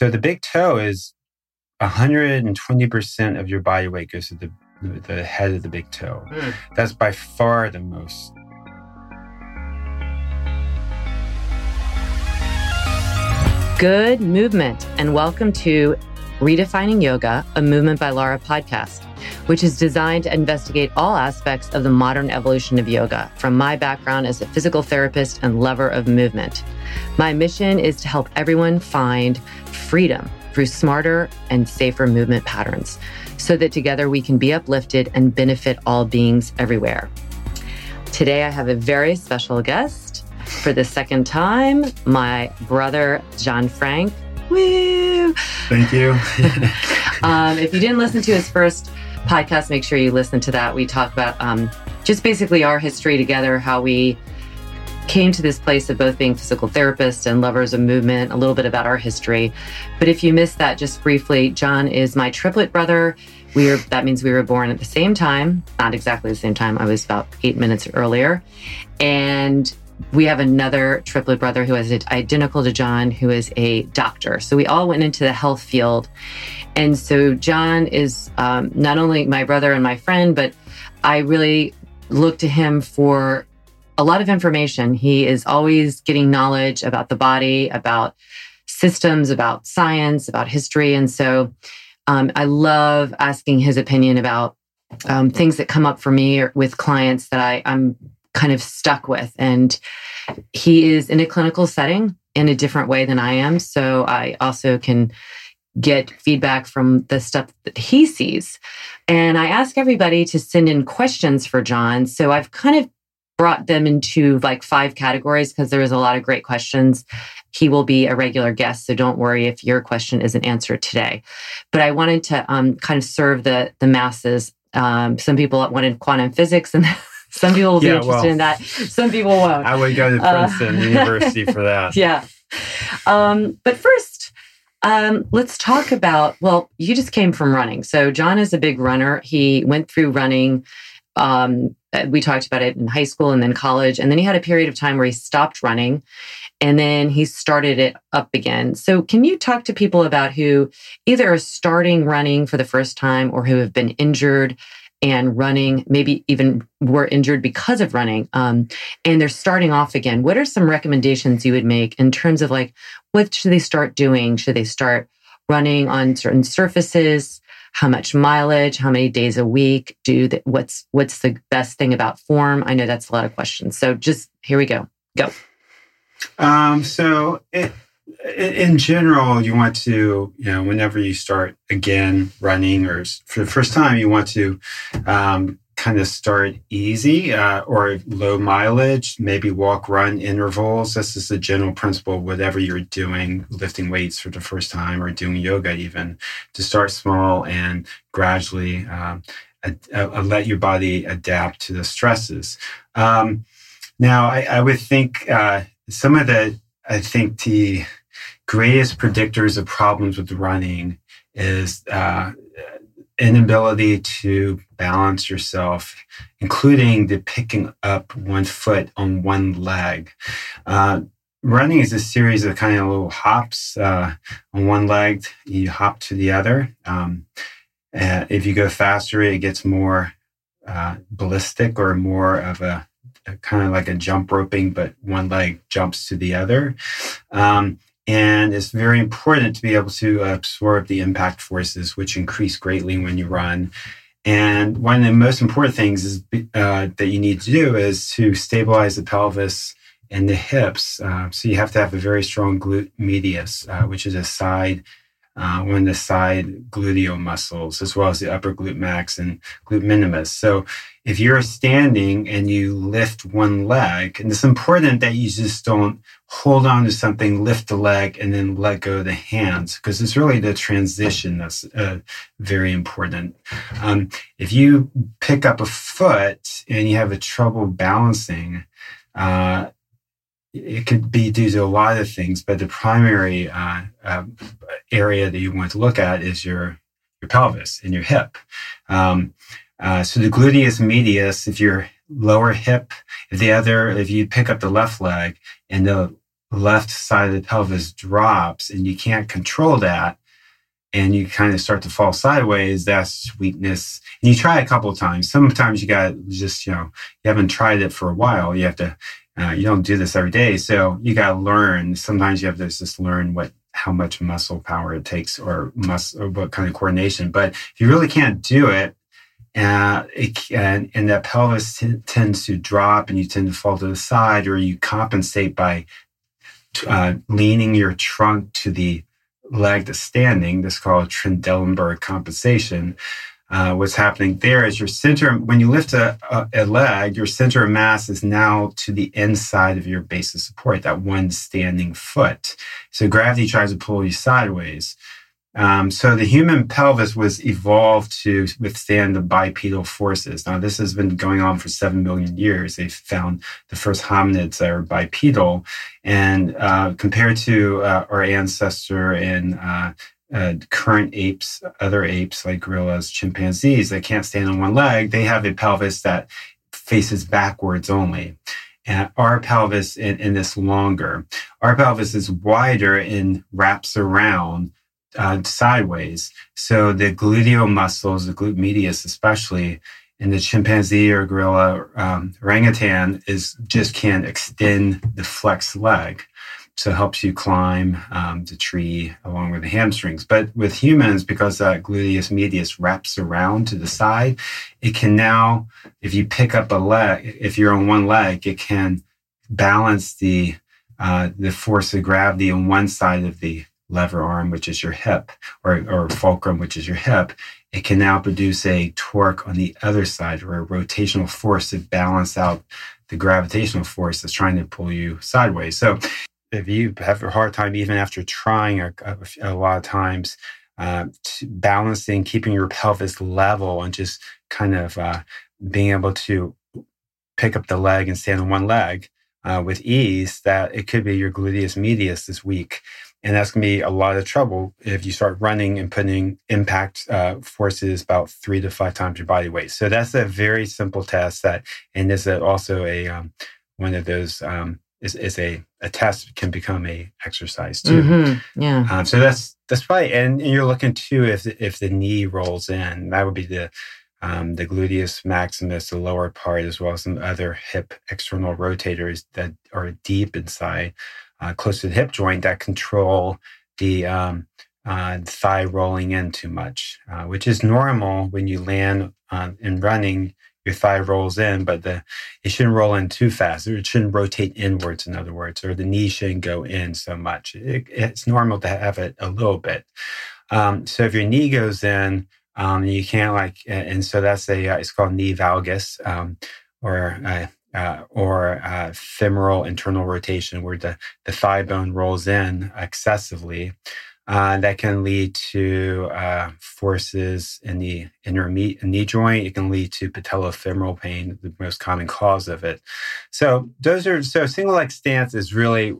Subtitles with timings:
[0.00, 1.12] So the big toe is
[1.82, 4.50] 120% of your body weight goes to the
[5.06, 6.24] the head of the big toe.
[6.30, 6.54] Mm.
[6.74, 8.32] That's by far the most.
[13.78, 15.96] Good movement, and welcome to
[16.40, 19.04] Redefining Yoga, a Movement by Lara podcast,
[19.46, 23.76] which is designed to investigate all aspects of the modern evolution of yoga from my
[23.76, 26.64] background as a physical therapist and lover of movement.
[27.18, 32.98] My mission is to help everyone find freedom through smarter and safer movement patterns
[33.36, 37.10] so that together we can be uplifted and benefit all beings everywhere.
[38.12, 44.10] Today, I have a very special guest for the second time, my brother, John Frank.
[45.68, 46.10] Thank you.
[47.22, 48.90] um, if you didn't listen to his first
[49.26, 50.74] podcast, make sure you listen to that.
[50.74, 51.70] We talk about um,
[52.04, 54.18] just basically our history together, how we
[55.10, 58.54] came to this place of both being physical therapists and lovers of movement, a little
[58.54, 59.52] bit about our history.
[59.98, 63.16] But if you missed that, just briefly, John is my triplet brother.
[63.54, 66.78] We that means we were born at the same time, not exactly the same time.
[66.78, 68.40] I was about eight minutes earlier.
[69.00, 69.74] And
[70.12, 74.40] we have another triplet brother who is identical to John, who is a doctor.
[74.40, 76.08] So we all went into the health field.
[76.76, 80.54] And so John is um, not only my brother and my friend, but
[81.04, 81.74] I really
[82.08, 83.46] look to him for
[83.98, 84.94] a lot of information.
[84.94, 88.14] He is always getting knowledge about the body, about
[88.66, 90.94] systems, about science, about history.
[90.94, 91.52] And so
[92.06, 94.56] um, I love asking his opinion about
[95.08, 97.96] um, things that come up for me with clients that I, I'm
[98.34, 99.32] kind of stuck with.
[99.38, 99.78] And
[100.52, 103.58] he is in a clinical setting in a different way than I am.
[103.58, 105.12] So I also can
[105.78, 108.58] get feedback from the stuff that he sees.
[109.08, 112.06] And I ask everybody to send in questions for John.
[112.06, 112.90] So I've kind of
[113.38, 117.04] brought them into like five categories because there was a lot of great questions.
[117.52, 121.22] He will be a regular guest, so don't worry if your question isn't answered today.
[121.72, 124.52] But I wanted to um, kind of serve the the masses.
[124.74, 126.84] Um, some people wanted quantum physics and.
[127.30, 128.62] Some people will be yeah, interested well, in that.
[128.62, 129.66] Some people won't.
[129.66, 131.96] I would go to uh, Princeton uh, University for that.
[132.00, 132.24] Yeah.
[133.06, 134.32] Um, but first,
[134.82, 136.36] um, let's talk about.
[136.40, 137.84] Well, you just came from running.
[137.84, 139.20] So John is a big runner.
[139.24, 140.64] He went through running
[141.16, 143.98] um, uh, we talked about it in high school and then college.
[143.98, 146.02] And then he had a period of time where he stopped running
[146.60, 148.74] and then he started it up again.
[148.74, 150.70] So, can you talk to people about who
[151.06, 154.56] either are starting running for the first time or who have been injured
[155.02, 158.68] and running, maybe even were injured because of running, um,
[159.04, 160.22] and they're starting off again?
[160.22, 162.74] What are some recommendations you would make in terms of like,
[163.12, 164.36] what should they start doing?
[164.36, 165.08] Should they start
[165.48, 167.40] running on certain surfaces?
[167.72, 171.94] how much mileage, how many days a week, do the, what's what's the best thing
[171.94, 172.64] about form?
[172.66, 173.78] I know that's a lot of questions.
[173.78, 174.88] So just here we go.
[175.16, 175.30] Go.
[176.38, 177.72] Um, so it,
[178.36, 183.50] in general, you want to, you know, whenever you start again running or for the
[183.50, 184.60] first time, you want to
[185.06, 190.92] um, kind of start easy uh, or low mileage, maybe walk, run intervals.
[190.92, 195.10] This is the general principle, whatever you're doing, lifting weights for the first time or
[195.10, 196.18] doing yoga, even
[196.52, 199.20] to start small and gradually uh,
[199.64, 202.58] uh, let your body adapt to the stresses.
[202.94, 203.44] Um,
[203.98, 206.58] now, I, I, would think uh, some of the,
[206.88, 207.84] I think the
[208.50, 210.98] greatest predictors of problems with running
[211.36, 212.32] is uh,
[213.16, 215.94] inability to balance yourself,
[216.40, 220.10] including the picking up one foot on one leg.
[220.66, 221.02] Uh,
[221.44, 224.14] running is a series of kind of little hops uh,
[224.52, 225.24] on one leg.
[225.46, 226.74] You hop to the other.
[226.84, 227.26] Um,
[227.94, 230.14] uh, if you go faster, it gets more
[230.66, 232.88] uh, ballistic or more of a,
[233.26, 236.74] a kind of like a jump roping, but one leg jumps to the other.
[237.30, 237.78] Um,
[238.10, 242.98] and it's very important to be able to absorb the impact forces, which increase greatly
[242.98, 243.70] when you run.
[244.24, 248.10] And one of the most important things is uh, that you need to do is
[248.14, 249.76] to stabilize the pelvis
[250.10, 251.00] and the hips.
[251.00, 254.24] Uh, so you have to have a very strong glute medius, uh, which is a
[254.24, 254.82] side
[255.36, 259.40] uh, one of the side gluteal muscles, as well as the upper glute max and
[259.64, 260.30] glute minimus.
[260.30, 260.64] So
[261.04, 266.00] if you're standing and you lift one leg, and it's important that you just don't
[266.26, 270.02] hold on to something, lift the leg, and then let go of the hands, because
[270.02, 272.00] it's really the transition that's uh,
[272.38, 273.36] very important.
[273.80, 274.90] Um, if you
[275.20, 278.64] pick up a foot and you have a trouble balancing,
[279.14, 279.70] uh,
[280.52, 284.24] it could be due to a lot of things, but the primary uh, uh,
[284.90, 286.78] area that you want to look at is your
[287.22, 288.38] your pelvis and your hip.
[288.88, 289.34] Um,
[289.78, 292.92] uh, so the gluteus medius, if your lower hip,
[293.30, 295.36] if the other, if you pick up the left leg
[295.68, 296.14] and the
[296.50, 300.18] left side of the pelvis drops and you can't control that,
[300.92, 304.00] and you kind of start to fall sideways, that's weakness.
[304.20, 305.30] And you try a couple of times.
[305.30, 306.90] Sometimes you got just, you know,
[307.22, 308.56] you haven't tried it for a while.
[308.56, 308.96] You have to
[309.40, 311.96] uh, you don't do this every day, so you got to learn.
[311.96, 316.22] Sometimes you have to just learn what how much muscle power it takes, or muscle,
[316.22, 317.30] or what kind of coordination.
[317.30, 318.94] But if you really can't do it,
[319.56, 323.86] uh, it and that pelvis t- tends to drop, and you tend to fall to
[323.86, 325.86] the side, or you compensate by
[326.86, 329.04] uh, leaning your trunk to the
[329.50, 330.60] leg that's standing.
[330.60, 332.96] This is called Trendelenburg compensation
[333.50, 337.26] uh, what's happening there is your center, when you lift a, a, a, leg, your
[337.26, 341.30] center of mass is now to the inside of your base of support, that one
[341.30, 342.56] standing foot.
[342.90, 344.96] So gravity tries to pull you sideways.
[345.56, 350.46] Um, so the human pelvis was evolved to withstand the bipedal forces.
[350.46, 352.76] Now, this has been going on for seven million years.
[352.76, 355.64] They found the first hominids that are bipedal.
[356.04, 359.54] And uh, compared to uh, our ancestor in
[360.70, 365.44] current apes, other apes like gorillas, chimpanzees that can't stand on one leg, they have
[365.44, 366.30] a pelvis that
[366.72, 368.36] faces backwards only.
[368.86, 371.26] And our pelvis in, in this longer.
[371.60, 374.72] Our pelvis is wider and wraps around
[375.16, 376.32] uh, sideways.
[376.54, 379.80] So the gluteal muscles, the glute medius especially,
[380.20, 386.22] in the chimpanzee or gorilla um, orangutan is just can't extend the flexed leg
[386.80, 390.24] so it helps you climb um, the tree along with the hamstrings.
[390.24, 394.38] But with humans, because that gluteus medius wraps around to the side,
[394.80, 395.68] it can now,
[396.00, 399.02] if you pick up a leg, if you're on one leg, it can
[399.50, 400.56] balance the
[400.98, 404.92] uh, the force of gravity on one side of the lever arm, which is your
[404.92, 407.32] hip, or, or fulcrum, which is your hip.
[407.72, 411.78] It can now produce a torque on the other side or a rotational force to
[411.78, 412.64] balance out
[413.08, 415.76] the gravitational force that's trying to pull you sideways.
[415.76, 415.98] So
[416.52, 420.36] if you have a hard time, even after trying a, a, a lot of times,
[420.78, 421.06] uh,
[421.42, 425.22] balancing, keeping your pelvis level, and just kind of uh,
[425.70, 426.54] being able to
[427.36, 429.08] pick up the leg and stand on one leg
[429.44, 432.80] uh, with ease, that it could be your gluteus medius is weak.
[433.22, 436.38] And that's going to be a lot of trouble if you start running and putting
[436.48, 439.70] impact uh, forces about three to five times your body weight.
[439.70, 443.34] So that's a very simple test that, and is also a um,
[443.76, 448.02] one of those um, is, is a, a test can become a exercise too.
[448.02, 448.60] Mm-hmm.
[448.60, 448.86] Yeah.
[448.90, 453.10] Um, so that's that's probably and, you're looking too if if the knee rolls in,
[453.10, 453.70] that would be the
[454.22, 459.24] um, the gluteus maximus, the lower part, as well as some other hip external rotators
[459.32, 460.92] that are deep inside,
[461.40, 463.38] uh, close to the hip joint that control
[463.78, 464.46] the um,
[464.84, 469.80] uh, thigh rolling in too much, uh, which is normal when you land uh, in
[469.80, 470.34] running
[470.66, 472.04] your thigh rolls in, but the
[472.44, 473.66] it shouldn't roll in too fast.
[473.66, 477.54] It shouldn't rotate inwards, in other words, or the knee shouldn't go in so much.
[477.56, 479.84] It, it's normal to have it a little bit.
[480.50, 484.68] Um, so if your knee goes in, um, you can't like, and so that's a
[484.68, 486.38] uh, it's called knee valgus, um,
[486.82, 492.72] or uh, uh, or uh, femoral internal rotation, where the the thigh bone rolls in
[492.76, 493.74] excessively.
[494.30, 499.44] Uh, that can lead to uh, forces in the inner knee, knee joint.
[499.44, 502.80] It can lead to patellofemoral pain, the most common cause of it.
[503.32, 505.96] So those are so single leg stance is really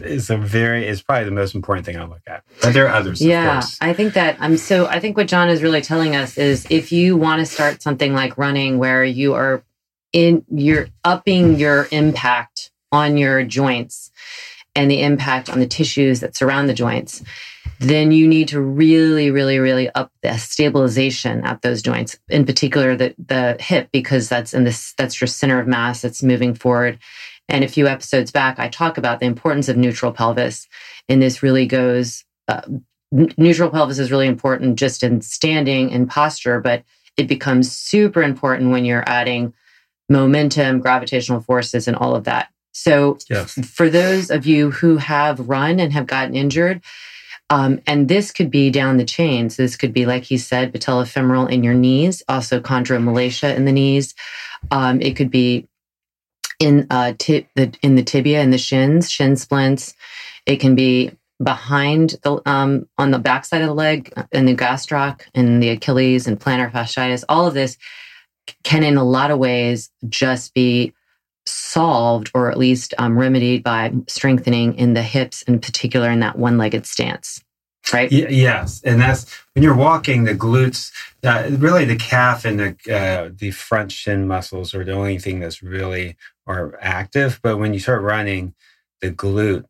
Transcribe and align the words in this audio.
is 0.00 0.30
a 0.30 0.36
very 0.36 0.86
is 0.86 1.02
probably 1.02 1.24
the 1.24 1.32
most 1.32 1.56
important 1.56 1.84
thing 1.84 1.96
I 1.98 2.04
look 2.04 2.22
at. 2.28 2.44
But 2.62 2.74
there 2.74 2.86
are 2.86 2.94
others. 2.94 3.20
Yeah, 3.20 3.60
I 3.80 3.92
think 3.92 4.14
that 4.14 4.36
I'm 4.38 4.56
so. 4.56 4.86
I 4.86 5.00
think 5.00 5.16
what 5.16 5.26
John 5.26 5.48
is 5.48 5.64
really 5.64 5.80
telling 5.80 6.14
us 6.14 6.38
is 6.38 6.64
if 6.70 6.92
you 6.92 7.16
want 7.16 7.40
to 7.40 7.46
start 7.46 7.82
something 7.82 8.14
like 8.14 8.38
running, 8.38 8.78
where 8.78 9.02
you 9.02 9.34
are 9.34 9.64
in, 10.12 10.44
you're 10.48 10.86
upping 11.02 11.58
your 11.58 11.88
impact 11.90 12.70
on 12.92 13.16
your 13.16 13.42
joints 13.42 14.12
and 14.74 14.90
the 14.90 15.02
impact 15.02 15.50
on 15.50 15.58
the 15.58 15.66
tissues 15.66 16.20
that 16.20 16.36
surround 16.36 16.68
the 16.68 16.74
joints, 16.74 17.22
then 17.80 18.12
you 18.12 18.28
need 18.28 18.48
to 18.48 18.60
really, 18.60 19.30
really, 19.30 19.58
really 19.58 19.90
up 19.90 20.12
the 20.22 20.36
stabilization 20.36 21.44
at 21.44 21.62
those 21.62 21.82
joints, 21.82 22.18
in 22.28 22.44
particular 22.44 22.96
the 22.96 23.14
the 23.18 23.56
hip, 23.60 23.88
because 23.92 24.28
that's 24.28 24.54
in 24.54 24.64
this 24.64 24.94
that's 24.96 25.20
your 25.20 25.28
center 25.28 25.58
of 25.58 25.66
mass 25.66 26.02
that's 26.02 26.22
moving 26.22 26.54
forward. 26.54 26.98
And 27.48 27.64
a 27.64 27.68
few 27.68 27.88
episodes 27.88 28.30
back, 28.30 28.60
I 28.60 28.68
talk 28.68 28.96
about 28.96 29.18
the 29.18 29.26
importance 29.26 29.68
of 29.68 29.76
neutral 29.76 30.12
pelvis. 30.12 30.68
And 31.08 31.20
this 31.20 31.42
really 31.42 31.66
goes, 31.66 32.24
uh, 32.46 32.62
neutral 33.10 33.70
pelvis 33.70 33.98
is 33.98 34.12
really 34.12 34.28
important 34.28 34.78
just 34.78 35.02
in 35.02 35.20
standing 35.20 35.92
and 35.92 36.08
posture, 36.08 36.60
but 36.60 36.84
it 37.16 37.26
becomes 37.26 37.72
super 37.72 38.22
important 38.22 38.70
when 38.70 38.84
you're 38.84 39.08
adding 39.08 39.52
momentum, 40.08 40.78
gravitational 40.78 41.40
forces, 41.40 41.88
and 41.88 41.96
all 41.96 42.14
of 42.14 42.24
that. 42.24 42.50
So, 42.72 43.18
yes. 43.28 43.54
for 43.66 43.88
those 43.88 44.30
of 44.30 44.46
you 44.46 44.70
who 44.70 44.96
have 44.98 45.48
run 45.48 45.80
and 45.80 45.92
have 45.92 46.06
gotten 46.06 46.34
injured, 46.34 46.82
um, 47.48 47.80
and 47.86 48.08
this 48.08 48.30
could 48.30 48.50
be 48.50 48.70
down 48.70 48.96
the 48.96 49.04
chain. 49.04 49.50
So, 49.50 49.62
this 49.62 49.76
could 49.76 49.92
be, 49.92 50.06
like 50.06 50.24
he 50.24 50.38
said, 50.38 50.72
patellofemoral 50.72 51.50
in 51.50 51.64
your 51.64 51.74
knees, 51.74 52.22
also 52.28 52.60
chondromalacia 52.60 53.54
in 53.56 53.64
the 53.64 53.72
knees. 53.72 54.14
Um, 54.70 55.00
it 55.00 55.16
could 55.16 55.30
be 55.30 55.68
in 56.60 56.86
uh, 56.90 57.14
the 57.18 57.74
in 57.82 57.96
the 57.96 58.04
tibia 58.04 58.40
and 58.40 58.52
the 58.52 58.58
shins, 58.58 59.10
shin 59.10 59.36
splints. 59.36 59.94
It 60.46 60.56
can 60.56 60.74
be 60.74 61.12
behind 61.42 62.16
the 62.22 62.40
um, 62.48 62.88
on 62.98 63.10
the 63.10 63.18
backside 63.18 63.62
of 63.62 63.68
the 63.68 63.74
leg 63.74 64.12
and 64.30 64.46
the 64.46 64.54
gastroc 64.54 65.22
and 65.34 65.62
the 65.62 65.70
Achilles 65.70 66.26
and 66.26 66.38
plantar 66.38 66.70
fasciitis. 66.70 67.24
All 67.28 67.46
of 67.46 67.54
this 67.54 67.78
can, 68.62 68.84
in 68.84 68.96
a 68.96 69.04
lot 69.04 69.30
of 69.30 69.38
ways, 69.38 69.90
just 70.08 70.54
be 70.54 70.92
solved 71.46 72.30
or 72.34 72.50
at 72.50 72.58
least 72.58 72.94
um, 72.98 73.18
remedied 73.18 73.62
by 73.62 73.92
strengthening 74.06 74.74
in 74.74 74.94
the 74.94 75.02
hips, 75.02 75.42
in 75.42 75.60
particular 75.60 76.10
in 76.10 76.20
that 76.20 76.38
one-legged 76.38 76.86
stance. 76.86 77.42
Right. 77.92 78.10
Y- 78.12 78.26
yes, 78.28 78.82
and 78.84 79.00
that's 79.00 79.32
when 79.54 79.62
you're 79.62 79.74
walking. 79.74 80.24
The 80.24 80.34
glutes, 80.34 80.92
uh, 81.24 81.48
really, 81.50 81.84
the 81.84 81.96
calf 81.96 82.44
and 82.44 82.60
the 82.60 82.76
uh, 82.94 83.30
the 83.34 83.50
front 83.50 83.90
shin 83.90 84.28
muscles 84.28 84.74
are 84.74 84.84
the 84.84 84.92
only 84.92 85.18
thing 85.18 85.40
that's 85.40 85.62
really 85.62 86.16
are 86.46 86.78
active. 86.80 87.40
But 87.42 87.56
when 87.56 87.72
you 87.72 87.80
start 87.80 88.02
running, 88.02 88.54
the 89.00 89.10
glute 89.10 89.64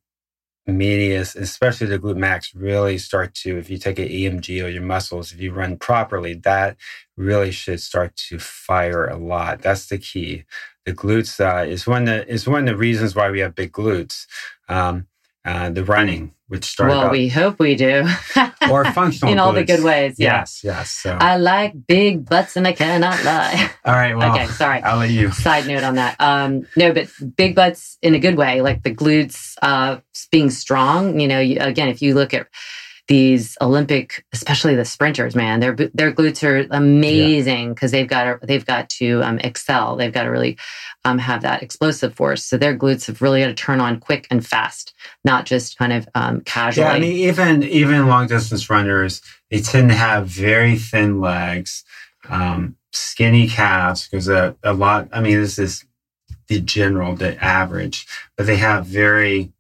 medius, 0.67 1.35
especially 1.35 1.87
the 1.87 1.99
glute 1.99 2.17
max, 2.17 2.55
really 2.55 2.99
start 2.99 3.35
to, 3.35 3.59
if 3.59 3.71
you 3.71 3.79
take 3.79 3.99
an 3.99 4.09
EMG 4.09 4.65
or 4.65 4.69
your 4.69 4.83
muscles, 4.83 5.33
if 5.33 5.41
you 5.41 5.53
run 5.53 5.77
properly, 5.77 6.35
that 6.35 6.77
really 7.17 7.50
should 7.50 7.81
start 7.81 8.15
to 8.17 8.39
fire 8.39 9.07
a 9.07 9.17
lot. 9.17 9.62
That's 9.62 9.87
the 9.87 9.99
key. 9.99 10.45
The 10.91 10.97
glutes 10.97 11.39
uh, 11.39 11.65
is 11.65 11.87
one 11.87 12.09
of 12.09 12.27
the, 12.27 12.29
is 12.29 12.49
one 12.49 12.67
of 12.67 12.75
the 12.75 12.77
reasons 12.77 13.15
why 13.15 13.31
we 13.31 13.39
have 13.41 13.55
big 13.55 13.71
glutes. 13.71 14.27
Um, 14.69 15.07
uh, 15.45 15.71
the 15.71 15.85
running, 15.85 16.35
which 16.49 16.65
started. 16.65 16.97
Well, 16.97 17.11
we 17.11 17.29
hope 17.29 17.61
we 17.61 17.77
do. 17.77 18.09
or 18.71 18.85
functional 18.87 19.33
in 19.33 19.39
all 19.39 19.53
the 19.53 19.63
good 19.63 19.85
ways. 19.85 20.17
Yeah. 20.19 20.41
Yes, 20.41 20.65
yes. 20.65 20.91
So. 20.91 21.17
I 21.21 21.37
like 21.37 21.87
big 21.87 22.29
butts, 22.29 22.57
and 22.57 22.67
I 22.67 22.73
cannot 22.73 23.23
lie. 23.23 23.71
all 23.85 23.95
right. 23.95 24.17
Well, 24.17 24.33
okay. 24.33 24.49
Sorry. 24.49 24.83
I'll 24.83 24.99
let 24.99 25.11
you. 25.11 25.31
Side 25.31 25.69
note 25.69 25.85
on 25.85 25.95
that. 25.95 26.17
Um, 26.19 26.67
no, 26.77 26.93
but 26.93 27.09
big 27.37 27.55
butts 27.55 27.97
in 28.03 28.17
a 28.17 28.19
good 28.19 28.37
way, 28.37 28.61
like 28.61 28.83
the 28.83 28.93
glutes 28.93 29.55
uh, 29.63 30.01
being 30.33 30.51
strong. 30.51 31.21
You 31.21 31.29
know, 31.29 31.39
you, 31.39 31.59
again, 31.61 31.89
if 31.89 32.03
you 32.03 32.15
look 32.15 32.35
at 32.35 32.49
these 33.11 33.59
Olympic, 33.61 34.25
especially 34.33 34.76
the 34.76 34.85
sprinters, 34.85 35.35
man, 35.35 35.59
their 35.59 35.75
their 35.75 36.12
glutes 36.12 36.45
are 36.45 36.69
amazing 36.71 37.75
because 37.75 37.93
yeah. 37.93 37.99
they've 37.99 38.09
got 38.09 38.23
to, 38.23 38.47
they've 38.47 38.64
got 38.64 38.88
to 38.88 39.21
um, 39.25 39.40
excel. 39.40 39.97
They've 39.97 40.12
got 40.12 40.23
to 40.23 40.31
really 40.31 40.57
um, 41.05 41.19
have 41.19 41.43
that 41.43 41.61
explosive 41.61 42.14
force. 42.14 42.45
So 42.45 42.57
their 42.57 42.79
glutes 42.79 43.09
have 43.09 43.21
really 43.21 43.40
got 43.40 43.49
to 43.49 43.55
turn 43.55 43.81
on 43.81 43.99
quick 43.99 44.29
and 44.31 44.47
fast, 44.47 44.95
not 45.25 45.45
just 45.45 45.76
kind 45.76 45.93
of 45.93 46.09
um, 46.14 46.43
casually. 46.43 46.87
Yeah, 46.87 46.93
I 46.93 47.00
mean, 47.00 47.17
even 47.17 47.64
even 47.64 48.07
long 48.07 48.29
distance 48.29 48.71
runners, 48.71 49.23
they 49.50 49.61
tend 49.61 49.88
to 49.88 49.97
have 49.97 50.29
very 50.29 50.76
thin 50.76 51.21
legs, 51.21 51.83
um, 52.29 52.76
skinny 52.93 53.49
calves 53.49 54.07
because 54.07 54.29
a, 54.29 54.55
a 54.62 54.73
lot. 54.73 55.09
I 55.11 55.21
mean, 55.21 55.40
this 55.40 55.59
is 55.59 55.85
the 56.47 56.61
general, 56.61 57.17
the 57.17 57.43
average, 57.43 58.07
but 58.37 58.47
they 58.47 58.59
have 58.59 58.87
very 58.87 59.52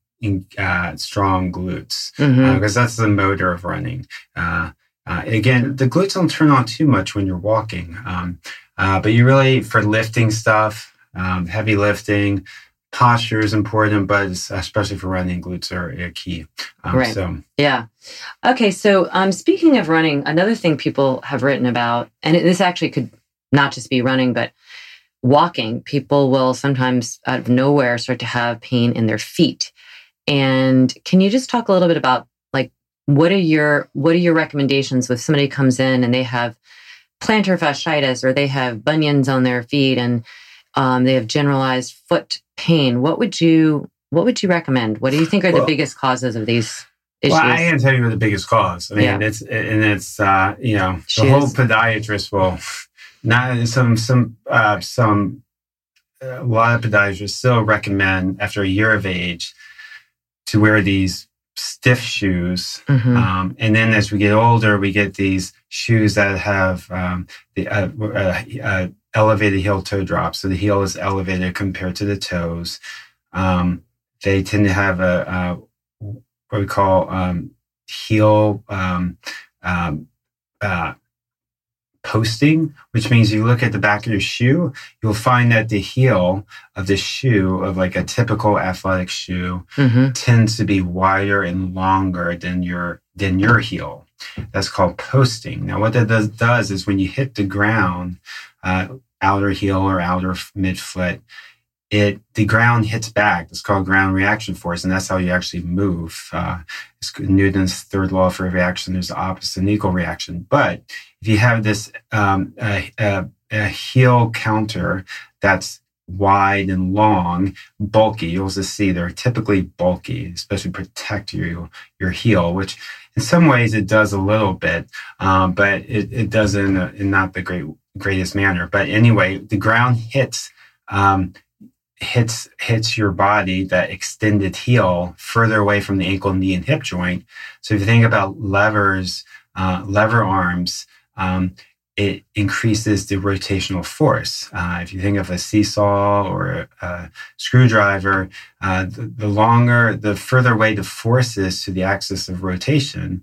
uh, 0.58 0.96
strong 0.96 1.52
glutes 1.52 2.12
because 2.16 2.36
mm-hmm. 2.36 2.64
uh, 2.64 2.68
that's 2.68 2.96
the 2.96 3.08
motor 3.08 3.52
of 3.52 3.64
running. 3.64 4.06
Uh, 4.36 4.72
uh, 5.06 5.22
again, 5.26 5.76
the 5.76 5.88
glutes 5.88 6.14
don't 6.14 6.30
turn 6.30 6.50
on 6.50 6.64
too 6.64 6.86
much 6.86 7.14
when 7.14 7.26
you're 7.26 7.36
walking, 7.36 7.96
um, 8.06 8.38
uh, 8.76 9.00
but 9.00 9.12
you 9.12 9.24
really 9.24 9.60
for 9.60 9.82
lifting 9.82 10.30
stuff, 10.30 10.96
um, 11.14 11.46
heavy 11.46 11.74
lifting, 11.74 12.46
posture 12.92 13.40
is 13.40 13.54
important, 13.54 14.06
but 14.06 14.26
especially 14.26 14.96
for 14.96 15.08
running, 15.08 15.40
glutes 15.40 15.72
are 15.72 15.90
a 15.90 16.10
key. 16.10 16.46
Um, 16.84 16.96
right. 16.96 17.14
So 17.14 17.42
yeah. 17.56 17.86
Okay. 18.44 18.70
So 18.70 19.08
um, 19.12 19.32
speaking 19.32 19.78
of 19.78 19.88
running, 19.88 20.22
another 20.26 20.54
thing 20.54 20.76
people 20.76 21.20
have 21.22 21.42
written 21.42 21.66
about, 21.66 22.10
and 22.22 22.36
this 22.36 22.60
actually 22.60 22.90
could 22.90 23.10
not 23.52 23.72
just 23.72 23.90
be 23.90 24.02
running, 24.02 24.32
but 24.32 24.52
walking. 25.22 25.82
People 25.82 26.30
will 26.30 26.54
sometimes 26.54 27.20
out 27.26 27.40
of 27.40 27.48
nowhere 27.48 27.98
start 27.98 28.18
to 28.20 28.26
have 28.26 28.60
pain 28.60 28.92
in 28.92 29.06
their 29.06 29.18
feet. 29.18 29.72
And 30.30 30.96
can 31.04 31.20
you 31.20 31.28
just 31.28 31.50
talk 31.50 31.68
a 31.68 31.72
little 31.72 31.88
bit 31.88 31.96
about 31.96 32.28
like 32.52 32.70
what 33.06 33.32
are 33.32 33.36
your 33.36 33.90
what 33.94 34.14
are 34.14 34.18
your 34.18 34.32
recommendations 34.32 35.10
if 35.10 35.20
somebody 35.20 35.48
comes 35.48 35.80
in 35.80 36.04
and 36.04 36.14
they 36.14 36.22
have 36.22 36.56
plantar 37.20 37.58
fasciitis 37.58 38.22
or 38.22 38.32
they 38.32 38.46
have 38.46 38.84
bunions 38.84 39.28
on 39.28 39.42
their 39.42 39.64
feet 39.64 39.98
and 39.98 40.24
um, 40.74 41.02
they 41.02 41.14
have 41.14 41.26
generalized 41.26 41.94
foot 42.08 42.40
pain? 42.56 43.02
What 43.02 43.18
would 43.18 43.40
you 43.40 43.90
what 44.10 44.24
would 44.24 44.40
you 44.40 44.48
recommend? 44.48 44.98
What 44.98 45.10
do 45.10 45.18
you 45.18 45.26
think 45.26 45.44
are 45.44 45.50
well, 45.50 45.62
the 45.62 45.66
biggest 45.66 45.98
causes 45.98 46.36
of 46.36 46.46
these 46.46 46.86
issues? 47.22 47.32
Well, 47.32 47.50
I 47.50 47.56
can't 47.56 47.80
tell 47.80 47.92
you 47.92 48.02
what 48.02 48.10
the 48.10 48.16
biggest 48.16 48.48
cause. 48.48 48.92
I 48.92 48.94
mean, 48.94 49.04
yeah. 49.04 49.18
it's 49.20 49.42
and 49.42 49.84
it's 49.84 50.20
uh, 50.20 50.54
you 50.60 50.76
know 50.76 51.00
Shoes. 51.08 51.24
the 51.24 51.30
whole 51.30 51.48
podiatrist 51.48 52.30
will 52.30 52.56
not 53.24 53.66
some 53.66 53.96
some 53.96 54.36
uh, 54.48 54.78
some 54.78 55.42
a 56.20 56.44
lot 56.44 56.76
of 56.76 56.88
podiatrists 56.88 57.30
still 57.30 57.62
recommend 57.62 58.40
after 58.40 58.62
a 58.62 58.68
year 58.68 58.92
of 58.92 59.06
age 59.06 59.54
to 60.50 60.60
wear 60.60 60.82
these 60.82 61.28
stiff 61.56 62.00
shoes. 62.00 62.82
Mm-hmm. 62.88 63.16
Um, 63.16 63.56
and 63.60 63.74
then 63.74 63.92
as 63.92 64.10
we 64.10 64.18
get 64.18 64.32
older, 64.32 64.78
we 64.78 64.90
get 64.90 65.14
these 65.14 65.52
shoes 65.68 66.16
that 66.16 66.38
have 66.38 66.90
um, 66.90 67.28
the 67.54 67.68
uh, 67.68 67.88
uh, 68.02 68.42
uh, 68.62 68.88
elevated 69.14 69.60
heel 69.60 69.80
toe 69.82 70.04
drop. 70.04 70.34
So 70.34 70.48
the 70.48 70.56
heel 70.56 70.82
is 70.82 70.96
elevated 70.96 71.54
compared 71.54 71.94
to 71.96 72.04
the 72.04 72.16
toes. 72.16 72.80
Um, 73.32 73.84
they 74.24 74.42
tend 74.42 74.64
to 74.66 74.72
have 74.72 74.98
a, 74.98 75.24
a 76.02 76.14
what 76.48 76.60
we 76.60 76.66
call 76.66 77.08
um, 77.10 77.52
heel 77.86 78.64
um, 78.68 79.18
um, 79.62 80.08
uh, 80.60 80.94
posting, 82.02 82.74
which 82.92 83.10
means 83.10 83.32
you 83.32 83.44
look 83.44 83.62
at 83.62 83.72
the 83.72 83.78
back 83.78 84.06
of 84.06 84.12
your 84.12 84.20
shoe, 84.20 84.72
you'll 85.02 85.14
find 85.14 85.52
that 85.52 85.68
the 85.68 85.80
heel 85.80 86.46
of 86.74 86.86
the 86.86 86.96
shoe 86.96 87.62
of 87.62 87.76
like 87.76 87.96
a 87.96 88.04
typical 88.04 88.58
athletic 88.58 89.08
shoe 89.08 89.66
mm-hmm. 89.76 90.12
tends 90.12 90.56
to 90.56 90.64
be 90.64 90.80
wider 90.80 91.42
and 91.42 91.74
longer 91.74 92.36
than 92.36 92.62
your 92.62 93.02
than 93.14 93.38
your 93.38 93.58
heel. 93.58 94.06
That's 94.52 94.68
called 94.68 94.98
posting. 94.98 95.66
Now, 95.66 95.80
what 95.80 95.92
that 95.94 96.08
does, 96.08 96.28
does 96.28 96.70
is 96.70 96.86
when 96.86 96.98
you 96.98 97.08
hit 97.08 97.34
the 97.34 97.44
ground, 97.44 98.18
uh, 98.62 98.88
outer 99.22 99.50
heel 99.50 99.78
or 99.78 100.00
outer 100.00 100.32
midfoot, 100.32 101.20
it 101.90 102.20
the 102.34 102.44
ground 102.44 102.86
hits 102.86 103.10
back. 103.10 103.48
It's 103.50 103.60
called 103.60 103.84
ground 103.84 104.14
reaction 104.14 104.54
force, 104.54 104.84
and 104.84 104.92
that's 104.92 105.08
how 105.08 105.16
you 105.16 105.30
actually 105.30 105.62
move. 105.62 106.28
Uh, 106.32 106.60
it's 107.00 107.18
Newton's 107.18 107.82
third 107.82 108.12
law 108.12 108.30
for 108.30 108.48
reaction. 108.48 108.92
There's 108.92 109.08
the 109.08 109.16
opposite 109.16 109.60
and 109.60 109.68
equal 109.68 109.90
reaction. 109.90 110.46
But 110.48 110.82
if 111.20 111.28
you 111.28 111.38
have 111.38 111.64
this 111.64 111.90
um, 112.12 112.54
a, 112.60 112.92
a, 112.98 113.28
a 113.50 113.68
heel 113.68 114.30
counter 114.30 115.04
that's 115.40 115.80
wide 116.06 116.68
and 116.68 116.94
long, 116.94 117.56
bulky, 117.78 118.26
you'll 118.26 118.48
just 118.48 118.74
see 118.74 118.92
they're 118.92 119.10
typically 119.10 119.62
bulky, 119.62 120.32
especially 120.32 120.70
protect 120.70 121.32
your 121.34 121.70
your 121.98 122.10
heel, 122.10 122.54
which 122.54 122.78
in 123.16 123.22
some 123.22 123.46
ways 123.46 123.74
it 123.74 123.88
does 123.88 124.12
a 124.12 124.20
little 124.20 124.54
bit, 124.54 124.88
um, 125.18 125.52
but 125.52 125.80
it, 125.88 126.12
it 126.12 126.30
does 126.30 126.54
in, 126.54 126.76
a, 126.76 126.92
in 126.94 127.10
not 127.10 127.32
the 127.32 127.42
great 127.42 127.64
greatest 127.98 128.36
manner. 128.36 128.68
But 128.68 128.88
anyway, 128.88 129.38
the 129.38 129.56
ground 129.56 129.96
hits 129.96 130.52
um, 130.88 131.34
hits 132.00 132.48
hits 132.60 132.96
your 132.96 133.12
body 133.12 133.64
that 133.64 133.90
extended 133.90 134.56
heel 134.56 135.14
further 135.18 135.58
away 135.58 135.80
from 135.80 135.98
the 135.98 136.06
ankle, 136.06 136.32
knee, 136.32 136.54
and 136.54 136.64
hip 136.64 136.82
joint. 136.82 137.24
So 137.60 137.74
if 137.74 137.80
you 137.80 137.86
think 137.86 138.04
about 138.04 138.40
levers, 138.40 139.24
uh, 139.54 139.84
lever 139.86 140.24
arms, 140.24 140.86
um, 141.16 141.54
it 141.96 142.24
increases 142.34 143.06
the 143.06 143.16
rotational 143.16 143.84
force. 143.84 144.48
Uh, 144.52 144.80
if 144.82 144.94
you 144.94 145.00
think 145.02 145.18
of 145.18 145.28
a 145.28 145.36
seesaw 145.36 146.26
or 146.26 146.68
a, 146.80 147.10
screwdriver, 147.36 148.30
uh, 148.62 148.84
the, 148.84 149.12
the, 149.14 149.28
longer, 149.28 149.94
the 149.94 150.16
further 150.16 150.54
away 150.54 150.74
the 150.74 150.84
force 150.84 151.36
is 151.36 151.62
to 151.64 151.70
the 151.70 151.82
axis 151.82 152.28
of 152.28 152.42
rotation, 152.42 153.22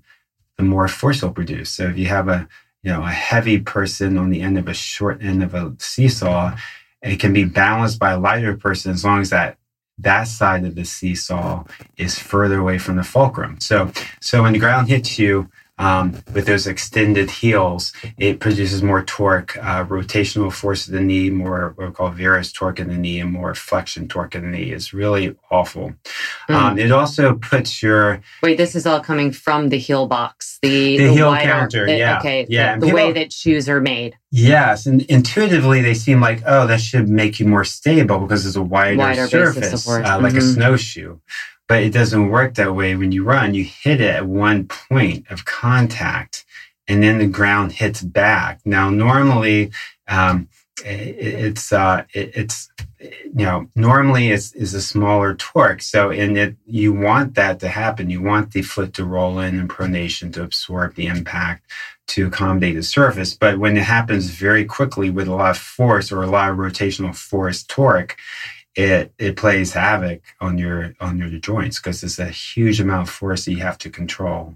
the 0.58 0.64
more 0.64 0.88
force 0.88 1.24
will 1.24 1.32
produce. 1.32 1.72
So 1.72 1.88
if 1.88 1.98
you 1.98 2.06
have 2.08 2.28
a 2.28 2.48
you 2.84 2.92
know 2.92 3.04
a 3.04 3.10
heavy 3.10 3.60
person 3.60 4.18
on 4.18 4.30
the 4.30 4.42
end 4.42 4.58
of 4.58 4.68
a 4.68 4.74
short 4.74 5.22
end 5.22 5.44
of 5.44 5.54
a 5.54 5.76
seesaw, 5.80 6.56
it 7.02 7.20
can 7.20 7.34
be 7.34 7.44
balanced 7.44 8.00
by 8.00 8.12
a 8.12 8.20
lighter 8.20 8.56
person 8.56 8.92
as 8.92 9.04
long 9.04 9.22
as 9.22 9.30
that 9.30 9.58
that 10.00 10.26
side 10.26 10.64
of 10.64 10.76
the 10.76 10.86
seesaw 10.86 11.64
is 11.98 12.20
further 12.20 12.60
away 12.60 12.78
from 12.78 12.98
the 12.98 13.04
fulcrum. 13.04 13.60
So, 13.60 13.92
so 14.22 14.44
when 14.44 14.54
the 14.54 14.60
ground 14.60 14.90
hits 14.90 15.18
you, 15.18 15.50
um, 15.80 16.24
with 16.34 16.46
those 16.48 16.66
extended 16.68 17.30
heels, 17.30 17.94
it 18.18 18.40
produces 18.40 18.82
more 18.82 19.04
torque, 19.04 19.56
uh, 19.58 19.86
rotational 19.86 20.52
force 20.52 20.88
of 20.88 20.94
the 20.94 21.00
knee, 21.02 21.30
more 21.30 21.74
what 21.76 21.88
we 21.88 21.94
call 21.94 22.10
varus 22.10 22.52
torque 22.52 22.80
in 22.80 22.88
the 22.88 22.98
knee, 22.98 23.20
and 23.20 23.32
more 23.32 23.54
flexion 23.54 24.08
torque 24.08 24.36
in 24.36 24.42
the 24.42 24.58
knee. 24.58 24.72
It's 24.72 24.94
really 24.94 25.36
awful. 25.52 25.94
Mm. 26.50 26.56
Um, 26.56 26.80
it 26.80 26.92
also 26.92 27.36
puts 27.36 27.84
your 27.84 28.22
Wait, 28.42 28.58
this 28.58 28.76
is 28.76 28.86
all 28.88 29.00
coming 29.00 29.32
from 29.32 29.70
the 29.70 29.78
heel 29.78 30.08
box, 30.08 30.58
the, 30.62 30.98
The 30.98 31.12
heel 31.14 31.28
wider- 31.28 31.50
counter, 31.52 31.86
the- 31.86 31.98
yeah. 31.98 32.20
Okay, 32.20 32.46
Yeah, 32.50 32.78
the, 32.78 32.88
the 32.88 32.94
way 32.94 33.12
that 33.12 33.32
shoes 33.32 33.70
are 33.70 33.82
made. 33.82 34.18
Yes, 34.32 34.86
and 34.88 35.04
intuitively 35.04 35.82
they 35.82 35.94
seem 35.94 36.20
like, 36.20 36.42
oh, 36.46 36.68
that 36.68 36.82
should 36.82 37.08
make 37.08 37.40
you 37.40 37.46
more 37.46 37.64
stable 37.64 38.20
because 38.20 38.46
it's 38.46 38.56
a 38.58 38.62
wider, 38.62 38.98
Wider 38.98 39.28
surface, 39.28 39.88
uh, 39.88 40.20
like 40.22 40.34
a 40.34 40.38
Mhm. 40.38 40.54
snowshoe. 40.56 41.20
But 41.68 41.84
it 41.84 41.92
doesn't 41.94 42.30
work 42.30 42.56
that 42.56 42.76
way. 42.76 42.96
When 42.96 43.12
you 43.12 43.24
run, 43.24 43.54
you 43.54 43.64
hit 43.64 44.02
it 44.02 44.16
at 44.16 44.26
one 44.26 44.68
point 44.68 45.26
of 45.30 45.46
contact, 45.46 46.46
and 46.88 47.04
then 47.04 47.18
the 47.20 47.28
ground 47.28 47.74
hits 47.74 48.02
back. 48.02 48.62
Now, 48.66 48.90
normally, 48.90 49.72
um, 50.08 50.50
it's 50.86 51.74
uh, 51.74 52.04
it, 52.14 52.32
it's 52.36 52.70
you 53.00 53.46
know 53.46 53.68
normally 53.76 54.30
it's 54.32 54.54
is 54.54 54.74
a 54.74 54.82
smaller 54.82 55.36
torque. 55.36 55.82
So, 55.82 56.10
in 56.10 56.38
it, 56.38 56.56
you 56.66 56.94
want 56.94 57.36
that 57.36 57.60
to 57.62 57.68
happen. 57.68 58.10
You 58.10 58.22
want 58.22 58.54
the 58.54 58.62
foot 58.62 58.94
to 58.96 59.06
roll 59.06 59.40
in 59.40 59.60
and 59.60 59.70
pronation 59.70 60.32
to 60.34 60.44
absorb 60.44 60.96
the 60.96 61.08
impact 61.08 61.64
to 62.08 62.28
accommodate 62.28 62.76
the 62.76 62.84
surface. 62.84 63.36
But 63.36 63.60
when 63.60 63.78
it 63.78 63.84
happens 63.84 64.30
very 64.30 64.66
quickly 64.66 65.10
with 65.10 65.28
a 65.28 65.36
lot 65.36 65.52
of 65.52 65.58
force 65.58 66.12
or 66.12 66.24
a 66.24 66.28
lot 66.28 66.50
of 66.52 66.58
rotational 66.58 67.16
force 67.16 67.64
torque, 67.64 68.18
it 68.78 69.12
it 69.18 69.36
plays 69.36 69.74
havoc 69.74 70.22
on 70.40 70.58
your 70.60 70.94
on 71.02 71.18
your 71.18 71.30
joints 71.30 71.80
because 71.80 72.04
it's 72.04 72.20
a 72.20 72.30
huge 72.30 72.80
amount 72.80 73.08
of 73.08 73.14
force 73.14 73.46
that 73.46 73.52
you 73.52 73.58
have 73.58 73.80
to 73.80 73.90
control 73.90 74.56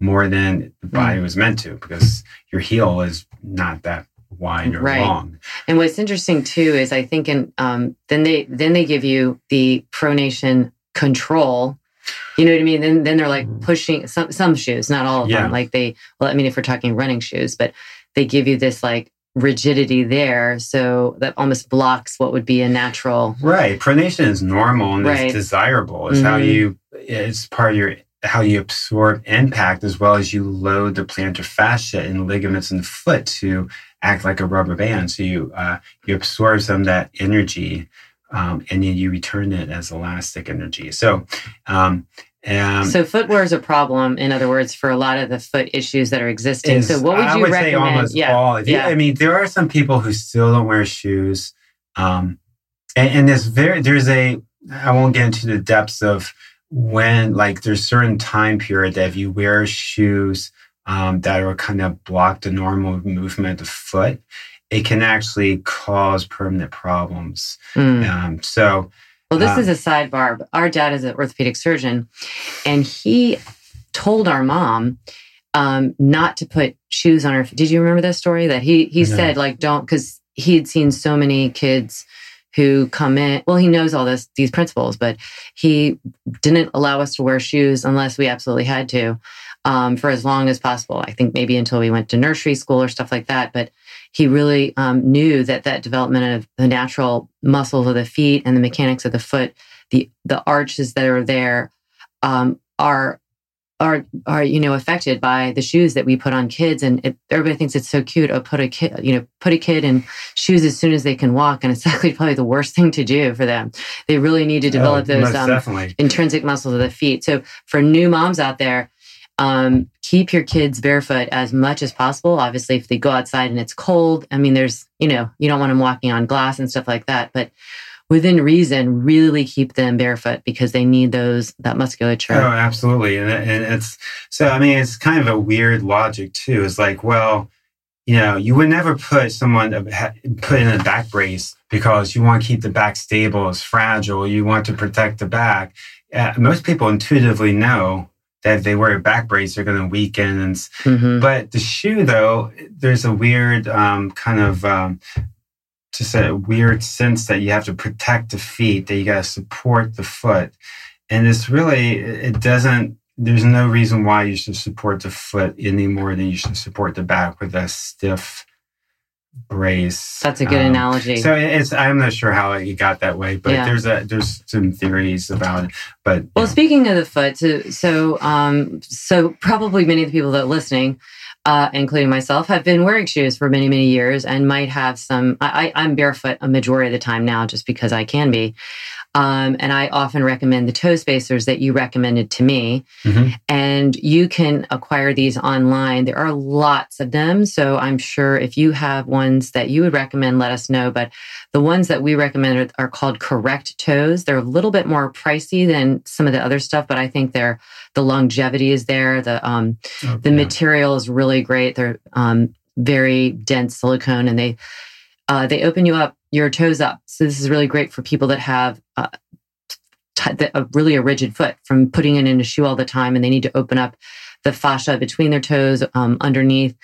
more 0.00 0.26
than 0.28 0.72
the 0.80 0.88
body 0.88 1.20
was 1.20 1.36
meant 1.36 1.60
to 1.60 1.74
because 1.74 2.24
your 2.52 2.60
heel 2.60 3.00
is 3.00 3.26
not 3.44 3.82
that 3.84 4.06
wide 4.38 4.74
or 4.74 4.80
Right. 4.80 4.98
long. 4.98 5.38
And 5.68 5.78
what's 5.78 6.00
interesting 6.00 6.42
too 6.42 6.74
is 6.74 6.90
I 6.92 7.04
think 7.04 7.28
in 7.28 7.52
um, 7.58 7.94
then 8.08 8.24
they 8.24 8.44
then 8.44 8.72
they 8.72 8.84
give 8.84 9.04
you 9.04 9.40
the 9.50 9.84
pronation 9.92 10.72
control. 10.94 11.78
You 12.36 12.46
know 12.46 12.52
what 12.52 12.60
I 12.60 12.64
mean? 12.64 12.80
Then 12.80 13.04
then 13.04 13.18
they're 13.18 13.28
like 13.28 13.46
pushing 13.60 14.08
some 14.08 14.32
some 14.32 14.56
shoes, 14.56 14.90
not 14.90 15.06
all 15.06 15.24
of 15.24 15.30
Yeah. 15.30 15.42
them. 15.42 15.52
Like 15.52 15.70
they 15.70 15.94
well, 16.18 16.28
I 16.28 16.34
mean, 16.34 16.46
if 16.46 16.56
we're 16.56 16.64
talking 16.64 16.96
running 16.96 17.20
shoes, 17.20 17.54
but 17.54 17.72
they 18.16 18.24
give 18.24 18.48
you 18.48 18.56
this 18.56 18.82
like 18.82 19.12
rigidity 19.34 20.02
there, 20.04 20.58
so 20.58 21.16
that 21.18 21.34
almost 21.36 21.68
blocks 21.68 22.18
what 22.18 22.32
would 22.32 22.44
be 22.44 22.62
a 22.62 22.68
natural. 22.68 23.36
Right. 23.42 23.78
Pronation 23.78 24.26
is 24.26 24.42
normal 24.42 24.94
and 24.96 25.06
Right. 25.06 25.26
it's 25.26 25.32
desirable. 25.34 26.08
It's 26.10 26.20
how 26.22 26.38
Mhm. 26.38 26.46
you 26.46 26.76
it's 26.92 27.46
part 27.46 27.72
of 27.72 27.76
your 27.78 27.96
how 28.22 28.42
you 28.42 28.60
absorb 28.60 29.22
impact 29.24 29.82
as 29.82 29.98
well 29.98 30.14
as 30.14 30.34
you 30.34 30.44
load 30.44 30.94
the 30.94 31.04
plantar 31.04 31.42
fascia 31.44 32.02
and 32.02 32.26
ligaments 32.26 32.70
in 32.70 32.76
the 32.78 32.82
foot 32.82 33.24
to 33.24 33.66
act 34.02 34.26
like 34.26 34.40
a 34.40 34.44
rubber 34.46 34.74
band. 34.74 35.10
So 35.10 35.22
you 35.22 35.50
uh, 35.56 35.78
you 36.06 36.14
absorb 36.16 36.60
some 36.60 36.82
of 36.82 36.86
that 36.86 37.10
energy 37.18 37.88
um, 38.32 38.64
and 38.70 38.82
then 38.84 38.94
you 38.96 39.10
return 39.10 39.52
it 39.52 39.70
as 39.70 39.90
elastic 39.90 40.50
energy. 40.50 40.92
So 40.92 41.26
um, 41.66 42.06
um, 42.46 42.84
so 42.86 43.04
footwear 43.04 43.42
is 43.42 43.52
a 43.52 43.58
problem. 43.58 44.16
In 44.16 44.32
other 44.32 44.48
words, 44.48 44.74
for 44.74 44.88
a 44.88 44.96
lot 44.96 45.18
of 45.18 45.28
the 45.28 45.38
foot 45.38 45.68
issues 45.74 46.10
that 46.10 46.22
are 46.22 46.28
existing. 46.28 46.78
is- 46.78 46.88
so 46.88 47.00
what 47.00 47.18
would 47.18 47.26
I 47.26 47.36
you 47.36 47.42
would 47.42 47.50
recommend? 47.50 47.72
Say 47.72 47.74
almost 47.74 48.14
yeah, 48.14 48.34
all. 48.36 48.56
If 48.56 48.68
you- 48.68 48.78
I 48.78 48.94
mean, 48.94 49.14
there 49.14 49.34
are 49.34 49.46
some 49.46 49.68
people 49.68 50.00
who 50.00 50.12
still 50.12 50.52
don't 50.52 50.66
wear 50.66 50.84
shoes, 50.86 51.52
um, 51.96 52.38
and, 52.96 53.10
and 53.10 53.28
there's 53.28 53.46
very 53.46 53.82
there's 53.82 54.08
a 54.08 54.40
I 54.72 54.92
won't 54.92 55.14
get 55.14 55.26
into 55.26 55.46
the 55.46 55.58
depths 55.58 56.02
of 56.02 56.32
when 56.70 57.34
like 57.34 57.62
there's 57.62 57.86
certain 57.86 58.16
time 58.16 58.58
period 58.58 58.94
that 58.94 59.08
if 59.08 59.16
you 59.16 59.30
wear 59.30 59.66
shoes 59.66 60.52
um, 60.86 61.20
that 61.22 61.42
are 61.42 61.54
kind 61.54 61.82
of 61.82 62.02
block 62.04 62.40
the 62.40 62.50
normal 62.50 63.00
movement 63.06 63.52
of 63.52 63.58
the 63.58 63.64
foot, 63.64 64.22
it 64.70 64.84
can 64.84 65.02
actually 65.02 65.58
cause 65.58 66.24
permanent 66.24 66.70
problems. 66.70 67.58
Mm. 67.74 68.08
Um, 68.08 68.42
so 68.42 68.90
Well, 69.30 69.38
this 69.38 69.58
is 69.58 69.68
a 69.68 69.90
sidebar. 69.90 70.40
Our 70.52 70.68
dad 70.68 70.92
is 70.92 71.04
an 71.04 71.14
orthopedic 71.14 71.54
surgeon, 71.54 72.08
and 72.66 72.84
he 72.84 73.38
told 73.92 74.26
our 74.26 74.42
mom 74.42 74.98
um, 75.54 75.94
not 76.00 76.36
to 76.38 76.46
put 76.46 76.76
shoes 76.88 77.24
on 77.24 77.34
her. 77.34 77.44
Did 77.44 77.70
you 77.70 77.80
remember 77.80 78.02
that 78.02 78.16
story? 78.16 78.48
That 78.48 78.62
he 78.62 78.86
he 78.86 79.04
said 79.04 79.36
like 79.36 79.58
don't 79.58 79.82
because 79.82 80.20
he 80.34 80.56
had 80.56 80.66
seen 80.66 80.90
so 80.90 81.16
many 81.16 81.50
kids 81.50 82.06
who 82.56 82.88
come 82.88 83.18
in. 83.18 83.44
Well, 83.46 83.56
he 83.56 83.68
knows 83.68 83.94
all 83.94 84.04
this 84.04 84.28
these 84.34 84.50
principles, 84.50 84.96
but 84.96 85.16
he 85.54 86.00
didn't 86.42 86.70
allow 86.74 87.00
us 87.00 87.14
to 87.14 87.22
wear 87.22 87.38
shoes 87.38 87.84
unless 87.84 88.18
we 88.18 88.26
absolutely 88.26 88.64
had 88.64 88.88
to 88.90 89.20
um, 89.64 89.96
for 89.96 90.10
as 90.10 90.24
long 90.24 90.48
as 90.48 90.58
possible. 90.58 91.04
I 91.06 91.12
think 91.12 91.34
maybe 91.34 91.56
until 91.56 91.80
we 91.80 91.90
went 91.90 92.08
to 92.10 92.16
nursery 92.16 92.54
school 92.54 92.82
or 92.82 92.88
stuff 92.88 93.12
like 93.12 93.26
that. 93.26 93.52
But 93.52 93.70
he 94.12 94.26
really 94.26 94.74
um, 94.76 95.10
knew 95.10 95.44
that 95.44 95.64
that 95.64 95.82
development 95.82 96.36
of 96.36 96.48
the 96.58 96.68
natural 96.68 97.30
muscles 97.42 97.86
of 97.86 97.94
the 97.94 98.04
feet 98.04 98.42
and 98.44 98.56
the 98.56 98.60
mechanics 98.60 99.04
of 99.04 99.12
the 99.12 99.18
foot, 99.18 99.54
the 99.90 100.10
the 100.24 100.42
arches 100.46 100.94
that 100.94 101.06
are 101.06 101.24
there, 101.24 101.70
um, 102.22 102.58
are 102.78 103.20
are 103.78 104.04
are 104.26 104.42
you 104.42 104.58
know 104.58 104.74
affected 104.74 105.20
by 105.20 105.52
the 105.52 105.62
shoes 105.62 105.94
that 105.94 106.04
we 106.04 106.16
put 106.16 106.32
on 106.32 106.48
kids. 106.48 106.82
And 106.82 107.04
it, 107.04 107.16
everybody 107.30 107.56
thinks 107.56 107.76
it's 107.76 107.88
so 107.88 108.02
cute. 108.02 108.30
Oh, 108.30 108.40
put 108.40 108.60
a 108.60 108.68
kid, 108.68 109.00
you 109.02 109.14
know, 109.14 109.26
put 109.40 109.52
a 109.52 109.58
kid 109.58 109.84
in 109.84 110.04
shoes 110.34 110.64
as 110.64 110.76
soon 110.76 110.92
as 110.92 111.04
they 111.04 111.14
can 111.14 111.32
walk, 111.32 111.62
and 111.62 111.72
it's 111.72 111.86
actually 111.86 112.12
probably 112.12 112.34
the 112.34 112.44
worst 112.44 112.74
thing 112.74 112.90
to 112.92 113.04
do 113.04 113.34
for 113.34 113.46
them. 113.46 113.70
They 114.08 114.18
really 114.18 114.44
need 114.44 114.62
to 114.62 114.70
develop 114.70 115.08
oh, 115.08 115.20
those 115.20 115.34
um, 115.34 115.92
intrinsic 115.98 116.42
muscles 116.42 116.74
of 116.74 116.80
the 116.80 116.90
feet. 116.90 117.22
So 117.22 117.42
for 117.66 117.80
new 117.80 118.08
moms 118.08 118.40
out 118.40 118.58
there, 118.58 118.90
um, 119.40 119.88
keep 120.02 120.34
your 120.34 120.42
kids 120.42 120.80
barefoot 120.80 121.28
as 121.32 121.52
much 121.52 121.82
as 121.82 121.92
possible. 121.92 122.38
Obviously, 122.38 122.76
if 122.76 122.88
they 122.88 122.98
go 122.98 123.10
outside 123.10 123.50
and 123.50 123.58
it's 123.58 123.72
cold, 123.72 124.26
I 124.30 124.36
mean, 124.36 124.52
there's, 124.52 124.86
you 124.98 125.08
know, 125.08 125.30
you 125.38 125.48
don't 125.48 125.58
want 125.58 125.70
them 125.70 125.78
walking 125.78 126.12
on 126.12 126.26
glass 126.26 126.58
and 126.58 126.70
stuff 126.70 126.86
like 126.86 127.06
that. 127.06 127.32
But 127.32 127.50
within 128.10 128.42
reason, 128.42 129.02
really 129.02 129.46
keep 129.46 129.72
them 129.72 129.96
barefoot 129.96 130.42
because 130.44 130.72
they 130.72 130.84
need 130.84 131.12
those, 131.12 131.54
that 131.58 131.78
musculature. 131.78 132.34
Oh, 132.34 132.52
absolutely. 132.52 133.16
And, 133.16 133.30
and 133.30 133.64
it's 133.64 133.96
so, 134.28 134.48
I 134.48 134.58
mean, 134.58 134.76
it's 134.76 134.98
kind 134.98 135.20
of 135.20 135.26
a 135.26 135.40
weird 135.40 135.82
logic 135.82 136.34
too. 136.34 136.62
It's 136.62 136.78
like, 136.78 137.02
well, 137.02 137.50
you 138.04 138.16
know, 138.16 138.36
you 138.36 138.54
would 138.56 138.68
never 138.68 138.98
put 138.98 139.32
someone, 139.32 139.70
put 140.42 140.60
in 140.60 140.68
a 140.68 140.84
back 140.84 141.08
brace 141.08 141.56
because 141.70 142.14
you 142.14 142.22
want 142.22 142.42
to 142.42 142.48
keep 142.48 142.60
the 142.60 142.68
back 142.68 142.96
stable, 142.96 143.48
it's 143.48 143.62
fragile, 143.62 144.26
you 144.26 144.44
want 144.44 144.66
to 144.66 144.74
protect 144.74 145.18
the 145.18 145.26
back. 145.26 145.74
Uh, 146.12 146.34
most 146.36 146.64
people 146.64 146.88
intuitively 146.88 147.52
know 147.52 148.09
that 148.42 148.58
if 148.58 148.64
they 148.64 148.74
wear 148.74 148.96
a 148.96 149.00
back 149.00 149.28
brace, 149.28 149.54
they're 149.54 149.64
going 149.64 149.78
to 149.80 149.86
weaken. 149.86 150.40
And, 150.40 150.54
Mhm. 150.84 151.20
but 151.20 151.50
the 151.50 151.58
shoe, 151.58 152.04
though, 152.04 152.52
there's 152.70 153.04
a 153.04 153.12
weird 153.12 153.68
um, 153.68 154.10
kind 154.12 154.40
of 154.40 154.64
um, 154.64 155.00
just 155.92 156.14
a 156.14 156.34
weird 156.34 156.82
sense 156.82 157.26
that 157.26 157.40
you 157.40 157.50
have 157.50 157.64
to 157.64 157.74
protect 157.74 158.30
the 158.30 158.38
feet, 158.38 158.86
that 158.86 158.94
you 158.96 159.04
got 159.04 159.24
to 159.24 159.30
support 159.30 159.96
the 159.96 160.02
foot. 160.02 160.54
And 161.10 161.26
it's 161.26 161.48
really, 161.48 161.98
it 161.98 162.40
doesn't, 162.40 162.96
there's 163.18 163.44
no 163.44 163.68
reason 163.68 164.04
why 164.04 164.22
you 164.24 164.36
should 164.36 164.56
support 164.56 165.02
the 165.02 165.10
foot 165.10 165.54
any 165.58 165.86
more 165.86 166.14
than 166.14 166.26
you 166.26 166.36
should 166.36 166.56
support 166.56 166.94
the 166.94 167.02
back 167.02 167.40
with 167.40 167.54
a 167.54 167.68
stiff 167.68 168.46
brace. 169.48 170.20
That's 170.20 170.40
a 170.40 170.44
good 170.44 170.60
Um, 170.60 170.66
analogy. 170.66 171.16
So 171.16 171.34
it's, 171.34 171.72
I'm 171.72 171.98
not 171.98 172.12
sure 172.12 172.32
how 172.32 172.52
it 172.52 172.72
got 172.74 173.00
that 173.00 173.18
way, 173.18 173.36
but 173.36 173.52
Yeah. 173.52 173.64
there's 173.64 173.86
a, 173.86 174.02
there's 174.04 174.42
some 174.46 174.72
theories 174.72 175.30
about 175.30 175.64
it. 175.64 175.70
But 176.04 176.24
Well, 176.34 176.46
speaking 176.46 176.86
of 176.88 176.96
the 176.96 177.04
foot, 177.04 177.36
so 177.38 177.60
so, 177.62 178.20
um, 178.20 178.80
so 178.82 179.36
probably 179.40 179.84
many 179.84 180.02
of 180.02 180.10
the 180.10 180.18
people 180.18 180.32
that 180.32 180.42
are 180.42 180.46
listening, 180.46 181.00
uh, 181.44 181.70
including 181.72 182.10
myself, 182.10 182.48
have 182.48 182.64
been 182.64 182.84
wearing 182.84 183.06
shoes 183.06 183.36
for 183.36 183.48
many 183.48 183.68
many 183.68 183.86
years 183.86 184.24
and 184.24 184.46
might 184.46 184.68
have 184.68 184.98
some. 184.98 185.36
I, 185.40 185.72
I, 185.74 185.82
I'm 185.84 185.94
barefoot 185.94 186.38
a 186.40 186.48
majority 186.48 186.88
of 186.88 186.92
the 186.92 186.98
time 186.98 187.24
now, 187.24 187.46
just 187.46 187.66
because 187.66 187.92
I 187.92 188.04
can 188.04 188.30
be. 188.30 188.54
Um, 189.14 189.56
and 189.58 189.72
I 189.72 189.88
often 189.88 190.22
recommend 190.22 190.68
the 190.68 190.72
toe 190.72 190.94
spacers 190.94 191.46
that 191.46 191.58
you 191.58 191.72
recommended 191.72 192.30
to 192.32 192.44
me. 192.44 192.84
Mhm. 193.04 193.34
And 193.48 193.96
you 193.96 194.28
can 194.28 194.68
acquire 194.70 195.12
these 195.12 195.36
online. 195.36 196.04
There 196.04 196.18
are 196.18 196.32
lots 196.32 197.00
of 197.00 197.10
them. 197.10 197.44
So 197.44 197.76
I'm 197.76 197.98
sure 197.98 198.36
if 198.36 198.56
you 198.56 198.70
have 198.70 199.08
ones 199.08 199.50
that 199.50 199.68
you 199.68 199.82
would 199.82 199.94
recommend, 199.94 200.38
let 200.38 200.52
us 200.52 200.70
know. 200.70 200.92
But 200.92 201.10
the 201.52 201.60
ones 201.60 201.88
that 201.88 202.02
we 202.02 202.14
recommend 202.14 202.58
are, 202.58 202.84
are 202.84 202.88
called 202.88 203.18
correct 203.18 203.76
toes. 203.78 204.24
They're 204.24 204.38
a 204.38 204.42
little 204.42 204.70
bit 204.70 204.86
more 204.86 205.12
pricey 205.12 205.66
than 205.66 206.02
some 206.06 206.28
of 206.28 206.32
the 206.32 206.44
other 206.44 206.60
stuff, 206.60 206.86
but 206.86 206.98
I 206.98 207.08
think 207.08 207.32
they're 207.32 207.58
the 207.94 208.02
longevity 208.02 208.70
is 208.70 208.84
there. 208.84 209.20
The 209.20 209.46
um, 209.48 209.78
the 210.00 210.30
yeah. 210.30 210.36
material 210.36 210.94
is 210.94 211.08
really 211.08 211.42
great. 211.42 211.74
They're 211.74 211.98
um, 212.12 212.54
very 212.76 213.30
dense 213.30 213.76
silicone, 213.76 214.28
and 214.28 214.38
they 214.38 214.56
uh, 215.30 215.46
they 215.46 215.62
open 215.62 215.86
you 215.86 215.94
up 215.94 216.16
your 216.32 216.50
toes 216.50 216.80
up. 216.80 217.00
So 217.06 217.24
this 217.24 217.40
is 217.40 217.48
really 217.48 217.68
great 217.68 217.92
for 217.92 218.02
people 218.02 218.26
that 218.28 218.40
have 218.40 218.82
uh, 218.96 219.06
a 220.54 220.66
really 220.74 220.96
a 220.96 221.02
rigid 221.02 221.36
foot 221.36 221.54
from 221.62 221.90
putting 221.90 222.16
it 222.16 222.26
in 222.26 222.40
a 222.40 222.44
shoe 222.44 222.66
all 222.66 222.74
the 222.74 222.84
time, 222.84 223.14
and 223.14 223.24
they 223.24 223.30
need 223.30 223.44
to 223.44 223.56
open 223.56 223.78
up 223.78 223.96
the 224.42 224.52
fascia 224.52 224.98
between 224.98 225.30
their 225.30 225.40
toes 225.40 225.84
um, 225.94 226.16
underneath 226.20 226.76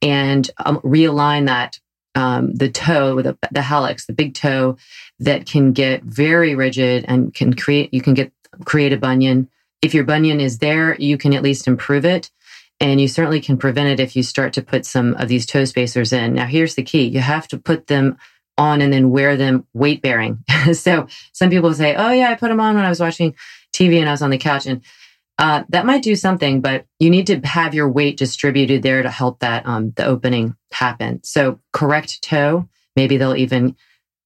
and 0.00 0.50
um, 0.64 0.78
realign 0.78 1.46
that 1.46 1.78
um, 2.14 2.54
the 2.54 2.70
toe, 2.70 3.20
the, 3.20 3.36
the 3.52 3.60
hallux, 3.60 4.06
the 4.06 4.14
big 4.14 4.32
toe 4.32 4.78
that 5.18 5.44
can 5.44 5.72
get 5.72 6.02
very 6.02 6.54
rigid 6.54 7.04
and 7.06 7.34
can 7.34 7.52
create. 7.52 7.92
You 7.92 8.00
can 8.00 8.14
get 8.14 8.32
create 8.64 8.94
a 8.94 8.96
bunion. 8.96 9.48
If 9.82 9.92
your 9.92 10.04
bunion 10.04 10.40
is 10.40 10.58
there, 10.58 10.96
you 10.96 11.18
can 11.18 11.34
at 11.34 11.42
least 11.42 11.68
improve 11.68 12.06
it. 12.06 12.30
And 12.80 13.00
you 13.00 13.08
certainly 13.08 13.40
can 13.40 13.58
prevent 13.58 13.88
it 13.88 14.02
if 14.02 14.16
you 14.16 14.22
start 14.22 14.54
to 14.54 14.62
put 14.62 14.86
some 14.86 15.14
of 15.14 15.28
these 15.28 15.44
toe 15.44 15.66
spacers 15.66 16.12
in. 16.12 16.34
Now, 16.34 16.46
here's 16.46 16.74
the 16.74 16.82
key 16.82 17.04
you 17.04 17.20
have 17.20 17.46
to 17.48 17.58
put 17.58 17.88
them 17.88 18.16
on 18.56 18.80
and 18.80 18.92
then 18.92 19.10
wear 19.10 19.36
them 19.36 19.66
weight 19.74 20.02
bearing. 20.02 20.44
so 20.72 21.06
some 21.32 21.50
people 21.50 21.72
say, 21.74 21.94
oh, 21.94 22.10
yeah, 22.10 22.30
I 22.30 22.34
put 22.34 22.48
them 22.48 22.60
on 22.60 22.76
when 22.76 22.84
I 22.84 22.88
was 22.88 23.00
watching 23.00 23.34
TV 23.74 23.98
and 23.98 24.08
I 24.08 24.12
was 24.12 24.22
on 24.22 24.30
the 24.30 24.38
couch. 24.38 24.66
And 24.66 24.82
uh, 25.38 25.64
that 25.70 25.86
might 25.86 26.02
do 26.02 26.14
something, 26.14 26.60
but 26.60 26.84
you 26.98 27.08
need 27.08 27.26
to 27.28 27.40
have 27.40 27.74
your 27.74 27.90
weight 27.90 28.18
distributed 28.18 28.82
there 28.82 29.02
to 29.02 29.10
help 29.10 29.40
that 29.40 29.66
um, 29.66 29.92
the 29.96 30.04
opening 30.04 30.54
happen. 30.70 31.22
So 31.24 31.60
correct 31.72 32.22
toe. 32.22 32.68
Maybe 32.94 33.16
they'll 33.16 33.36
even 33.36 33.76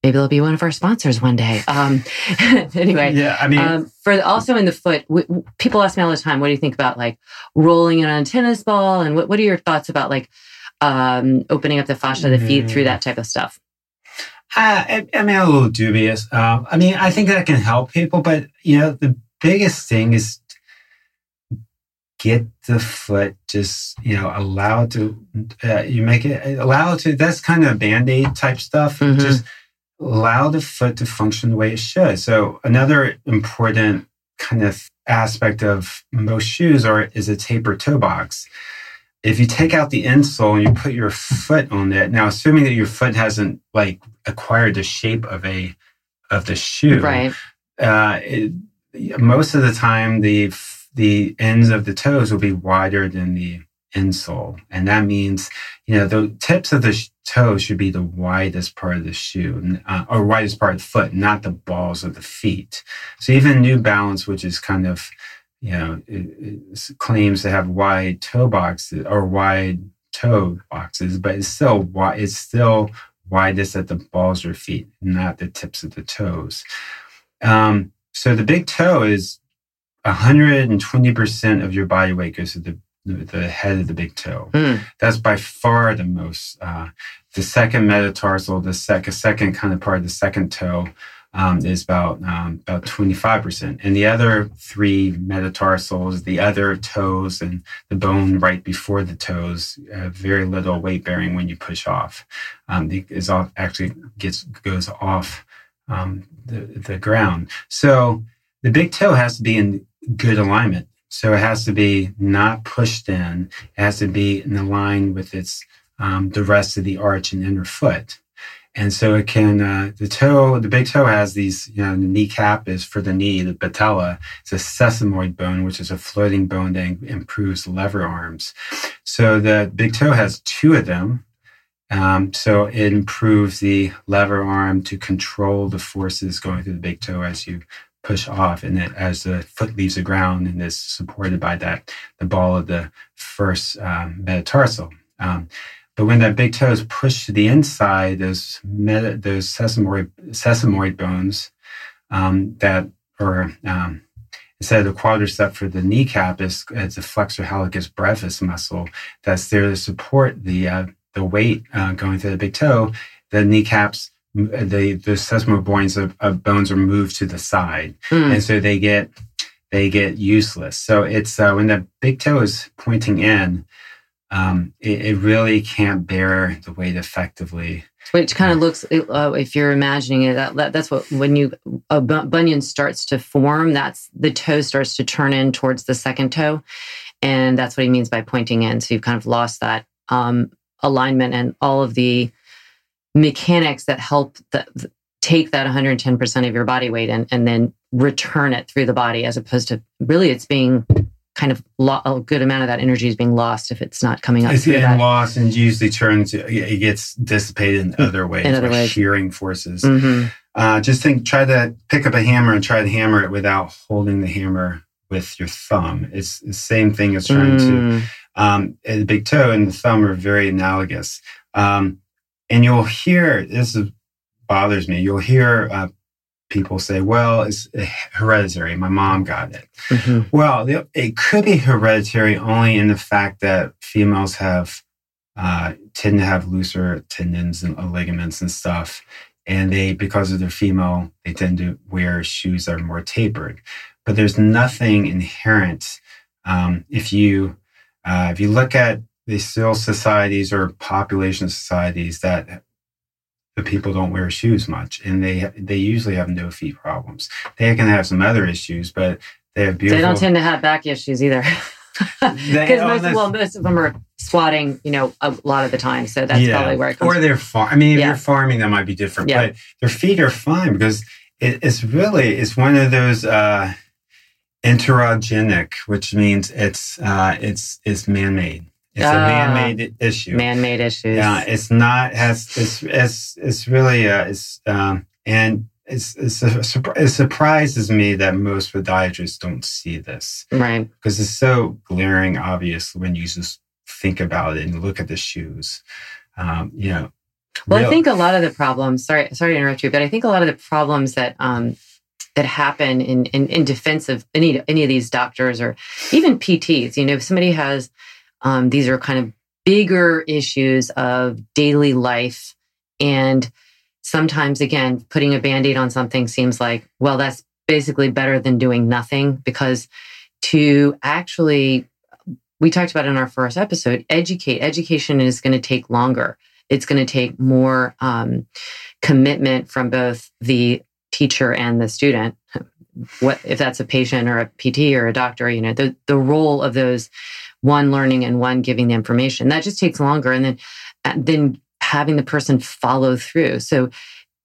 maybe 0.05 0.13
they'll 0.13 0.29
be 0.29 0.41
one 0.43 0.53
of 0.53 0.63
our 0.63 0.71
sponsors 0.71 1.21
one 1.23 1.35
day. 1.35 1.63
Um, 1.67 2.05
anyway, 2.75 3.15
yeah, 3.15 3.39
I 3.41 3.49
mean, 3.49 3.59
um, 3.59 3.91
for 4.03 4.23
also 4.23 4.55
in 4.57 4.67
the 4.67 4.73
foot, 4.73 5.09
w- 5.09 5.45
people 5.59 5.83
ask 5.83 5.97
me 5.97 6.03
all 6.03 6.11
the 6.11 6.17
time, 6.19 6.41
what 6.41 6.49
do 6.49 6.53
you 6.53 6.59
think 6.59 6.75
about 6.75 6.99
like 6.99 7.19
rolling 7.55 8.01
it 8.01 8.05
on 8.05 8.23
a 8.23 8.25
tennis 8.25 8.63
ball, 8.63 9.01
and 9.01 9.17
what 9.17 9.29
what 9.29 9.39
are 9.41 9.43
your 9.43 9.57
thoughts 9.57 9.89
about 9.89 10.11
like 10.11 10.29
um, 10.81 11.45
opening 11.49 11.79
up 11.79 11.87
the 11.87 11.95
fascia 11.97 12.33
of 12.33 12.39
the 12.39 12.47
feet 12.47 12.71
through 12.71 12.85
that 12.85 13.01
type 13.01 13.17
of 13.19 13.27
stuff? 13.27 13.59
Uh, 14.57 14.85
I, 14.87 15.07
I'm 15.15 15.29
a 15.29 15.45
little 15.47 15.71
dubious. 15.71 16.29
Um, 16.33 16.67
I 16.71 16.77
mean, 16.77 16.95
I 16.95 17.11
think 17.11 17.29
that 17.29 17.47
can 17.47 17.57
help 17.57 17.91
people, 17.93 18.21
but 18.21 18.47
you 18.63 18.79
know, 18.79 18.93
the 18.93 19.17
biggest 19.41 19.89
thing 19.89 20.13
is 20.13 20.39
get 22.19 22.47
the 22.69 22.79
foot 22.79 23.37
just 23.49 23.99
you 24.03 24.17
know 24.17 24.33
allow 24.35 24.87
to 24.87 25.19
uh, 25.65 25.81
you 25.83 26.03
make 26.03 26.25
it 26.25 26.59
allow 26.59 26.95
to 26.97 27.15
that's 27.17 27.41
kind 27.41 27.65
of 27.65 27.79
band-aid 27.79 28.35
type 28.37 28.59
stuff 28.61 29.01
Mhm. 29.01 29.19
just 29.21 29.45
allow 30.01 30.49
the 30.49 30.61
foot 30.61 30.97
to 30.97 31.07
function 31.07 31.51
the 31.51 31.57
way 31.57 31.73
it 31.73 31.79
should 31.79 32.19
so 32.19 32.61
another 32.65 33.17
important 33.27 34.07
kind 34.39 34.63
of 34.63 34.89
aspect 35.07 35.63
of 35.63 36.05
most 36.13 36.45
shoes 36.45 36.85
are 36.85 37.05
is 37.15 37.29
a 37.29 37.37
tapered 37.37 37.79
toe 37.81 37.99
box 37.99 38.49
if 39.23 39.39
you 39.39 39.47
take 39.47 39.73
out 39.73 39.91
the 39.91 40.05
insole 40.05 40.55
and 40.59 40.63
you 40.69 40.75
put 40.75 40.93
your 40.93 41.11
foot 41.11 41.71
on 41.71 41.93
it 41.93 42.11
now 42.11 42.27
assuming 42.27 42.65
that 42.65 42.73
your 42.73 42.87
foot 42.87 43.15
hasn't 43.15 43.61
like 43.73 44.01
acquired 44.27 44.75
the 44.75 44.83
shape 44.83 45.25
of 45.27 45.45
a 45.45 45.75
of 46.31 46.47
the 46.47 46.57
shoe 46.57 47.01
Right. 47.01 47.33
uh, 47.81 48.19
it, 48.23 48.53
most 49.19 49.55
of 49.55 49.63
the 49.63 49.73
time 49.73 50.21
the 50.21 50.53
the 50.95 51.35
ends 51.39 51.71
of 51.71 51.85
the 51.85 51.95
toes 51.95 52.33
will 52.33 52.39
be 52.41 52.53
wider 52.53 53.09
than 53.09 53.35
the 53.35 53.61
insole, 53.95 54.61
and 54.71 54.87
that 54.89 55.05
means 55.05 55.51
you 55.87 55.95
know 55.95 56.07
the 56.07 56.35
tips 56.41 56.73
of 56.73 56.83
the 56.83 56.93
sh- 56.93 57.11
toes 57.25 57.63
should 57.63 57.79
be 57.79 57.91
the 57.91 58.03
widest 58.03 58.77
part 58.77 58.97
of 58.99 59.05
the 59.05 59.13
shoe, 59.13 59.79
uh, 59.87 60.05
or 60.09 60.25
widest 60.25 60.59
part 60.61 60.75
of 60.75 60.81
the 60.81 60.87
foot, 60.87 61.15
not 61.15 61.43
the 61.43 61.51
balls 61.51 62.05
of 62.05 62.15
the 62.15 62.23
feet. 62.23 62.83
So 63.21 63.33
even 63.33 63.61
New 63.61 63.79
Balance, 63.79 64.27
which 64.27 64.45
is 64.45 64.59
kind 64.61 64.87
of 64.87 65.11
you 65.61 65.73
know 65.73 66.03
it, 66.07 66.63
it 66.71 66.99
claims 66.99 67.43
to 67.43 67.51
have 67.51 67.69
wide 67.69 68.21
toe 68.21 68.49
boxes 68.49 69.07
or 69.07 69.25
wide 69.25 69.91
toe 70.13 70.61
boxes, 70.71 71.19
but 71.19 71.37
it's 71.37 71.49
still 71.49 71.81
wide. 71.83 72.21
It's 72.21 72.37
still 72.37 72.91
widest 73.31 73.77
at 73.77 73.89
the 73.89 73.97
balls 73.97 74.41
of 74.41 74.45
your 74.47 74.55
feet, 74.55 74.89
not 75.01 75.39
the 75.39 75.49
tips 75.49 75.83
of 75.83 75.95
the 75.95 76.03
toes. 76.03 76.65
Um, 77.43 77.93
so 78.13 78.35
the 78.35 78.45
big 78.45 78.67
toe 78.67 79.03
is 79.03 79.41
120% 80.07 81.65
of 81.65 81.75
your 81.75 81.87
body 81.87 82.13
weight 82.13 82.37
goes 82.37 82.53
to 82.53 82.61
the, 82.61 82.79
the 83.05 83.49
head 83.49 83.79
of 83.79 83.87
the 83.87 83.95
big 83.95 84.15
toe. 84.15 84.51
Mm. 84.53 84.81
That's 84.99 85.19
by 85.19 85.37
far 85.37 85.95
the 85.95 86.05
most. 86.05 86.59
Uh, 86.61 86.89
the 87.35 87.43
second 87.43 87.87
metatarsal, 87.87 88.61
the 88.61 88.75
second, 88.75 89.13
second 89.13 89.55
kind 89.55 89.75
of 89.75 89.81
part 89.81 89.99
of 89.99 90.05
the 90.05 90.11
second 90.11 90.53
toe, 90.53 90.89
um, 91.35 91.67
is 91.67 91.83
about 91.83 92.23
um, 92.23 92.61
about 92.63 92.85
25%. 92.85 93.81
And 93.83 93.97
the 93.97 94.07
other 94.07 94.51
three 94.57 95.11
metatarsals, 95.19 96.23
the 96.23 96.39
other 96.39 96.77
toes 96.77 97.43
and 97.43 97.63
the 97.89 97.97
bone 97.97 98.39
right 98.39 98.63
before 98.63 99.03
the 99.03 99.17
toes, 99.17 99.79
uh, 99.93 100.09
very 100.11 100.45
little 100.45 100.81
weight 100.81 101.05
bearing 101.05 101.35
when 101.35 101.49
you 101.49 101.57
push 101.57 101.87
off. 101.87 102.25
Um, 102.69 102.91
it 102.91 103.11
is 103.11 103.29
off, 103.29 103.51
actually 103.57 103.95
gets 104.17 104.45
goes 104.45 104.89
off 105.01 105.45
um, 105.89 106.29
the, 106.47 106.61
the 106.61 106.99
ground. 106.99 107.51
So 107.69 108.25
the 108.63 108.71
big 108.71 108.93
toe 108.93 109.15
has 109.15 109.37
to 109.39 109.43
be 109.43 109.57
in 109.57 109.87
good 110.17 110.39
alignment. 110.39 110.89
So 111.15 111.33
it 111.33 111.39
has 111.39 111.65
to 111.67 111.73
be 111.73 112.11
not 112.19 112.65
pushed 112.65 113.09
in. 113.09 113.49
It 113.77 113.81
has 113.81 114.01
to 114.01 114.09
be 114.09 114.43
in 114.43 114.69
line 114.69 115.15
with 115.15 115.33
its 115.33 115.65
um, 116.01 116.31
the 116.31 116.43
rest 116.43 116.77
of 116.77 116.83
the 116.83 116.99
arch 116.99 117.33
and 117.33 117.45
inner 117.45 117.65
foot. 117.65 118.19
And 118.75 118.93
so 118.93 119.15
it 119.15 119.29
can 119.29 119.61
uh, 119.61 119.93
the 119.97 120.09
toe, 120.09 120.59
the 120.59 120.69
big 120.69 120.89
toe 120.89 121.07
has 121.07 121.35
these. 121.35 121.71
You 121.73 121.85
know, 121.85 121.93
the 121.93 122.09
kneecap 122.09 122.69
is 122.69 122.85
for 122.85 123.01
the 123.01 123.13
knee. 123.13 123.43
The 123.43 123.55
patella 123.55 124.19
is 124.45 124.53
a 124.53 124.57
sesamoid 124.57 125.37
bone, 125.37 125.63
which 125.63 125.79
is 125.79 125.93
a 125.93 125.99
floating 125.99 126.49
bone 126.49 126.73
that 126.73 127.01
improves 127.05 127.69
lever 127.69 128.03
arms. 128.03 128.53
So 129.05 129.39
the 129.39 129.71
big 129.73 129.95
toe 129.95 130.13
has 130.13 130.41
two 130.41 130.75
of 130.75 130.87
them. 130.87 131.25
Um, 131.91 132.33
so 132.33 132.65
it 132.65 132.93
improves 132.93 133.61
the 133.61 133.93
lever 134.09 134.43
arm 134.43 134.83
to 134.85 134.99
control 134.99 135.69
the 135.69 135.79
forces 135.79 136.41
going 136.41 136.65
through 136.65 136.73
the 136.73 136.81
big 136.81 137.01
toe 137.01 137.23
as 137.23 137.47
you 137.47 137.63
push 138.05 138.29
off, 138.29 138.63
and 138.63 138.79
it, 138.79 138.93
as 138.95 139.25
the 139.25 139.43
foot 139.43 139.77
leaves 139.77 139.97
the 139.97 140.03
ground 140.03 140.47
and 140.47 140.63
is 140.63 140.77
supported 140.77 141.41
by 141.41 141.57
that 141.57 141.93
the 142.19 142.27
ball 142.27 142.57
of 142.57 142.69
the 142.69 142.93
first 143.17 143.79
um, 143.79 144.23
metatarsal. 144.23 144.91
Um, 145.19 145.49
but 145.97 146.07
when 146.07 146.21
that 146.21 146.37
big 146.37 146.53
toe 146.53 146.71
is 146.71 146.85
pushed 146.85 147.27
to 147.27 147.33
the 147.33 147.49
inside, 147.49 148.19
those 148.21 148.61
meta, 148.63 149.17
those 149.17 149.49
sesamoid 149.49 150.11
sesamoid 150.31 150.97
bones 150.97 151.51
um, 152.11 152.57
that 152.59 152.89
are 153.19 153.53
um, 153.65 154.03
instead 154.61 154.87
of 154.87 154.95
the 154.95 155.01
quadricep 155.01 155.53
for 155.55 155.69
the 155.69 155.83
kneecap 155.83 156.41
is 156.41 156.65
it's 156.71 156.97
a 156.97 157.03
flexor 157.03 157.45
hallucis 157.45 157.93
brevis 157.93 158.41
muscle 158.41 158.89
that's 159.23 159.49
there 159.51 159.71
to 159.71 159.77
support 159.77 160.45
the 160.45 160.69
uh, 160.69 160.87
the 161.15 161.25
weight 161.25 161.65
uh, 161.73 161.93
going 161.93 162.19
through 162.19 162.31
the 162.31 162.37
big 162.37 162.55
toe. 162.55 162.93
The 163.31 163.45
kneecaps, 163.45 164.11
the 164.35 164.95
the 164.95 165.13
sesamoid 165.13 165.65
bones 165.65 165.97
of, 165.97 166.17
of 166.21 166.43
bones 166.43 166.71
are 166.71 166.77
moved 166.77 167.17
to 167.17 167.27
the 167.27 167.39
side, 167.39 167.95
Mm. 168.11 168.35
and 168.35 168.43
so 168.43 168.61
they 168.61 168.79
get 168.79 169.11
they 169.71 169.89
get 169.91 170.19
useless. 170.19 170.77
So 170.77 171.03
it's 171.03 171.39
uh, 171.39 171.53
when 171.55 171.67
the 171.69 171.87
big 172.01 172.21
toe 172.21 172.41
is 172.41 172.71
pointing 172.77 173.19
in, 173.19 173.65
um, 174.31 174.73
it, 174.81 175.01
it 175.05 175.17
really 175.17 175.61
can't 175.61 176.07
bear 176.07 176.59
the 176.65 176.73
weight 176.73 176.97
effectively. 176.97 177.85
Which 178.13 178.35
kind 178.37 178.53
of 178.53 178.59
looks, 178.59 178.85
uh, 178.93 179.33
if 179.33 179.57
you're 179.57 179.73
imagining 179.73 180.25
it, 180.25 180.35
that, 180.35 180.55
that 180.57 180.73
that's 180.73 180.91
what 180.91 181.11
when 181.11 181.37
you 181.37 181.53
a 181.91 182.01
bunion 182.01 182.61
starts 182.61 183.07
to 183.07 183.19
form, 183.19 183.73
that's 183.73 184.11
the 184.15 184.31
toe 184.31 184.61
starts 184.61 184.97
to 184.97 185.05
turn 185.05 185.33
in 185.33 185.53
towards 185.53 185.85
the 185.85 185.95
second 185.95 186.31
toe, 186.31 186.63
and 187.23 187.57
that's 187.59 187.77
what 187.77 187.85
he 187.85 187.89
means 187.89 188.11
by 188.11 188.21
pointing 188.21 188.63
in. 188.63 188.81
So 188.81 188.95
you've 188.95 189.03
kind 189.03 189.17
of 189.17 189.27
lost 189.27 189.61
that 189.61 189.87
um, 190.11 190.53
alignment 190.83 191.35
and 191.35 191.57
all 191.61 191.83
of 191.83 191.95
the 191.95 192.31
mechanics 193.15 193.85
that 193.85 194.01
help 194.01 194.39
the, 194.53 194.67
the- 194.75 194.91
take 195.23 195.53
that 195.53 195.67
110% 195.67 196.47
of 196.47 196.53
your 196.55 196.65
body 196.67 196.91
weight 196.91 197.09
and 197.09 197.27
and 197.31 197.49
then 197.49 197.73
return 197.93 198.53
it 198.53 198.69
through 198.69 198.85
the 198.85 198.93
body, 198.93 199.25
as 199.25 199.39
opposed 199.39 199.69
to 199.69 199.81
really 200.01 200.29
it's 200.29 200.45
being 200.45 200.87
kind 201.35 201.51
of 201.51 201.65
lo- 201.79 202.03
a 202.05 202.21
good 202.21 202.43
amount 202.43 202.63
of 202.63 202.69
that 202.69 202.79
energy 202.79 203.09
is 203.09 203.17
being 203.17 203.35
lost 203.35 203.71
if 203.73 203.81
it's 203.81 204.03
not 204.03 204.21
coming 204.21 204.45
up 204.45 204.53
It's 204.53 204.67
getting 204.67 204.83
that. 204.83 204.99
lost 205.01 205.37
and 205.39 205.53
usually 205.55 205.89
turns. 205.89 206.35
It 206.35 206.79
gets 206.79 207.15
dissipated 207.15 207.81
in 207.81 207.95
other 207.99 208.27
ways, 208.27 208.45
in 208.45 208.55
other 208.55 208.69
ways. 208.71 208.91
shearing 208.91 209.31
forces. 209.31 209.83
Mhm. 209.83 210.31
Uh, 210.55 210.81
just 210.83 211.03
think, 211.03 211.25
try 211.25 211.45
to 211.47 211.75
pick 211.89 212.07
up 212.07 212.13
a 212.15 212.23
hammer 212.23 212.53
and 212.53 212.63
try 212.63 212.83
to 212.83 212.89
hammer 212.89 213.25
it 213.25 213.31
without 213.31 213.75
holding 213.89 214.21
the 214.21 214.29
hammer 214.29 214.83
with 215.11 215.39
your 215.41 215.49
thumb. 215.49 216.07
It's 216.13 216.39
the 216.41 216.53
same 216.53 216.93
thing 216.93 217.17
as 217.17 217.27
trying 217.29 217.57
to 217.59 217.65
Mm. 217.65 218.03
um, 218.37 218.75
the 218.85 219.05
big 219.05 219.25
toe 219.25 219.51
and 219.53 219.67
the 219.69 219.73
thumb 219.73 220.05
are 220.05 220.15
very 220.15 220.49
analogous. 220.51 221.21
Um, 221.55 221.99
and 222.51 222.65
you'll 222.65 222.85
hear 222.85 223.45
this 223.45 223.77
bothers 224.49 224.89
me. 224.89 225.01
You'll 225.01 225.19
hear 225.19 225.69
uh, 225.73 225.89
people 226.51 226.79
say, 226.79 227.01
"Well, 227.01 227.43
it's 227.43 227.69
hereditary. 228.13 228.77
My 228.77 228.89
mom 228.89 229.25
got 229.25 229.53
it." 229.55 229.69
Mhm. 229.89 230.29
Well, 230.33 230.67
it 230.95 231.17
could 231.17 231.45
be 231.45 231.57
hereditary 231.59 232.37
only 232.37 232.77
in 232.77 232.89
the 232.89 232.97
fact 232.99 233.41
that 233.41 233.73
females 233.81 234.37
have 234.37 234.83
uh, 235.37 235.75
tend 235.95 236.19
to 236.19 236.25
have 236.25 236.49
looser 236.49 237.01
tendons 237.09 237.63
and 237.63 237.79
uh, 237.79 237.87
ligaments 237.87 238.41
and 238.41 238.51
stuff, 238.51 239.03
and 239.47 239.73
they 239.73 239.95
because 239.95 240.31
of 240.33 240.39
their 240.41 240.51
female, 240.51 241.11
they 241.25 241.33
tend 241.33 241.59
to 241.59 241.79
wear 241.91 242.23
shoes 242.23 242.67
that 242.67 242.77
are 242.77 242.85
more 242.85 243.01
tapered. 243.03 243.61
But 244.07 244.17
there's 244.17 244.39
nothing 244.39 245.07
inherent 245.07 246.01
um, 246.45 246.85
if 246.89 247.13
you 247.13 247.57
uh, 248.05 248.29
if 248.33 248.39
you 248.39 248.51
look 248.51 248.75
at 248.75 249.01
the 249.27 249.39
still 249.39 249.75
societies 249.75 250.53
or 250.53 250.69
population 250.71 251.49
societies 251.49 252.21
that 252.21 252.63
the 253.57 253.63
people 253.63 253.93
don't 253.93 254.13
wear 254.13 254.31
shoes 254.31 254.69
much, 254.69 255.01
and 255.05 255.23
they 255.23 255.51
they 255.57 255.77
usually 255.77 256.17
have 256.17 256.29
no 256.29 256.51
feet 256.51 256.77
problems. 256.77 257.29
They 257.57 257.75
can 257.77 257.87
have 257.89 258.07
some 258.07 258.21
other 258.21 258.47
issues, 258.47 258.93
but 258.93 259.21
they 259.55 259.65
have 259.67 259.79
beautiful. 259.79 260.01
They 260.03 260.07
don't 260.07 260.19
tend 260.19 260.35
to 260.35 260.41
have 260.43 260.61
back 260.63 260.87
issues 260.87 261.23
either. 261.23 261.43
Because 262.21 262.81
most, 262.81 263.15
well, 263.15 263.31
most 263.31 263.55
of 263.55 263.63
them 263.63 263.79
are 263.79 263.95
squatting, 264.19 264.81
you 264.83 264.91
know, 264.91 265.13
a 265.21 265.33
lot 265.45 265.65
of 265.65 265.71
the 265.71 265.79
time. 265.79 266.09
So 266.09 266.27
that's 266.27 266.41
Yeah. 266.41 266.57
probably 266.57 266.77
where 266.77 266.89
it 266.89 266.99
comes 266.99 267.15
Or 267.17 267.21
they're 267.21 267.37
far. 267.37 267.69
I 267.69 267.77
mean, 267.77 267.93
if 267.93 268.01
Yeah. 268.01 268.07
you're 268.09 268.17
farming, 268.17 268.59
that 268.59 268.69
might 268.69 268.85
be 268.87 268.97
different. 268.97 269.31
Yeah. 269.31 269.47
But 269.47 269.57
their 269.81 269.89
feet 269.89 270.19
are 270.19 270.29
fine 270.31 270.73
because 270.73 271.05
it, 271.39 271.61
it's 271.63 271.85
really 271.85 272.35
it's 272.35 272.57
one 272.57 272.75
of 272.75 272.91
those. 272.91 273.25
Uh, 273.25 273.75
enterogenic, 274.65 275.75
which 275.87 276.15
means 276.15 276.51
it's 276.51 276.99
uh, 276.99 277.37
it's 277.41 277.81
it's 277.85 278.09
man-made. 278.09 278.65
It's 278.95 279.05
a 279.05 279.09
Ah. 279.09 279.27
man-made 279.27 279.97
issue. 280.01 280.37
Man-made 280.37 280.81
issues. 280.81 281.17
Yeah, 281.17 281.43
it's 281.47 281.71
not 281.71 282.15
has 282.15 282.57
it's 282.57 282.83
it's 282.83 283.37
it's 283.37 283.69
really 283.69 284.09
uh, 284.09 284.25
it's 284.27 284.61
um 284.67 285.07
and 285.27 285.67
it's 285.87 286.17
it's 286.17 286.43
a, 286.43 286.93
it 286.97 287.09
surprises 287.09 287.91
me 287.91 288.15
that 288.15 288.35
most 288.37 288.73
podiatrists 288.73 289.39
don't 289.39 289.65
see 289.65 289.99
this 289.99 290.47
right. 290.51 290.89
because 290.91 291.19
it's 291.21 291.31
so 291.31 291.79
glaring 291.85 292.39
obvious 292.39 292.95
when 292.95 293.15
you 293.15 293.27
just 293.27 293.61
think 293.87 294.21
about 294.21 294.57
it 294.57 294.65
and 294.65 294.81
look 294.81 295.01
at 295.01 295.09
the 295.09 295.17
shoes. 295.17 295.83
Um, 296.37 296.73
you 296.75 296.91
know. 296.91 297.13
Well, 297.69 297.85
I 297.85 297.89
think 297.89 298.07
a 298.07 298.15
lot 298.15 298.35
of 298.35 298.43
the 298.43 298.51
problems. 298.51 299.05
Sorry, 299.07 299.29
sorry 299.33 299.53
to 299.55 299.59
interrupt 299.59 299.83
you, 299.85 299.91
but 299.91 300.03
I 300.03 300.09
think 300.09 300.25
a 300.25 300.29
lot 300.29 300.43
of 300.43 300.49
the 300.49 300.55
problems 300.55 301.15
that 301.15 301.37
um, 301.39 301.77
that 302.35 302.45
happen 302.45 303.01
in, 303.01 303.27
in 303.27 303.47
in 303.49 303.65
defense 303.65 304.09
of 304.09 304.25
any 304.35 304.61
any 304.67 304.83
of 304.83 304.89
these 304.89 305.09
doctors 305.11 305.61
or 305.61 305.77
even 306.13 306.39
PTs. 306.39 306.97
You 306.97 307.05
know, 307.05 307.15
if 307.15 307.23
somebody 307.23 307.53
has 307.53 307.91
um, 308.45 308.71
these 308.71 308.89
are 308.89 308.99
kind 308.99 309.19
of 309.19 309.33
bigger 309.65 310.21
issues 310.29 310.91
of 310.91 311.41
daily 311.55 311.95
life, 311.95 312.55
and 313.01 313.51
sometimes 314.03 314.61
again, 314.61 315.05
putting 315.09 315.35
a 315.35 315.41
band-aid 315.41 315.77
on 315.77 315.91
something 315.91 316.29
seems 316.29 316.61
like 316.61 316.89
well, 317.01 317.17
that's 317.17 317.43
basically 317.67 318.11
better 318.11 318.39
than 318.39 318.59
doing 318.59 318.89
nothing 318.89 319.37
because 319.37 319.89
to 320.43 320.99
actually 321.03 321.89
we 322.61 322.71
talked 322.71 322.91
about 322.91 323.07
in 323.07 323.17
our 323.17 323.27
first 323.27 323.57
episode 323.57 324.05
educate 324.09 324.61
education 324.61 325.21
is 325.21 325.41
going 325.41 325.53
to 325.53 325.59
take 325.59 325.91
longer. 325.91 326.39
It's 326.69 326.87
going 326.87 327.05
to 327.05 327.11
take 327.11 327.39
more 327.39 327.95
um, 328.01 328.47
commitment 329.03 329.71
from 329.71 329.91
both 329.91 330.31
the 330.41 330.83
teacher 331.13 331.53
and 331.53 331.81
the 331.81 331.89
student. 331.89 332.37
What 333.21 333.41
if 333.45 333.59
that's 333.59 333.81
a 333.81 333.85
patient 333.85 334.29
or 334.29 334.39
a 334.39 334.47
pt 334.47 334.95
or 334.95 335.09
a 335.09 335.13
doctor 335.13 335.51
you 335.51 335.61
know 335.61 335.73
the, 335.73 335.97
the 336.07 336.17
role 336.17 336.63
of 336.63 336.75
those 336.75 337.11
one 337.65 337.91
learning 337.91 338.25
and 338.25 338.39
one 338.39 338.61
giving 338.63 338.89
the 338.89 338.95
information 338.95 339.49
that 339.49 339.63
just 339.65 339.79
takes 339.79 339.99
longer 339.99 340.33
and 340.33 340.45
then 340.45 340.59
then 341.17 341.61
having 341.81 342.17
the 342.17 342.23
person 342.23 342.59
follow 342.61 343.17
through 343.17 343.59
so 343.59 343.89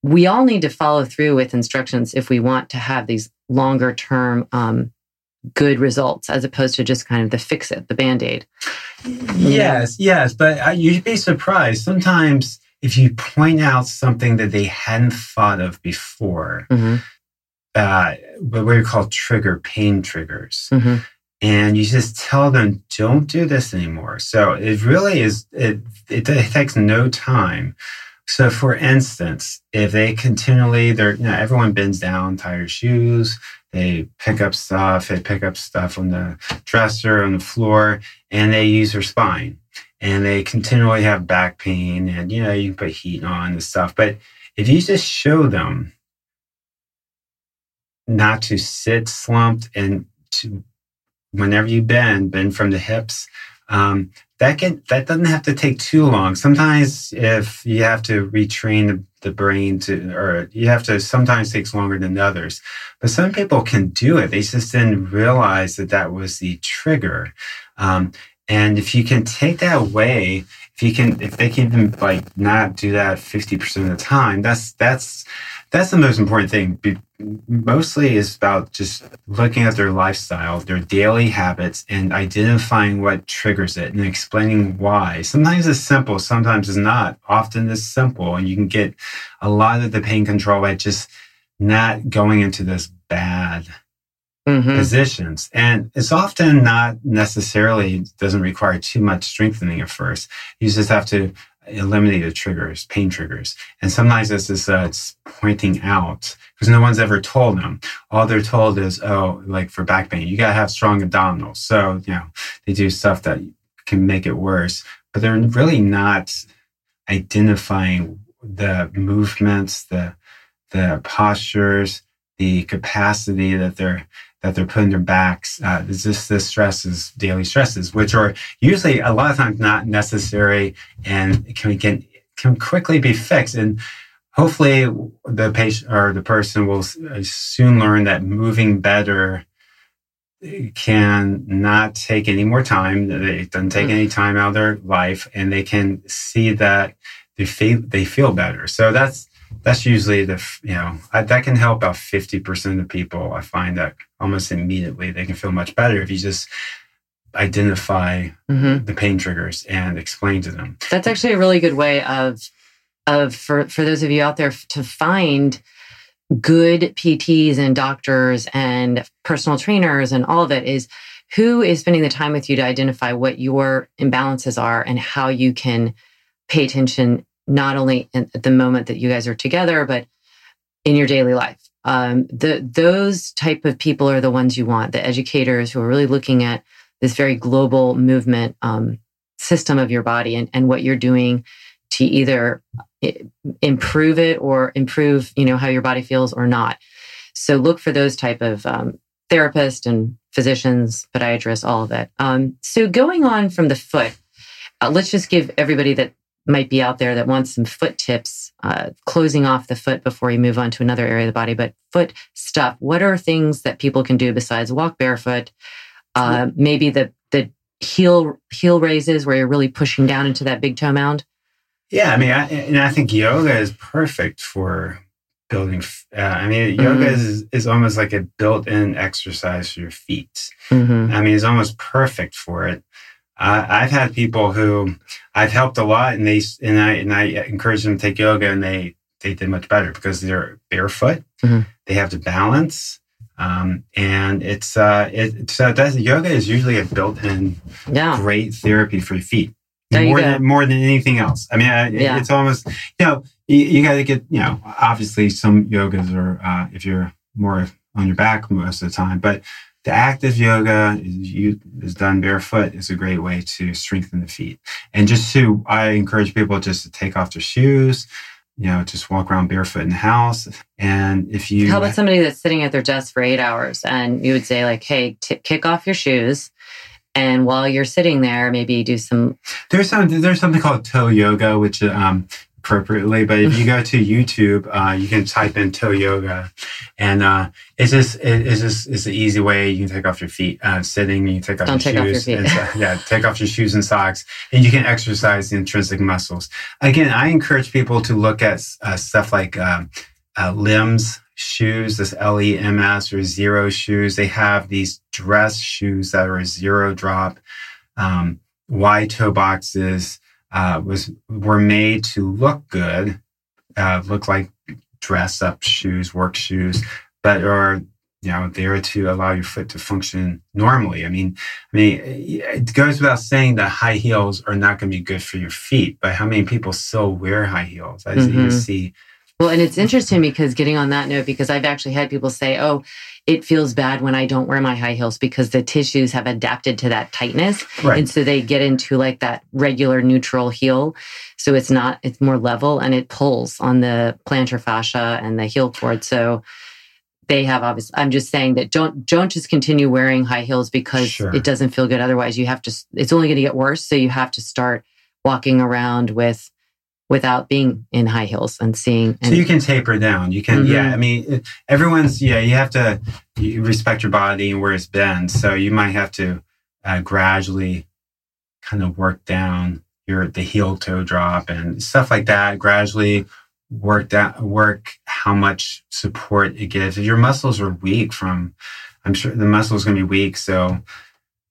we 0.02 0.26
all 0.26 0.46
need 0.46 0.62
to 0.62 0.70
follow 0.70 1.04
through 1.06 1.36
with 1.36 1.54
instructions 1.54 2.14
if 2.14 2.30
we 2.30 2.40
want 2.40 2.70
to 2.70 2.78
have 2.78 3.08
these 3.08 3.30
longer 3.50 3.94
term 3.94 4.48
um, 4.54 4.92
good 5.54 5.80
results 5.80 6.30
as 6.30 6.44
opposed 6.44 6.76
to 6.76 6.84
just 6.84 7.08
kind 7.08 7.24
of 7.24 7.30
the 7.32 7.38
fix 7.38 7.72
it 7.72 7.88
the 7.90 7.96
band-aid 7.96 8.46
Yes, 9.36 9.98
yes, 10.00 10.34
but 10.34 10.60
uh, 10.68 10.72
you'd 10.72 11.04
be 11.06 11.16
surprised. 11.16 11.84
Sometimes 11.84 12.60
if 12.82 12.98
you 12.98 13.14
point 13.16 13.62
out 13.62 13.88
something 13.88 14.36
that 14.38 14.52
they 14.52 14.66
hadn't 14.66 15.12
thought 15.12 15.62
of 15.62 15.82
before, 15.82 16.68
Mhm, 16.70 17.02
uh, 17.76 18.16
what 18.42 18.66
we 18.66 18.84
call 18.84 19.06
trigger 19.08 19.60
pain 19.60 20.02
triggers, 20.02 20.68
mhm. 20.72 21.06
And 21.42 21.78
you 21.78 21.86
just 21.86 22.18
tell 22.18 22.52
them, 22.52 22.84
"Don't 22.98 23.28
do 23.28 23.46
this 23.46 23.74
anymore." 23.74 24.20
So 24.20 24.54
it 24.54 24.84
really 24.84 25.22
is. 25.22 25.46
It 25.52 25.82
it, 26.10 26.28
it 26.30 26.52
takes 26.52 26.76
no 26.76 27.10
time. 27.10 27.76
So, 28.28 28.50
for 28.50 28.76
instance, 28.76 29.62
if 29.74 29.92
they 29.92 30.14
continually, 30.14 30.92
they're 30.92 31.16
you 31.16 31.24
know 31.24 31.34
everyone 31.34 31.74
bends 31.74 32.00
down, 32.00 32.38
tie 32.38 32.58
their 32.58 32.68
shoes, 32.68 33.40
they 33.72 34.10
pick 34.20 34.42
up 34.42 34.56
stuff, 34.56 35.08
they 35.08 35.20
pick 35.20 35.44
up 35.44 35.58
stuff 35.58 35.98
on 35.98 36.10
the 36.10 36.38
dresser, 36.66 37.24
on 37.24 37.34
the 37.34 37.40
floor, 37.40 38.02
and 38.32 38.54
they 38.54 38.66
use 38.66 38.94
their 38.94 39.02
spine. 39.02 39.60
And 40.02 40.26
they 40.26 40.44
continually 40.44 41.04
have 41.04 41.28
back 41.28 41.60
pain, 41.60 42.10
and 42.10 42.32
you 42.32 42.44
know, 42.44 42.54
you 42.54 42.70
can 42.70 42.78
put 42.78 42.92
heat 42.92 43.24
on 43.24 43.54
and 43.54 43.64
stuff. 43.64 43.96
But 43.96 44.18
if 44.56 44.68
you 44.70 44.82
just 44.82 45.06
show 45.06 45.48
them 45.48 45.94
not 48.08 48.42
to 48.44 48.58
sit 48.58 49.08
slumped 49.08 49.70
and 49.76 50.06
to 50.32 50.64
whenever 51.32 51.68
you 51.68 51.82
bend, 51.82 52.32
bend 52.32 52.56
from 52.56 52.72
the 52.72 52.80
hips, 52.80 53.28
um, 53.70 54.12
that 54.40 54.58
can 54.58 54.82
that 54.90 55.06
doesn't 55.06 55.26
have 55.26 55.44
to 55.44 55.54
take 55.54 55.80
too 55.80 56.06
long. 56.06 56.36
Sometimes 56.36 57.14
if 57.14 57.66
you 57.66 57.84
have 57.84 58.02
to 58.04 58.30
retrain 58.32 58.88
the, 58.88 59.04
the 59.22 59.32
brain 59.32 59.80
to, 59.82 60.14
or 60.16 60.50
you 60.54 60.68
have 60.68 60.84
to, 60.84 61.00
sometimes 61.00 61.52
takes 61.52 61.74
longer 61.74 62.00
than 62.00 62.18
others. 62.18 62.62
But 63.02 63.12
some 63.12 63.32
people 63.32 63.62
can 63.62 63.90
do 63.90 64.18
it. 64.18 64.28
They 64.28 64.42
just 64.42 64.72
didn't 64.72 65.12
realize 65.12 65.76
that 65.76 65.90
that 65.90 66.14
was 66.14 66.40
the 66.40 66.58
trigger. 66.58 67.34
Um, 67.78 68.14
and 68.48 68.80
if 68.80 68.96
you 68.96 69.04
can 69.04 69.26
take 69.26 69.60
that 69.60 69.80
away, 69.80 70.46
if 70.74 70.82
you 70.82 70.94
can, 70.94 71.22
if 71.22 71.38
they 71.38 71.50
can 71.50 71.68
even 71.68 71.92
like 72.00 72.36
not 72.38 72.76
do 72.76 72.92
that 72.94 73.18
50% 73.18 73.84
of 73.84 73.90
the 73.90 73.98
time, 73.98 74.42
that's, 74.42 74.72
that's, 74.72 75.26
that's 75.72 75.92
the 75.92 75.98
most 75.98 76.20
important 76.20 76.52
thing. 76.52 76.80
Mostly 77.48 78.16
is 78.16 78.36
about 78.36 78.72
just 78.72 79.04
looking 79.28 79.64
at 79.64 79.76
their 79.76 79.92
lifestyle, 79.92 80.60
their 80.60 80.80
daily 80.80 81.30
habits, 81.30 81.86
and 81.90 82.14
identifying 82.14 83.02
what 83.02 83.28
triggers 83.28 83.78
it 83.78 83.94
and 83.94 84.04
explaining 84.06 84.78
why. 84.78 85.22
Sometimes 85.22 85.68
it's 85.68 85.80
simple, 85.80 86.18
sometimes 86.18 86.70
it's 86.70 86.78
not. 86.78 87.20
Often 87.28 87.70
it's 87.70 87.84
simple, 87.84 88.36
and 88.36 88.48
you 88.48 88.56
can 88.56 88.68
get 88.68 88.96
a 89.42 89.50
lot 89.50 89.82
of 89.82 89.92
the 89.92 90.02
pain 90.02 90.26
control 90.26 90.62
by 90.62 90.76
just 90.76 91.10
not 91.60 92.10
going 92.10 92.42
into 92.42 92.64
this 92.64 92.88
bad 93.10 93.68
Mhm. 94.48 94.76
positions. 94.76 95.50
And 95.54 95.92
it's 95.94 96.12
often 96.12 96.64
not 96.64 96.98
necessarily 97.04 98.06
doesn't 98.18 98.42
require 98.42 98.80
too 98.80 99.02
much 99.02 99.26
strengthening 99.26 99.82
at 99.82 99.90
first. 99.90 100.30
You 100.60 100.70
just 100.70 100.90
have 100.90 101.06
to 101.08 101.34
eliminate 101.70 102.24
the 102.24 102.32
triggers, 102.32 102.86
pain 102.86 103.10
triggers. 103.10 103.56
And 103.82 103.92
sometimes 103.92 104.30
this 104.30 104.50
is 104.50 104.70
uh, 104.70 104.86
it's 104.88 105.16
pointing 105.26 105.82
out 105.82 106.36
because 106.56 106.70
no 106.70 106.82
one's 106.82 107.00
ever 107.00 107.22
told 107.22 107.58
them. 107.58 107.80
All 108.12 108.28
they're 108.28 108.42
told 108.42 108.78
is, 108.78 109.02
oh, 109.02 109.44
like 109.46 109.70
for 109.70 109.84
back 109.84 110.10
pain, 110.10 110.28
you 110.28 110.38
gotta 110.38 110.54
have 110.54 110.72
strong 110.72 111.02
abdominals. 111.02 111.58
So 111.58 112.02
you 112.06 112.14
know 112.14 112.28
they 112.66 112.74
do 112.74 112.90
stuff 112.90 113.22
that 113.24 113.40
can 113.86 114.06
make 114.06 114.26
it 114.26 114.34
worse, 114.34 114.84
but 115.14 115.22
they're 115.22 115.40
really 115.40 115.82
not 115.82 116.34
identifying 117.10 118.20
the 118.42 118.90
movements, 118.94 119.84
the 119.86 120.16
the 120.72 121.02
postures, 121.04 122.04
the 122.38 122.64
capacity 122.64 123.56
that 123.56 123.76
they're 123.78 124.08
that 124.42 124.56
they're 124.56 124.66
putting 124.66 124.90
their 124.90 125.00
backs. 125.00 125.62
Uh, 125.62 125.84
just 125.84 126.30
the 126.30 126.40
stresses, 126.40 127.12
daily 127.18 127.44
stresses, 127.44 127.94
which 127.94 128.14
are 128.14 128.34
usually 128.62 129.00
a 129.00 129.14
lot 129.14 129.32
of 129.32 129.38
times 129.38 129.60
not 129.60 129.88
necessary 129.88 130.76
and 131.06 131.56
can 131.56 131.78
can 131.78 132.06
can 132.38 132.56
quickly 132.56 133.00
be 133.00 133.14
fixed. 133.14 133.56
And 133.56 133.80
hopefully, 134.32 134.86
the 135.26 135.52
patient 135.54 135.92
or 135.92 136.14
the 136.14 136.22
person 136.22 136.68
will 136.68 136.80
uh, 136.80 137.22
soon 137.24 137.80
learn 137.80 138.06
that 138.06 138.24
moving 138.24 138.80
better 138.80 139.46
can 140.74 141.44
not 141.48 141.96
take 141.96 142.30
any 142.30 142.46
more 142.46 142.64
time. 142.64 143.12
It 143.12 143.52
doesn't 143.52 143.72
take 143.72 143.90
any 143.90 144.08
time 144.08 144.38
out 144.38 144.50
of 144.50 144.54
their 144.54 144.78
life, 144.86 145.28
and 145.34 145.52
they 145.52 145.64
can 145.64 146.02
see 146.08 146.54
that 146.54 146.96
they 147.38 147.46
feel 147.46 147.82
they 147.86 148.06
feel 148.06 148.32
better. 148.32 148.68
So 148.68 148.92
that's 148.92 149.29
that's 149.64 149.86
usually 149.86 150.26
the 150.26 150.42
you 150.64 150.74
know 150.74 150.98
I, 151.14 151.22
that 151.24 151.44
can 151.44 151.56
help 151.56 151.78
about 151.78 151.96
50% 151.96 152.80
of 152.82 152.88
people 152.90 153.34
i 153.34 153.42
find 153.42 153.78
that 153.78 153.96
almost 154.20 154.52
immediately 154.52 155.12
they 155.12 155.26
can 155.26 155.36
feel 155.36 155.52
much 155.52 155.76
better 155.76 156.02
if 156.02 156.10
you 156.12 156.18
just 156.18 156.48
identify 157.36 158.30
Mhm. 158.50 158.86
the 158.86 158.94
pain 158.94 159.18
triggers 159.18 159.64
and 159.66 159.98
explain 160.00 160.42
to 160.44 160.52
them 160.52 160.78
That's 160.90 161.08
actually 161.08 161.34
a 161.34 161.38
really 161.38 161.60
good 161.60 161.76
way 161.76 162.02
of 162.04 162.42
of 163.08 163.36
for 163.36 163.68
for 163.70 163.84
those 163.86 164.04
of 164.04 164.12
you 164.12 164.22
out 164.22 164.38
there 164.38 164.52
to 164.70 164.84
find 164.84 165.62
good 166.42 166.82
PTs 166.96 167.58
and 167.58 167.76
doctors 167.76 168.48
and 168.54 169.04
personal 169.24 169.58
trainers 169.58 170.12
and 170.12 170.26
all 170.26 170.44
of 170.44 170.52
it 170.52 170.64
is 170.66 170.88
who 171.36 171.62
is 171.62 171.80
spending 171.80 172.02
the 172.02 172.10
time 172.10 172.32
with 172.34 172.50
you 172.50 172.56
to 172.56 172.64
identify 172.64 173.14
what 173.14 173.40
your 173.40 173.90
imbalances 174.00 174.62
are 174.62 174.84
and 174.84 175.00
how 175.00 175.28
you 175.30 175.54
can 175.54 175.94
pay 176.48 176.66
attention 176.66 177.26
not 177.50 177.76
only 177.76 178.10
in, 178.14 178.30
at 178.34 178.44
the 178.44 178.52
moment 178.52 178.88
that 178.88 178.98
you 178.98 179.10
guys 179.10 179.28
are 179.28 179.36
together 179.36 179.86
but 179.86 180.08
in 180.86 180.96
your 180.96 181.08
daily 181.08 181.34
life. 181.34 181.70
Um, 181.84 182.28
the 182.28 182.60
those 182.62 183.32
type 183.32 183.66
of 183.66 183.78
people 183.78 184.10
are 184.10 184.22
the 184.22 184.32
ones 184.32 184.58
you 184.58 184.66
want 184.66 184.92
the 184.92 185.06
educators 185.06 185.72
who 185.72 185.82
are 185.82 185.88
really 185.88 186.08
looking 186.08 186.44
at 186.44 186.64
this 187.02 187.16
very 187.16 187.36
global 187.36 187.96
movement 187.96 188.56
um, 188.62 189.00
system 189.38 189.80
of 189.80 189.90
your 189.90 190.04
body 190.04 190.36
and, 190.36 190.50
and 190.54 190.68
what 190.68 190.84
you're 190.84 190.96
doing 190.96 191.46
to 191.92 192.06
either 192.06 192.62
improve 193.62 194.20
it 194.20 194.38
or 194.40 194.72
improve 194.76 195.32
you 195.36 195.46
know 195.46 195.58
how 195.58 195.68
your 195.68 195.82
body 195.82 196.02
feels 196.02 196.34
or 196.34 196.48
not. 196.48 196.78
So 197.34 197.56
look 197.56 197.80
for 197.80 197.92
those 197.92 198.16
type 198.16 198.42
of 198.42 198.66
um, 198.66 199.00
therapists 199.30 199.86
and 199.86 200.18
physicians 200.32 201.08
podiatrists 201.16 201.68
all 201.68 201.84
of 201.84 201.92
it 201.92 202.10
um, 202.20 202.56
so 202.62 202.88
going 202.88 203.24
on 203.24 203.50
from 203.50 203.68
the 203.68 203.76
foot 203.76 204.18
uh, 204.82 204.90
let's 204.90 205.12
just 205.12 205.30
give 205.30 205.52
everybody 205.58 205.94
that 205.94 206.14
might 206.50 206.70
be 206.70 206.82
out 206.82 206.98
there 206.98 207.16
that 207.16 207.28
wants 207.28 207.54
some 207.54 207.66
foot 207.66 207.98
tips 207.98 208.52
uh, 208.64 208.90
closing 209.06 209.46
off 209.46 209.68
the 209.68 209.76
foot 209.76 210.04
before 210.04 210.32
you 210.32 210.40
move 210.40 210.58
on 210.58 210.72
to 210.72 210.84
another 210.84 211.08
area 211.08 211.26
of 211.26 211.30
the 211.30 211.40
body 211.40 211.54
but 211.54 211.74
foot 211.92 212.14
stuff 212.34 212.76
what 212.80 213.02
are 213.02 213.18
things 213.18 213.62
that 213.62 213.80
people 213.80 214.04
can 214.04 214.18
do 214.18 214.34
besides 214.34 214.74
walk 214.74 214.98
barefoot 214.98 215.52
uh, 216.16 216.48
maybe 216.56 216.90
the 216.90 217.14
the 217.32 217.50
heel 217.80 218.38
heel 218.52 218.80
raises 218.80 219.26
where 219.26 219.38
you're 219.38 219.48
really 219.48 219.70
pushing 219.70 220.06
down 220.06 220.26
into 220.26 220.44
that 220.44 220.62
big 220.62 220.76
toe 220.76 220.92
mound 220.92 221.24
yeah 221.92 222.14
i 222.14 222.18
mean 222.18 222.32
I, 222.32 222.48
and 222.50 222.80
i 222.80 222.90
think 222.90 223.14
yoga 223.14 223.58
is 223.58 223.72
perfect 223.72 224.42
for 224.42 225.00
building. 225.50 225.84
Uh, 226.16 226.22
I 226.22 226.48
mean, 226.48 226.78
mm-hmm. 226.78 226.82
yoga 226.82 227.08
is, 227.08 227.46
is 227.52 227.68
almost 227.68 227.98
like 227.98 228.14
a 228.14 228.22
built-in 228.38 228.96
exercise 228.96 229.74
for 229.74 229.82
your 229.82 229.92
feet. 229.92 230.50
Mm-hmm. 230.70 231.12
I 231.12 231.22
mean, 231.22 231.36
it's 231.36 231.44
almost 231.44 231.78
perfect 231.78 232.36
for 232.36 232.68
it. 232.68 232.84
Uh, 233.40 233.66
I've 233.70 233.92
had 233.92 234.14
people 234.14 234.52
who 234.52 234.96
I've 235.34 235.52
helped 235.52 235.78
a 235.78 235.84
lot, 235.84 236.14
and 236.14 236.28
they 236.28 236.42
and 236.62 236.80
I 236.80 236.94
and 236.94 237.14
I 237.14 237.24
encourage 237.24 237.84
them 237.84 237.98
to 237.98 238.02
take 238.02 238.20
yoga, 238.20 238.50
and 238.50 238.62
they 238.62 238.96
they 239.22 239.34
did 239.34 239.50
much 239.50 239.70
better 239.70 239.92
because 239.92 240.22
they're 240.22 240.60
barefoot. 240.70 241.24
Mm-hmm. 241.44 241.62
They 241.86 241.94
have 241.96 242.10
to 242.12 242.20
balance. 242.20 243.00
Um, 243.38 243.86
and 243.96 244.44
it's 244.44 244.76
uh, 244.76 245.10
it, 245.14 245.50
so 245.50 245.72
that's 245.72 245.96
yoga 245.96 246.30
is 246.30 246.50
usually 246.50 246.78
a 246.78 246.84
built-in 246.84 247.62
yeah. 247.90 248.18
great 248.18 248.54
therapy 248.54 249.00
for 249.00 249.14
your 249.14 249.24
feet 249.24 249.56
there 249.92 250.04
more 250.04 250.22
than 250.22 250.44
more 250.44 250.66
than 250.66 250.78
anything 250.78 251.18
else. 251.18 251.48
I 251.52 251.58
mean, 251.58 251.70
I, 251.70 251.90
yeah. 251.90 252.18
it's 252.18 252.30
almost 252.30 252.68
you 252.68 253.06
know 253.06 253.24
you, 253.48 253.58
you 253.58 253.84
got 253.84 253.96
to 253.96 254.04
get 254.04 254.24
you 254.30 254.40
know 254.40 254.62
obviously 254.66 255.30
some 255.30 255.66
yogas 255.66 256.14
are 256.14 256.40
uh, 256.44 256.68
if 256.74 256.86
you're 256.86 257.14
more 257.36 257.68
on 257.96 258.08
your 258.08 258.16
back 258.16 258.50
most 258.52 258.82
of 258.82 258.90
the 258.90 258.94
time, 258.94 259.20
but 259.20 259.42
the 259.86 259.92
active 259.92 260.38
yoga 260.38 261.00
is, 261.02 261.94
done 261.94 262.22
barefoot 262.22 262.74
is 262.76 262.90
a 262.90 262.96
great 262.96 263.20
way 263.20 263.42
to 263.42 263.74
strengthen 263.74 264.22
the 264.22 264.28
feet. 264.28 264.60
And 264.94 265.08
just 265.08 265.32
to, 265.34 265.64
I 265.68 265.92
encourage 265.92 266.36
people 266.36 266.60
just 266.60 266.84
to 266.84 266.92
take 266.92 267.16
off 267.16 267.34
their 267.34 267.42
shoes, 267.42 268.08
you 268.58 268.68
know, 268.68 268.84
just 268.84 269.10
walk 269.10 269.32
around 269.32 269.48
barefoot 269.48 269.84
in 269.84 269.90
the 269.90 269.96
house. 269.96 270.48
And 270.78 271.34
if 271.34 271.50
you, 271.50 271.72
how 271.72 271.78
about 271.78 271.96
somebody 271.96 272.20
that's 272.20 272.42
sitting 272.42 272.62
at 272.64 272.74
their 272.74 272.82
desk 272.82 273.14
for 273.14 273.24
eight 273.24 273.40
hours 273.40 273.84
and 273.86 274.26
you 274.26 274.34
would 274.34 274.46
say 274.46 274.66
like, 274.66 274.84
Hey, 274.84 275.18
t- 275.22 275.40
kick 275.44 275.66
off 275.66 275.88
your 275.88 275.96
shoes. 275.96 276.52
And 277.16 277.46
while 277.46 277.68
you're 277.68 277.86
sitting 277.86 278.22
there, 278.22 278.52
maybe 278.52 278.84
do 278.84 278.98
some. 278.98 279.40
There's 279.72 279.90
some. 279.90 280.08
There's 280.08 280.40
something 280.40 280.62
called 280.62 280.86
toe 280.86 281.08
yoga, 281.08 281.58
which 281.58 281.82
um, 281.82 282.28
appropriately. 282.70 283.26
But 283.26 283.40
if 283.40 283.58
you 283.58 283.66
go 283.66 283.82
to 283.82 284.06
YouTube, 284.06 284.70
uh, 284.72 284.94
you 284.94 285.08
can 285.08 285.26
type 285.26 285.58
in 285.58 285.72
toe 285.72 285.90
yoga, 285.90 286.52
and 287.00 287.24
uh, 287.24 287.50
it's 287.78 287.92
just 287.92 288.18
it, 288.18 288.46
it's 288.46 288.62
just 288.62 288.88
it's 288.88 289.08
an 289.08 289.14
easy 289.14 289.40
way. 289.40 289.72
You 289.72 289.88
can 289.88 289.96
take 289.96 290.06
off 290.06 290.22
your 290.22 290.30
feet 290.30 290.60
uh, 290.62 290.84
sitting. 290.84 291.28
You 291.28 291.42
take 291.42 291.62
off 291.62 291.68
Don't 291.68 291.84
your 291.84 292.14
shoes. 292.14 292.28
Off 292.28 292.28
your 292.28 292.38
and, 292.38 292.76
yeah, 292.76 292.98
take 293.08 293.26
off 293.26 293.40
your 293.40 293.48
shoes 293.48 293.74
and 293.74 293.84
socks, 293.84 294.24
and 294.52 294.64
you 294.64 294.70
can 294.70 294.86
exercise 294.86 295.50
the 295.50 295.58
intrinsic 295.58 296.00
muscles. 296.00 296.50
Again, 296.82 297.10
I 297.10 297.30
encourage 297.30 297.72
people 297.72 298.02
to 298.02 298.14
look 298.14 298.42
at 298.44 298.62
uh, 298.82 298.98
stuff 298.98 299.34
like 299.34 299.58
um, 299.58 299.90
uh, 300.38 300.52
limbs 300.52 301.20
shoes, 301.34 301.98
this 301.98 302.14
LEMS 302.14 303.14
or 303.14 303.20
Xero 303.20 303.72
Shoes. 303.72 304.16
They 304.16 304.28
have 304.28 304.68
these 304.68 305.02
dress 305.12 305.58
shoes 305.58 306.12
that 306.12 306.30
are 306.30 306.44
zero 306.44 306.94
drop, 306.94 307.40
um, 307.98 308.42
wide 308.68 309.10
toe 309.10 309.32
boxes 309.32 310.20
uh, 310.52 310.82
was 310.84 311.12
were 311.30 311.60
made 311.60 312.04
to 312.04 312.32
look 312.32 312.68
good, 312.70 313.22
uh, 313.78 314.02
look 314.06 314.28
like 314.28 314.52
dress 315.00 315.42
up 315.42 315.64
shoes, 315.64 316.14
work 316.14 316.36
shoes, 316.36 316.84
but 317.24 317.44
are 317.44 317.82
you 318.22 318.32
know 318.32 318.50
there 318.50 318.80
to 318.82 319.10
allow 319.10 319.32
your 319.32 319.44
foot 319.44 319.70
to 319.70 319.80
function 319.80 320.42
normally. 320.54 321.06
I 321.06 321.10
mean, 321.10 321.38
I 321.74 321.78
mean, 321.78 322.02
it 322.04 322.74
goes 322.74 323.00
without 323.00 323.20
saying 323.20 323.56
that 323.56 323.70
high 323.70 323.96
heels 323.96 324.44
are 324.44 324.56
not 324.56 324.80
going 324.80 324.92
to 324.92 324.98
be 324.98 325.04
good 325.04 325.24
for 325.24 325.38
your 325.38 325.52
feet, 325.52 325.98
but 326.02 326.16
how 326.16 326.26
many 326.26 326.44
people 326.44 326.74
still 326.74 327.12
wear 327.12 327.46
high 327.46 327.64
heels? 327.64 328.06
As 328.06 328.28
mm-hmm. 328.28 328.40
you 328.40 328.52
see. 328.52 328.94
Well, 329.40 329.50
and 329.50 329.62
it's 329.62 329.78
interesting 329.78 330.22
because 330.22 330.54
getting 330.54 330.76
on 330.76 330.90
that 330.90 331.08
note, 331.08 331.26
because 331.26 331.50
I've 331.50 331.66
actually 331.66 331.94
had 331.94 332.10
people 332.10 332.30
say, 332.30 332.60
"Oh, 332.60 332.84
it 333.30 333.46
feels 333.46 333.76
bad 333.76 334.02
when 334.02 334.16
I 334.16 334.26
don't 334.26 334.48
wear 334.48 334.60
my 334.60 334.76
high 334.76 334.96
heels 334.96 335.20
because 335.20 335.52
the 335.52 335.62
tissues 335.62 336.14
have 336.14 336.26
adapted 336.26 336.80
to 336.80 336.90
that 336.90 337.12
tightness. 337.12 337.64
Right. 337.84 338.00
And 338.00 338.10
so 338.10 338.24
they 338.24 338.42
get 338.42 338.60
into 338.60 338.98
like 338.98 339.20
that 339.20 339.44
regular 339.54 340.02
neutral 340.02 340.50
heel. 340.50 340.96
So 341.38 341.54
it's 341.54 341.70
not, 341.70 342.00
it's 342.02 342.20
more 342.20 342.40
level 342.40 342.80
and 342.80 342.96
it 342.96 343.08
pulls 343.08 343.60
on 343.60 343.82
the 343.82 344.18
plantar 344.26 344.60
fascia 344.60 345.20
and 345.22 345.38
the 345.38 345.46
heel 345.46 345.72
cord. 345.72 346.04
So 346.04 346.42
they 347.28 347.44
have 347.44 347.62
obviously, 347.62 347.94
I'm 347.98 348.10
just 348.10 348.32
saying 348.32 348.56
that 348.56 348.72
don't, 348.72 349.06
don't 349.06 349.32
just 349.32 349.48
continue 349.48 349.92
wearing 349.92 350.26
high 350.26 350.42
heels 350.42 350.72
because 350.72 351.12
sure. 351.12 351.36
it 351.36 351.44
doesn't 351.44 351.70
feel 351.70 351.88
good. 351.88 352.02
Otherwise 352.02 352.36
you 352.36 352.48
have 352.48 352.64
to, 352.64 352.72
it's 352.94 353.14
only 353.14 353.28
going 353.28 353.36
to 353.36 353.44
get 353.44 353.54
worse. 353.54 353.86
So 353.86 353.96
you 353.96 354.10
have 354.10 354.32
to 354.32 354.42
start 354.42 354.84
walking 355.24 355.62
around 355.62 356.10
with 356.10 356.50
without 357.10 357.50
being 357.50 357.88
in 357.92 358.06
high 358.06 358.26
heels 358.26 358.58
and 358.62 358.78
seeing. 358.78 359.18
And, 359.22 359.32
so 359.32 359.34
you 359.34 359.46
can 359.46 359.60
taper 359.60 359.98
down. 359.98 360.32
You 360.32 360.44
can, 360.44 360.60
mm-hmm. 360.60 360.72
yeah. 360.72 360.94
I 360.94 360.96
mean, 360.96 361.44
everyone's, 361.68 362.22
yeah, 362.22 362.40
you 362.40 362.54
have 362.54 362.70
to 362.72 363.02
respect 363.38 364.04
your 364.04 364.12
body 364.12 364.52
and 364.52 364.62
where 364.62 364.74
it's 364.74 364.86
been. 364.86 365.28
So 365.28 365.56
you 365.56 365.72
might 365.72 365.90
have 365.90 366.12
to 366.14 366.44
uh, 366.86 367.02
gradually 367.02 367.88
kind 368.62 368.84
of 368.84 368.98
work 368.98 369.26
down 369.26 369.84
your, 370.06 370.28
the 370.28 370.42
heel 370.42 370.78
toe 370.78 371.04
drop 371.04 371.50
and 371.50 371.82
stuff 371.82 372.12
like 372.12 372.28
that. 372.28 372.60
Gradually 372.60 373.26
work 373.72 374.10
that, 374.10 374.42
work 374.42 374.94
how 375.06 375.34
much 375.34 375.84
support 375.90 376.56
it 376.58 376.68
gives. 376.68 376.98
If 376.98 377.06
your 377.06 377.18
muscles 377.18 377.60
are 377.60 377.72
weak 377.72 378.14
from, 378.14 378.54
I'm 379.04 379.14
sure 379.16 379.34
the 379.34 379.46
muscles 379.46 379.84
going 379.84 379.98
to 379.98 380.04
be 380.04 380.08
weak. 380.08 380.38
So, 380.38 380.84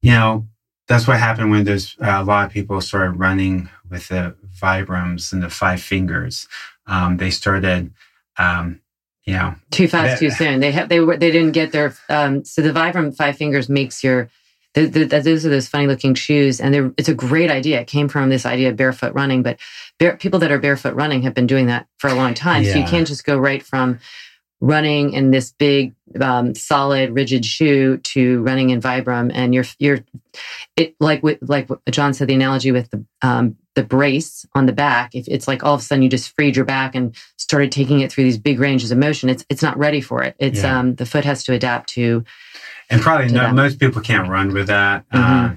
you 0.03 0.13
know, 0.13 0.47
that's 0.87 1.07
what 1.07 1.19
happened 1.19 1.51
when 1.51 1.65
there's 1.65 1.97
uh, 2.01 2.19
a 2.19 2.25
lot 2.25 2.47
of 2.47 2.53
people 2.53 2.81
started 2.81 3.19
running 3.19 3.69
with 3.91 4.09
the 4.09 4.37
Vibrams 4.61 5.33
and 5.33 5.43
the 5.43 5.51
five 5.51 5.81
fingers. 5.81 6.49
Um, 6.87 7.17
they 7.17 7.31
started, 7.31 7.93
um, 8.39 8.81
you 9.25 9.35
know, 9.35 9.55
too 9.71 9.89
fast, 9.89 10.21
too 10.21 10.31
soon. 10.31 10.61
They 10.61 10.73
have 10.73 10.89
they 10.89 11.01
were 11.01 11.17
they 11.17 11.31
didn't 11.31 11.53
get 11.53 11.73
their 11.73 11.95
um, 12.09 12.45
so 12.45 12.63
the 12.63 12.71
Vibram 12.71 13.15
five 13.15 13.37
fingers 13.37 13.69
makes 13.69 14.03
your 14.03 14.31
the, 14.75 14.87
the, 14.87 15.21
those 15.21 15.47
are 15.47 15.51
those 15.51 15.69
funny 15.69 15.87
looking 15.87 16.15
shoes, 16.15 16.61
and 16.61 16.95
it's 16.97 17.09
a 17.09 17.15
great 17.15 17.51
idea. 17.51 17.81
It 17.81 17.87
came 17.87 18.09
from 18.09 18.29
this 18.29 18.47
idea 18.47 18.71
of 18.71 18.77
barefoot 18.77 19.15
running, 19.15 19.43
but 19.43 19.59
bare, 19.99 20.17
people 20.17 20.39
that 20.41 20.53
are 20.53 20.59
barefoot 20.59 20.95
running 20.95 21.23
have 21.23 21.35
been 21.35 21.47
doing 21.47 21.67
that 21.67 21.87
for 21.99 22.09
a 22.09 22.15
long 22.15 22.35
time. 22.35 22.63
Yeah. 22.63 22.73
So 22.73 22.79
you 22.79 22.85
can't 22.85 23.07
just 23.07 23.25
go 23.25 23.39
right 23.39 23.63
from 23.63 23.99
running 24.61 25.13
in 25.13 25.31
this 25.31 25.53
big, 25.53 25.95
um, 26.21 26.55
solid, 26.55 27.11
rigid 27.13 27.45
shoe 27.45 27.99
to 27.99 28.43
running 28.43 28.71
in 28.71 28.81
Vibram, 28.81 29.31
and 29.35 29.55
you're 29.55 29.65
you're 29.79 30.01
it 30.77 30.95
like 31.01 31.23
with 31.23 31.39
like 31.41 31.69
John 31.91 32.15
said 32.15 32.29
the 32.29 32.35
analogy 32.35 32.71
with 32.71 32.91
the 32.91 33.05
um, 33.23 33.57
the 33.79 33.85
brace 33.85 34.45
on 34.57 34.67
the 34.67 34.73
back. 34.73 35.15
If 35.15 35.29
it's 35.29 35.47
like 35.47 35.63
all 35.63 35.75
of 35.75 35.81
a 35.81 35.83
sudden 35.85 36.03
you 36.03 36.09
just 36.09 36.35
freed 36.35 36.57
your 36.57 36.65
back 36.65 36.97
and 36.97 37.15
started 37.37 37.71
taking 37.71 38.01
it 38.01 38.11
through 38.11 38.25
these 38.25 38.37
big 38.37 38.59
ranges 38.59 38.91
of 38.91 38.99
motion, 38.99 39.29
it's 39.29 39.45
it's 39.49 39.63
not 39.63 39.79
ready 39.79 40.01
for 40.01 40.21
it. 40.25 40.35
It's 40.41 40.63
yeah. 40.63 40.81
um, 40.81 40.97
the 40.97 41.07
foot 41.07 41.25
has 41.25 41.45
to 41.45 41.53
adapt 41.53 41.89
to. 41.91 42.25
And 42.91 43.01
probably 43.01 43.29
no, 43.29 43.53
most 43.53 43.79
people 43.79 44.03
can't 44.03 44.29
run 44.29 44.53
with 44.53 44.67
that. 44.67 45.09
Mm-hmm. 45.11 45.55
Uh, 45.55 45.57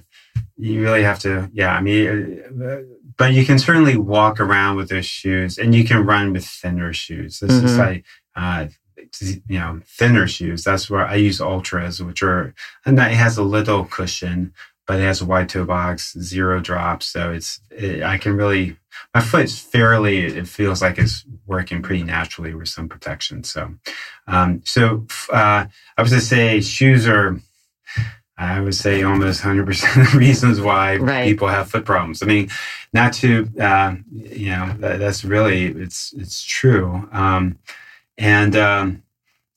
you 0.58 0.84
really 0.84 1.02
have 1.02 1.18
to, 1.20 1.50
yeah. 1.52 1.74
I 1.74 1.82
mean, 1.82 2.44
uh, 2.64 2.82
but 3.18 3.34
you 3.34 3.44
can 3.44 3.58
certainly 3.58 3.98
walk 3.98 4.40
around 4.40 4.76
with 4.76 4.90
those 4.90 5.08
shoes, 5.08 5.58
and 5.58 5.74
you 5.74 5.84
can 5.84 6.06
run 6.06 6.32
with 6.32 6.46
thinner 6.46 6.94
shoes. 6.94 7.40
This 7.40 7.52
mm-hmm. 7.52 7.66
is 7.66 7.78
like 7.78 8.06
uh, 8.36 8.68
you 9.48 9.60
know, 9.60 9.82
thinner 9.86 10.28
shoes. 10.28 10.64
That's 10.64 10.90
where 10.90 11.06
I 11.06 11.16
use 11.16 11.40
Altras, 11.40 12.06
which 12.06 12.22
are, 12.22 12.54
and 12.86 12.98
that 13.00 13.12
has 13.12 13.38
a 13.38 13.44
little 13.44 13.86
cushion, 13.86 14.54
but 14.92 15.00
it 15.00 15.04
has 15.04 15.22
a 15.22 15.26
wide 15.26 15.48
toe 15.48 15.64
box, 15.64 16.18
zero 16.20 16.60
drops. 16.60 17.08
So 17.08 17.32
it's, 17.32 17.62
it, 17.70 18.04
I 18.04 18.18
can 18.18 18.36
really, 18.36 18.76
my 19.16 19.22
foot's 19.22 19.58
fairly, 19.58 20.26
it 20.26 20.50
feels 20.50 20.82
like 20.82 20.98
it's 20.98 21.24
working 21.46 21.82
pretty 21.82 22.04
naturally 22.04 22.54
with 22.54 22.68
some 22.68 22.90
protection. 22.90 23.46
So, 23.46 23.76
um, 24.28 24.62
so, 24.66 25.08
uh, 25.32 25.64
I 25.98 26.02
was 26.02 26.12
going 26.12 26.20
to 26.20 26.26
say 26.28 26.60
shoes 26.60 27.08
are, 27.08 27.40
I 28.38 28.60
would 28.60 28.76
say 28.76 29.02
almost 29.02 29.44
100% 29.44 29.62
of 30.02 30.12
the 30.12 30.18
reasons 30.18 30.60
why 30.60 30.98
right. 30.98 31.24
people 31.24 31.48
have 31.48 31.72
foot 31.72 31.86
problems. 31.86 32.22
I 32.22 32.26
mean, 32.26 32.50
not 32.92 33.14
to, 33.14 33.48
uh, 33.62 33.96
you 34.12 34.50
know, 34.50 34.76
that, 34.80 35.00
that's 35.00 35.24
really, 35.24 35.68
it's, 35.68 36.12
it's 36.18 36.44
true. 36.44 37.08
Um, 37.14 37.60
and 38.18 38.58
um, 38.58 39.04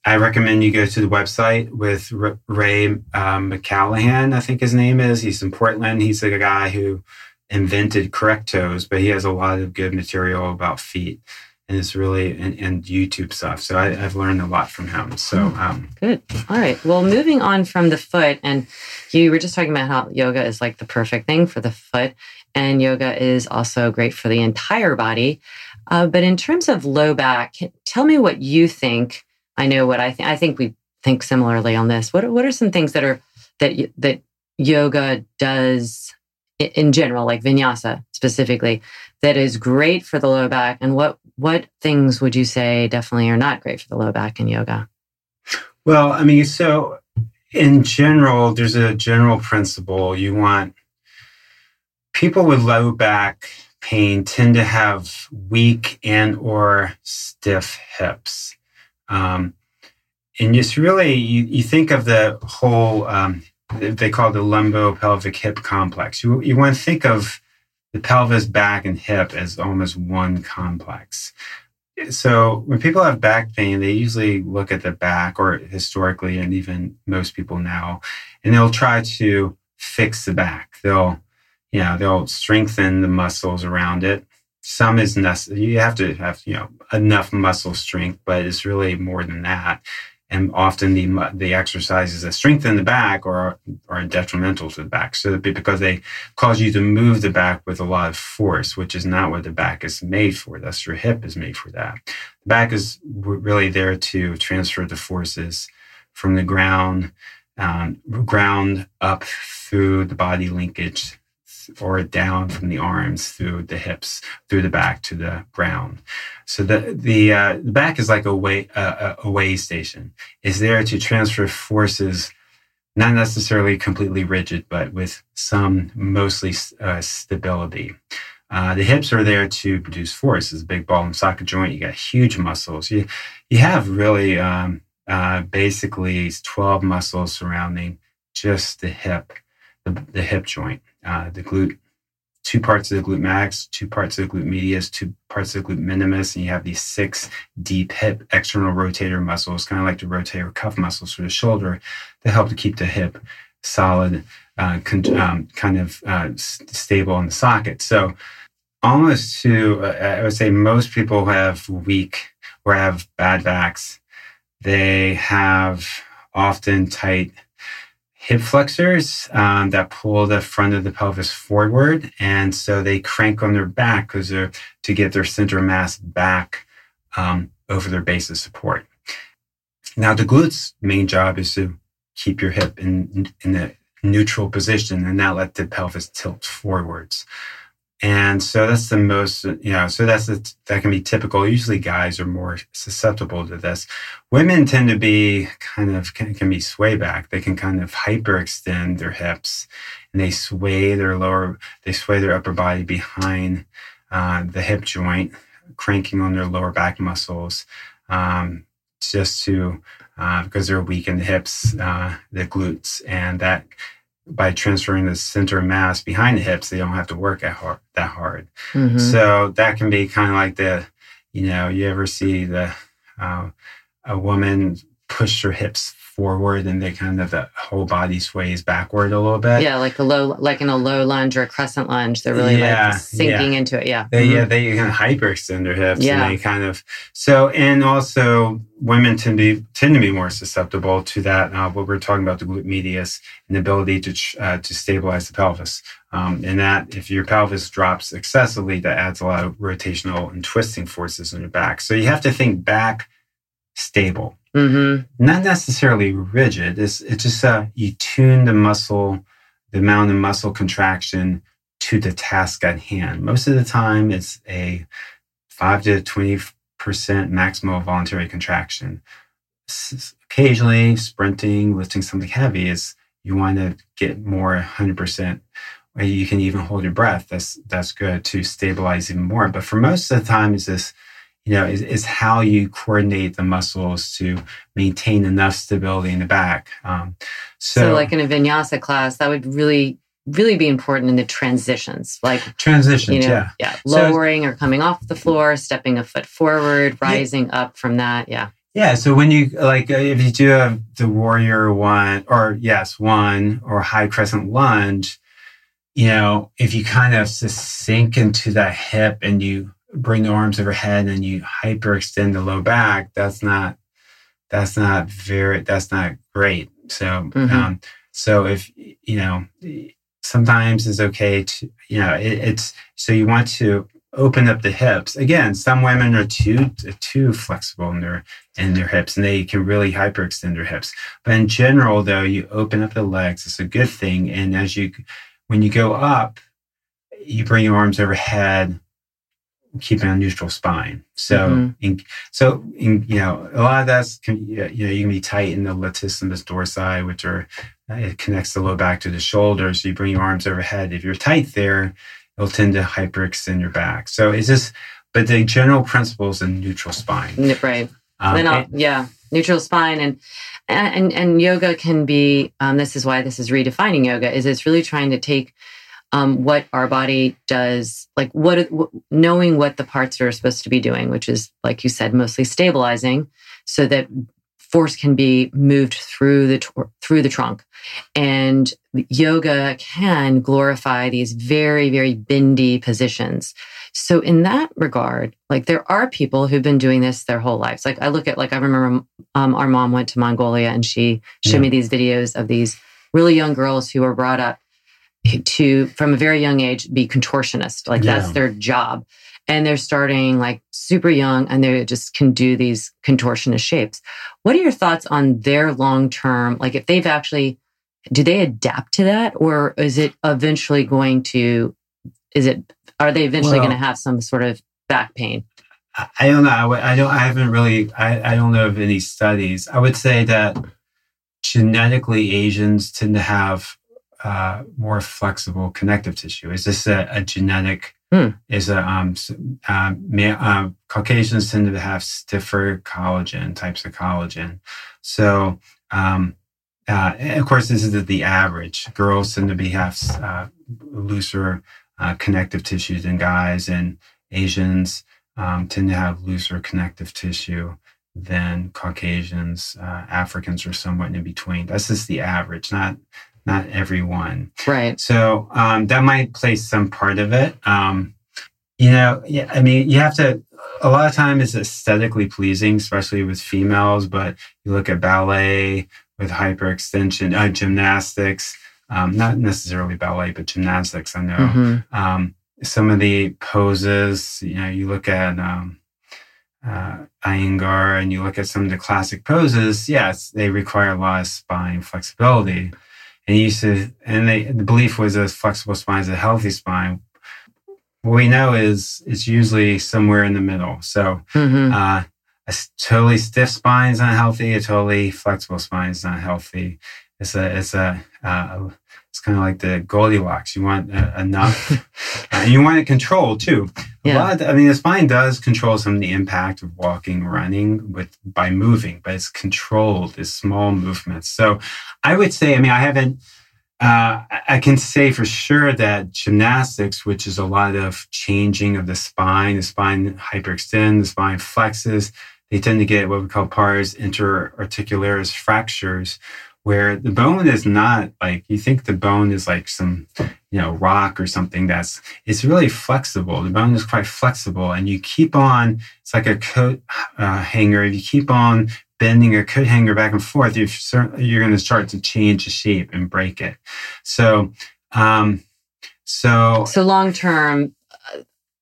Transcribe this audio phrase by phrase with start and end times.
[0.04, 2.12] I recommend you go to the website with
[2.46, 5.22] Ray um, McClanahan, I think his name is.
[5.22, 6.02] He's in Portland.
[6.02, 7.02] He's the guy who
[7.48, 11.20] invented correct toes, but he has a lot of good material about feet.
[11.66, 13.60] And it's really and, and YouTube stuff.
[13.60, 15.16] So I, have learned a lot from him.
[15.16, 15.58] So hmm.
[15.58, 16.22] um, good.
[16.50, 16.82] All right.
[16.84, 18.66] Well, moving on from the foot, and
[19.12, 22.14] you were just talking about how yoga is like the perfect thing for the foot,
[22.54, 25.40] and yoga is also great for the entire body.
[25.90, 27.54] Uh, but in terms of low back,
[27.86, 29.24] tell me what you think.
[29.56, 30.28] I know what I think.
[30.28, 32.12] I think we think similarly on this.
[32.12, 33.20] What what are some things that are
[33.60, 34.22] that that
[34.58, 36.14] yoga does
[36.58, 38.80] in general, like vinyasa specifically,
[39.22, 43.28] that is great for the low back, and what what things would you say definitely
[43.30, 44.88] are not great for the low back in yoga?
[45.84, 46.98] Well, I mean, so
[47.52, 50.16] in general, there's a general principle.
[50.16, 50.74] You want
[52.12, 53.48] people with low back
[53.80, 58.56] pain tend to have weak and or stiff hips.
[59.08, 59.54] Um,
[60.40, 63.42] and it's really, you, you think of the whole, um,
[63.78, 66.22] they call the lumbo-pelvic hip complex.
[66.22, 67.40] You, you want to think of
[67.92, 71.32] the pelvis, back, and hip as almost one complex.
[72.10, 76.52] So when people have back pain, they usually look at the back, or historically, and
[76.52, 78.00] even most people now,
[78.42, 80.78] and they'll try to fix the back.
[80.82, 81.20] They'll,
[81.70, 84.26] you know, they'll strengthen the muscles around it.
[84.66, 85.60] Some is necessary.
[85.60, 89.82] You have to have, you know, enough muscle strength, but it's really more than that
[90.34, 93.58] and often the the exercises that strengthen the back are
[93.88, 95.14] are detrimental to the back.
[95.14, 96.00] So because they
[96.36, 99.44] cause you to move the back with a lot of force, which is not what
[99.44, 100.58] the back is made for.
[100.58, 101.98] That's your hip is made for that.
[102.06, 105.68] The back is really there to transfer the forces
[106.12, 107.12] from the ground
[107.56, 111.20] um, ground up through the body linkage
[111.80, 116.02] or down from the arms through the hips, through the back to the ground.
[116.46, 120.12] So the the, uh, the back is like a way uh, a way station.
[120.42, 122.32] Is there to transfer forces,
[122.96, 127.94] not necessarily completely rigid, but with some mostly uh, stability.
[128.50, 130.52] Uh, the hips are there to produce force.
[130.52, 131.72] It's a big ball and socket joint.
[131.72, 132.90] You got huge muscles.
[132.90, 133.06] You
[133.50, 137.98] you have really um, uh, basically 12 muscles surrounding
[138.34, 139.32] just the hip,
[139.84, 141.78] the, the hip joint uh, the glute,
[142.42, 145.62] two parts of the glute max, two parts of the glute medius, two parts of
[145.62, 147.30] the glute minimus, and you have these six
[147.62, 151.80] deep hip external rotator muscles, kind of like the rotator cuff muscles for the shoulder,
[152.22, 153.18] that help to keep the hip
[153.62, 154.24] solid,
[154.58, 157.80] uh, con- um, kind of uh, stable in the socket.
[157.82, 158.14] So
[158.82, 162.28] almost to, uh, I would say most people have weak
[162.64, 164.00] or have bad backs.
[164.60, 165.86] They have
[166.34, 167.32] often tight
[168.24, 172.10] hip flexors um, that pull the front of the pelvis forward.
[172.18, 174.50] And so they crank on their back because they're
[174.82, 176.66] to get their center mass back
[177.16, 178.86] um, over their base of support.
[179.96, 181.78] Now, the glutes' main job is to
[182.16, 187.26] keep your hip in, in the neutral position and not let the pelvis tilt forwards.
[188.04, 191.48] And so that's the most, you know, so that's that can be typical.
[191.48, 193.86] Usually guys are more susceptible to this.
[194.30, 197.30] Women tend to be kind of, can, can be sway back.
[197.30, 199.66] They can kind of hyperextend their hips
[200.12, 203.64] and they sway their lower, they sway their upper body behind
[204.10, 205.32] uh, the hip joint,
[205.78, 207.64] cranking on their lower back muscles
[208.10, 208.66] um,
[209.00, 209.82] just to,
[210.18, 213.64] uh, because they're weak in the hips, uh, the glutes, and that
[214.26, 217.56] by transferring the center of mass behind the hips, they don't have to work that
[217.56, 217.78] hard.
[217.94, 218.48] That hard.
[218.72, 218.98] Mm-hmm.
[218.98, 220.86] So that can be kind of like the,
[221.32, 222.74] you know, you ever see the
[223.20, 223.50] uh,
[224.04, 229.12] a woman push her hips forward and they kind of the whole body sways backward
[229.12, 229.62] a little bit.
[229.62, 232.22] Yeah, like a low, like in a low lunge or a crescent lunge.
[232.22, 233.58] They're really yeah, like sinking yeah.
[233.58, 233.86] into it.
[233.86, 234.06] Yeah.
[234.10, 234.36] They, mm-hmm.
[234.36, 236.02] Yeah, they kind of hyperextend their hips.
[236.02, 236.22] Yeah.
[236.22, 240.30] And they kind of, so, and also women tend to be, tend to be more
[240.30, 241.52] susceptible to that.
[241.52, 245.26] Uh, what we're talking about, the glute medius and the ability to, uh, to stabilize
[245.26, 245.82] the pelvis.
[246.12, 250.44] Um, and that if your pelvis drops excessively, that adds a lot of rotational and
[250.44, 251.80] twisting forces in your back.
[251.80, 253.08] So you have to think back
[253.74, 255.24] stable Mm-hmm.
[255.24, 256.78] Not necessarily rigid.
[256.78, 259.24] It's, it's just uh, you tune the muscle,
[259.72, 261.42] the amount of muscle contraction
[261.80, 263.22] to the task at hand.
[263.22, 264.86] Most of the time, it's a
[265.48, 269.02] 5 to 20% maximal voluntary contraction.
[270.24, 275.40] Occasionally, sprinting, lifting something heavy is you want to get more 100%.
[275.98, 277.28] You can even hold your breath.
[277.28, 279.48] That's that's good to stabilize even more.
[279.48, 280.92] But for most of the time, it's this
[281.44, 284.38] you know, is, is how you coordinate the muscles to
[284.74, 286.68] maintain enough stability in the back.
[286.84, 287.16] Um,
[287.58, 291.24] so, so, like in a vinyasa class, that would really, really be important in the
[291.24, 295.98] transitions, like transitions, you know, yeah, yeah, lowering so, or coming off the floor, stepping
[295.98, 297.60] a foot forward, rising yeah.
[297.60, 298.50] up from that, yeah.
[298.72, 302.98] Yeah, so when you like, uh, if you do have the warrior one, or yes,
[302.98, 305.20] one or high crescent lunge,
[305.94, 310.30] you know, if you kind of just sink into that hip and you bring the
[310.30, 313.78] arms overhead and you hyperextend the low back, that's not
[314.50, 316.70] that's not very that's not great.
[316.88, 317.54] So mm-hmm.
[317.54, 317.80] um,
[318.12, 319.46] so if you know
[320.22, 324.70] sometimes it's okay to you know it, it's so you want to open up the
[324.70, 325.16] hips.
[325.16, 326.70] Again some women are too
[327.00, 328.24] too flexible in their
[328.56, 330.94] in their hips and they can really hyperextend their hips.
[331.24, 333.46] But in general though you open up the legs.
[333.46, 334.30] It's a good thing.
[334.30, 334.92] And as you
[335.46, 336.38] when you go up
[337.26, 338.78] you bring your arms overhead
[339.80, 341.04] keeping a neutral spine.
[341.14, 341.70] So, mm-hmm.
[341.80, 342.00] in,
[342.30, 345.64] so in, you know, a lot of that's you know you can be tight in
[345.64, 347.46] the latissimus dorsi, which are
[347.90, 349.72] uh, it connects the low back to the shoulder.
[349.74, 350.92] So you bring your arms overhead.
[350.92, 351.94] If you're tight there,
[352.38, 354.08] it'll tend to hyperextend your back.
[354.08, 354.72] So it's just,
[355.12, 357.34] but the general principle is a neutral spine.
[357.62, 357.88] Right.
[358.20, 360.20] Um, I'll, and- yeah, neutral spine and
[360.68, 362.52] and and yoga can be.
[362.60, 364.34] Um, this is why this is redefining yoga.
[364.34, 365.52] Is it's really trying to take
[366.14, 370.70] um, what our body does, like what what- knowing what the parts are supposed to
[370.70, 373.26] be doing, which is like you said, mostly stabilizing,
[373.66, 374.08] so that
[374.58, 377.64] force can be moved through the tor- through the trunk.
[378.14, 378.72] And
[379.08, 383.54] yoga can glorify these very very bendy positions.
[383.92, 387.84] So in that regard, like there are people who've been doing this their whole lives.
[387.84, 389.04] Like I look at like I remember
[389.34, 391.60] um, our mom went to Mongolia and she showed Yeah.
[391.62, 392.76] me these videos of these
[393.12, 394.58] really young girls who were brought up
[395.24, 397.88] to from a very young age be contortionist.
[397.88, 399.06] Like that's their job.
[399.46, 404.00] And they're starting like super young and they just can do these contortionist shapes.
[404.42, 406.56] What are your thoughts on their long term?
[406.60, 407.58] Like if they've actually
[408.12, 411.74] do they adapt to that or is it eventually going to
[412.34, 415.44] is it are they eventually Well- going to have some sort of back pain
[415.96, 416.50] I- I don't know.
[416.50, 417.10] I, I don't.
[417.10, 417.92] I haven't really.
[417.92, 419.68] I, I don't know of any studies.
[419.68, 420.58] I would say that
[421.44, 423.76] genetically Asians tend to have
[424.24, 426.50] uh, more flexible connective tissue.
[426.50, 427.94] Is this a, a genetic?
[428.10, 428.28] Hmm.
[428.48, 429.16] Is a um,
[429.68, 434.60] um, ma- um, Caucasians tend to have stiffer collagen types of collagen.
[435.02, 435.58] So,
[435.90, 436.36] um,
[436.86, 438.92] uh, of course, this is the, the average.
[438.94, 440.46] Girls tend to be have uh,
[440.90, 441.62] looser
[441.98, 443.98] uh, connective tissue than guys, and
[444.30, 445.04] Asians
[445.36, 447.76] um, tend to have looser connective tissue
[448.14, 449.76] than Caucasians.
[449.80, 451.66] Uh, Africans are somewhat in between.
[451.66, 452.96] That's just the average, not
[453.46, 454.50] not everyone.
[454.66, 457.54] right So um, that might play some part of it.
[457.66, 458.14] Um,
[458.78, 460.42] you know, yeah, I mean, you have to.
[460.82, 464.06] A lot of time it's aesthetically pleasing, especially with females.
[464.08, 465.88] But you look at ballet
[466.18, 468.56] with hyperextension, uh, gymnastics.
[468.90, 471.14] Um, not necessarily ballet, but gymnastics.
[471.16, 471.84] I know Mhm.
[471.92, 475.78] um, some of the poses, you know, you look at um,
[476.66, 480.96] uh, Iyengar and you look at some of the classic poses, yes, they require a
[480.98, 482.72] lot of spine flexibility.
[483.26, 487.00] And used to, and they, the belief was a flexible spine is a healthy spine.
[488.02, 490.82] What we know is it's usually somewhere in the middle.
[490.82, 491.72] So Mhm.
[491.72, 492.04] uh,
[492.46, 494.52] a totally stiff spine is not healthy.
[494.52, 496.78] A totally flexible spine is not healthy.
[497.18, 498.68] It's a, it's a, uh,
[499.14, 500.56] it's kind of like the Goldilocks.
[500.56, 501.70] You want uh, enough,
[502.32, 503.68] and you want it controlled too.
[503.76, 504.18] A Yeah.
[504.24, 504.42] lot.
[504.42, 508.50] I mean, the spine does control some of the impact of walking, running with by
[508.50, 510.18] moving, but it's controlled.
[510.18, 511.28] It's small movements.
[511.28, 511.60] So,
[512.02, 512.56] I would say.
[512.56, 513.20] I mean, I haven't.
[513.80, 518.86] Uh, I- can say for sure that gymnastics, which is a lot of changing of
[518.86, 522.10] the spine, the spine hyperextend, the spine flexes,
[522.50, 526.18] they tend to get what we call pars interarticularis fractures,
[526.64, 530.08] where the bone is not like you think the bone is like some,
[530.50, 533.42] you know, rock or something that's it's really flexible.
[533.42, 535.80] The bone is quite flexible, and you keep on.
[536.00, 536.82] It's like a coat
[537.18, 537.84] uh, hanger.
[537.84, 541.52] If you keep on bending a coat hanger back and forth, you're cer- you're going
[541.52, 543.56] to start to change the shape and break it.
[544.02, 544.52] So,
[544.92, 545.44] um,
[546.04, 547.74] so so long term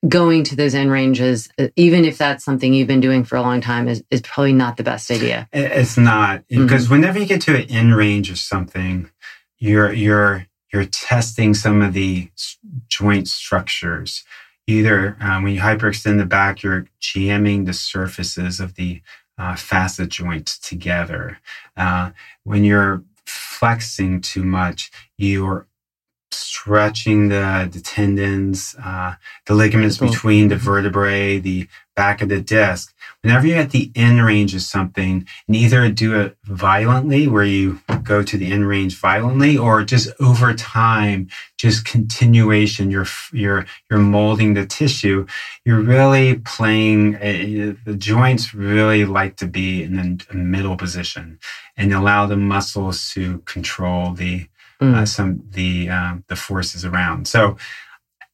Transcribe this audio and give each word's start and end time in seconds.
going 0.08 0.42
to 0.42 0.56
those 0.56 0.74
end 0.74 0.90
ranges 0.90 1.48
uh, 1.58 1.68
even 1.76 2.04
if 2.04 2.18
that's 2.18 2.44
something 2.44 2.74
you've 2.74 2.88
been 2.88 3.00
doing 3.00 3.22
for 3.22 3.36
a 3.36 3.42
long 3.42 3.60
time 3.60 3.86
is, 3.86 4.02
is 4.10 4.20
probably 4.20 4.52
not 4.52 4.76
the 4.76 4.82
best 4.82 5.10
idea 5.10 5.48
It's 5.52 5.96
not 5.96 6.42
because 6.48 6.88
whenever 6.88 7.18
you 7.18 7.26
get 7.26 7.40
to 7.42 7.56
an 7.56 7.70
end 7.70 7.94
range 7.94 8.30
of 8.30 8.38
something, 8.38 9.10
you're 9.58 9.92
you're 9.92 10.46
you're 10.72 10.86
testing 10.86 11.54
some 11.54 11.82
of 11.82 11.92
the 11.92 12.30
joint 12.88 13.28
structures. 13.28 14.24
Either 14.66 15.16
um, 15.20 15.42
when 15.42 15.54
you 15.54 15.60
hyperextend 15.60 16.18
the 16.18 16.26
back, 16.26 16.62
you're 16.62 16.86
jamming 17.00 17.64
the 17.64 17.72
surfaces 17.72 18.60
of 18.60 18.74
the 18.74 19.02
uh, 19.36 19.56
facet 19.56 20.08
joints 20.08 20.58
together. 20.58 21.38
Uh, 21.76 22.10
when 22.44 22.64
you're 22.64 23.02
flexing 23.26 24.20
too 24.20 24.44
much, 24.44 24.90
you're 25.18 25.66
stretching 26.34 27.28
the, 27.28 27.68
the 27.70 27.80
tendons, 27.80 28.74
uh, 28.82 29.14
the 29.46 29.54
ligaments 29.54 29.98
between 29.98 30.48
the 30.48 30.56
vertebrae, 30.56 31.38
the 31.38 31.68
back 31.94 32.22
of 32.22 32.28
the 32.28 32.40
disc. 32.40 32.94
Whenever 33.22 33.46
you're 33.46 33.58
at 33.58 33.70
the 33.70 33.92
end 33.94 34.24
range 34.24 34.54
of 34.54 34.62
something, 34.62 35.26
and 35.46 35.56
either 35.56 35.88
do 35.90 36.20
it 36.20 36.36
violently, 36.44 37.28
where 37.28 37.44
you 37.44 37.80
go 38.02 38.22
to 38.22 38.36
the 38.36 38.50
end 38.50 38.66
range 38.66 38.98
violently, 38.98 39.56
or 39.56 39.84
just 39.84 40.10
over 40.20 40.52
time, 40.54 41.28
just 41.56 41.84
continuation. 41.84 42.90
You're 42.90 43.06
you're 43.32 43.66
you're 43.88 44.00
molding 44.00 44.54
the 44.54 44.66
tissue. 44.66 45.26
You're 45.64 45.82
really 45.82 46.38
playing. 46.38 47.16
Uh, 47.16 47.74
the 47.84 47.96
joints 47.96 48.54
really 48.54 49.04
like 49.04 49.36
to 49.36 49.46
be 49.46 49.84
in 49.84 50.18
the 50.28 50.34
middle 50.34 50.76
position 50.76 51.38
and 51.76 51.92
allow 51.92 52.26
the 52.26 52.36
muscles 52.36 53.10
to 53.10 53.38
control 53.40 54.12
the 54.12 54.48
Mm. 54.82 54.94
uh, 54.94 55.06
some 55.06 55.44
the 55.50 55.88
um, 55.88 56.24
the 56.28 56.36
forces 56.36 56.84
around. 56.84 57.28
So 57.28 57.56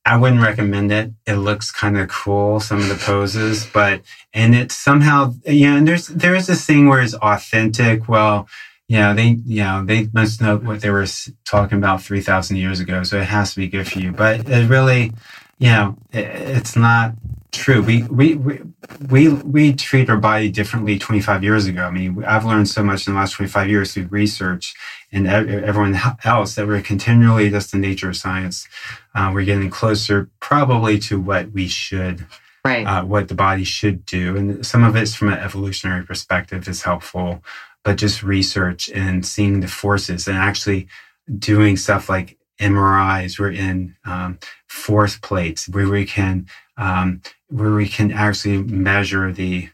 I 0.05 0.17
wouldn't 0.17 0.43
recommend 0.43 0.91
it. 0.91 1.13
It 1.27 1.35
looks 1.35 1.71
kind 1.71 1.99
of 1.99 2.09
cool, 2.09 2.61
some 2.61 2.79
of 2.79 2.89
the 2.89 2.95
poses, 2.95 3.67
but 3.67 4.01
and 4.33 4.55
it 4.55 4.73
somehow 4.73 5.35
yeah. 5.45 5.77
And 5.77 5.87
there's 5.87 6.07
there 6.09 6.35
is 6.35 6.47
this 6.47 6.65
thing 6.65 6.89
where 6.89 7.03
it's 7.03 7.15
authentic. 7.15 8.09
Well, 8.09 8.49
yeah, 8.89 9.13
they 9.13 9.37
you 9.45 9.63
know 9.63 9.85
they 9.85 10.09
must 10.15 10.41
know 10.41 10.57
what 10.57 10.81
they 10.81 10.91
were 10.91 11.07
talking 11.45 11.77
about 11.77 12.03
three 12.03 12.23
thousand 12.23 12.57
years 12.57 12.81
ago, 12.81 13.03
so 13.03 13.19
it 13.19 13.25
has 13.27 13.51
to 13.55 13.61
be 13.61 13.69
good 13.69 13.87
for 13.87 13.99
you. 13.99 14.13
But 14.13 14.49
it 14.49 14.69
really, 14.71 15.13
you 15.59 15.69
know, 15.69 15.99
it, 16.11 16.25
it's 16.25 16.75
not 16.75 17.13
true. 17.53 17.83
We 17.83 18.03
we 18.05 18.35
we 18.35 18.61
we 19.09 19.29
we 19.29 19.73
treat 19.73 20.11
our 20.11 20.17
body 20.17 20.51
differently 20.51 20.99
25 20.99 21.43
years 21.43 21.67
ago. 21.67 21.85
I 21.85 21.91
mean, 21.91 22.25
I've 22.25 22.45
learned 22.45 22.69
so 22.69 22.83
much 22.83 23.07
in 23.07 23.15
the 23.15 23.19
last 23.19 23.33
25 23.33 23.69
years 23.69 23.95
through 23.95 24.07
research 24.07 24.75
and 25.13 25.27
everyone 25.27 25.99
else 26.25 26.55
that 26.55 26.67
we're 26.67 26.83
continually 26.83 27.51
just 27.51 27.73
the 27.73 27.79
nature 27.79 28.11
of 28.11 28.17
science. 28.17 28.69
Uh, 29.15 29.31
we're 29.33 29.45
getting 29.45 29.71
closer, 29.71 30.31
probably 30.41 30.99
to 31.01 31.21
what 31.21 31.53
we 31.53 31.69
should, 31.69 32.27
right 32.65 32.87
uh, 32.87 33.05
what 33.05 33.29
the 33.29 33.35
body 33.35 33.65
should 33.65 34.05
do, 34.05 34.37
and 34.37 34.67
some 34.67 34.85
of 34.85 34.97
it's 34.97 35.15
from 35.15 35.29
an 35.29 35.39
evolutionary 35.39 36.05
perspective 36.05 36.69
is 36.69 36.83
helpful. 36.83 37.43
But 37.85 37.97
just 37.97 38.23
research 38.23 38.91
and 38.91 39.25
seeing 39.25 39.61
the 39.61 39.69
forces 39.69 40.29
and 40.29 40.37
actually 40.37 40.89
doing 41.39 41.77
stuff 41.77 42.09
like 42.09 42.37
MRIs. 42.61 43.39
We're 43.39 43.53
in 43.53 43.97
um, 44.05 44.39
force 44.67 45.17
plates 45.17 45.69
where 45.69 45.89
we 45.89 46.05
can 46.05 46.47
um, 46.77 47.23
where 47.49 47.73
we 47.73 47.89
can 47.89 48.13
actually 48.13 48.59
measure 48.63 49.33
the 49.33 49.69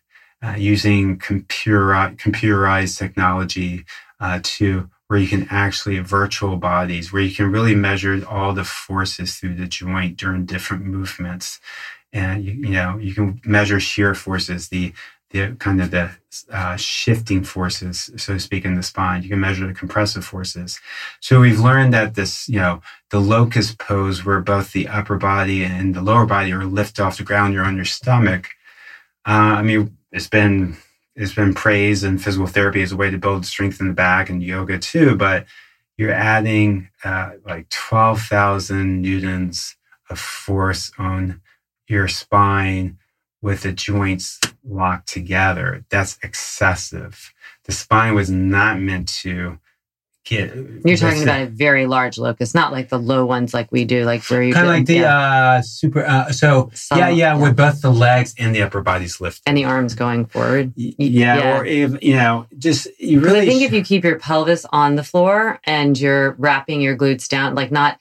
uh, 0.44 0.54
using 0.56 1.18
computer 1.18 1.88
computerized 2.16 2.98
technology 2.98 3.84
uh, 4.20 4.40
to 4.42 4.90
where 5.08 5.18
you 5.18 5.28
can 5.28 5.46
actually 5.50 5.98
virtual 5.98 6.56
bodies, 6.56 7.12
where 7.12 7.22
you 7.22 7.34
can 7.34 7.50
really 7.50 7.74
measure 7.74 8.24
all 8.28 8.52
the 8.52 8.64
forces 8.64 9.36
through 9.36 9.54
the 9.54 9.66
joint 9.66 10.16
during 10.16 10.46
different 10.46 10.84
movements, 10.84 11.60
and 12.12 12.44
you, 12.44 12.52
you 12.52 12.70
know 12.70 12.98
you 12.98 13.14
can 13.14 13.40
measure 13.44 13.80
shear 13.80 14.14
forces, 14.14 14.68
the 14.68 14.92
the 15.34 15.56
kind 15.58 15.82
of 15.82 15.90
the 15.90 16.10
uh, 16.52 16.76
shifting 16.76 17.42
forces, 17.42 18.08
so 18.16 18.34
to 18.34 18.40
speak, 18.40 18.64
in 18.64 18.76
the 18.76 18.82
spine. 18.84 19.22
You 19.24 19.28
can 19.28 19.40
measure 19.40 19.66
the 19.66 19.74
compressive 19.74 20.24
forces. 20.24 20.80
So 21.20 21.40
we've 21.40 21.58
learned 21.58 21.92
that 21.92 22.14
this, 22.14 22.48
you 22.48 22.60
know, 22.60 22.82
the 23.10 23.20
locust 23.20 23.78
pose, 23.78 24.24
where 24.24 24.40
both 24.40 24.72
the 24.72 24.86
upper 24.86 25.16
body 25.16 25.64
and 25.64 25.92
the 25.92 26.02
lower 26.02 26.24
body 26.24 26.52
are 26.52 26.64
lifted 26.64 27.02
off 27.02 27.18
the 27.18 27.24
ground, 27.24 27.52
you're 27.52 27.64
on 27.64 27.74
your 27.74 27.84
stomach. 27.84 28.50
Uh, 29.26 29.58
I 29.58 29.62
mean, 29.62 29.96
it's 30.12 30.28
been 30.28 30.76
it's 31.16 31.34
been 31.34 31.52
praised 31.52 32.04
in 32.04 32.18
physical 32.18 32.46
therapy 32.46 32.82
as 32.82 32.92
a 32.92 32.96
way 32.96 33.10
to 33.10 33.18
build 33.18 33.44
strength 33.44 33.80
in 33.80 33.88
the 33.88 33.94
back 33.94 34.30
and 34.30 34.42
yoga 34.42 34.78
too. 34.78 35.16
But 35.16 35.46
you're 35.96 36.12
adding 36.12 36.90
uh, 37.02 37.32
like 37.44 37.68
twelve 37.70 38.20
thousand 38.22 39.02
newtons 39.02 39.74
of 40.10 40.20
force 40.20 40.92
on 40.96 41.40
your 41.88 42.06
spine 42.06 42.98
with 43.44 43.60
the 43.60 43.72
joints 43.72 44.40
locked 44.64 45.06
together. 45.06 45.84
That's 45.90 46.18
excessive. 46.22 47.34
The 47.64 47.72
spine 47.72 48.14
was 48.14 48.30
not 48.30 48.80
meant 48.80 49.08
to 49.20 49.58
get. 50.24 50.54
You're 50.82 50.96
talking 50.96 51.22
about 51.22 51.42
a 51.42 51.46
very 51.46 51.84
large 51.84 52.16
locust, 52.16 52.54
not 52.54 52.72
like 52.72 52.88
the 52.88 52.98
low 52.98 53.26
ones 53.26 53.52
like 53.52 53.70
we 53.70 53.84
do, 53.84 54.06
like 54.06 54.24
where 54.30 54.42
you 54.42 54.54
kind 54.54 54.66
of 54.66 54.72
like 54.72 54.86
the 54.86 54.94
yeah. 54.94 55.58
uh, 55.58 55.62
super. 55.62 56.06
Uh, 56.06 56.32
so 56.32 56.70
Some, 56.72 56.98
yeah, 56.98 57.10
yeah, 57.10 57.34
yeah, 57.34 57.42
with 57.42 57.54
both 57.54 57.82
the 57.82 57.90
legs 57.90 58.34
and 58.38 58.54
the 58.54 58.62
upper 58.62 58.80
bodies 58.80 59.20
lifted 59.20 59.42
and 59.44 59.58
the 59.58 59.66
arms 59.66 59.94
going 59.94 60.24
forward. 60.24 60.72
Yeah, 60.76 61.36
yeah. 61.36 61.58
or 61.58 61.66
if 61.66 62.02
you 62.02 62.16
know, 62.16 62.46
just 62.56 62.88
you 62.98 63.20
really. 63.20 63.40
I 63.40 63.44
think 63.44 63.60
sh- 63.60 63.66
if 63.66 63.72
you 63.74 63.84
keep 63.84 64.04
your 64.04 64.18
pelvis 64.18 64.64
on 64.72 64.96
the 64.96 65.04
floor 65.04 65.60
and 65.64 66.00
you're 66.00 66.32
wrapping 66.38 66.80
your 66.80 66.96
glutes 66.96 67.28
down, 67.28 67.54
like 67.54 67.70
not 67.70 68.00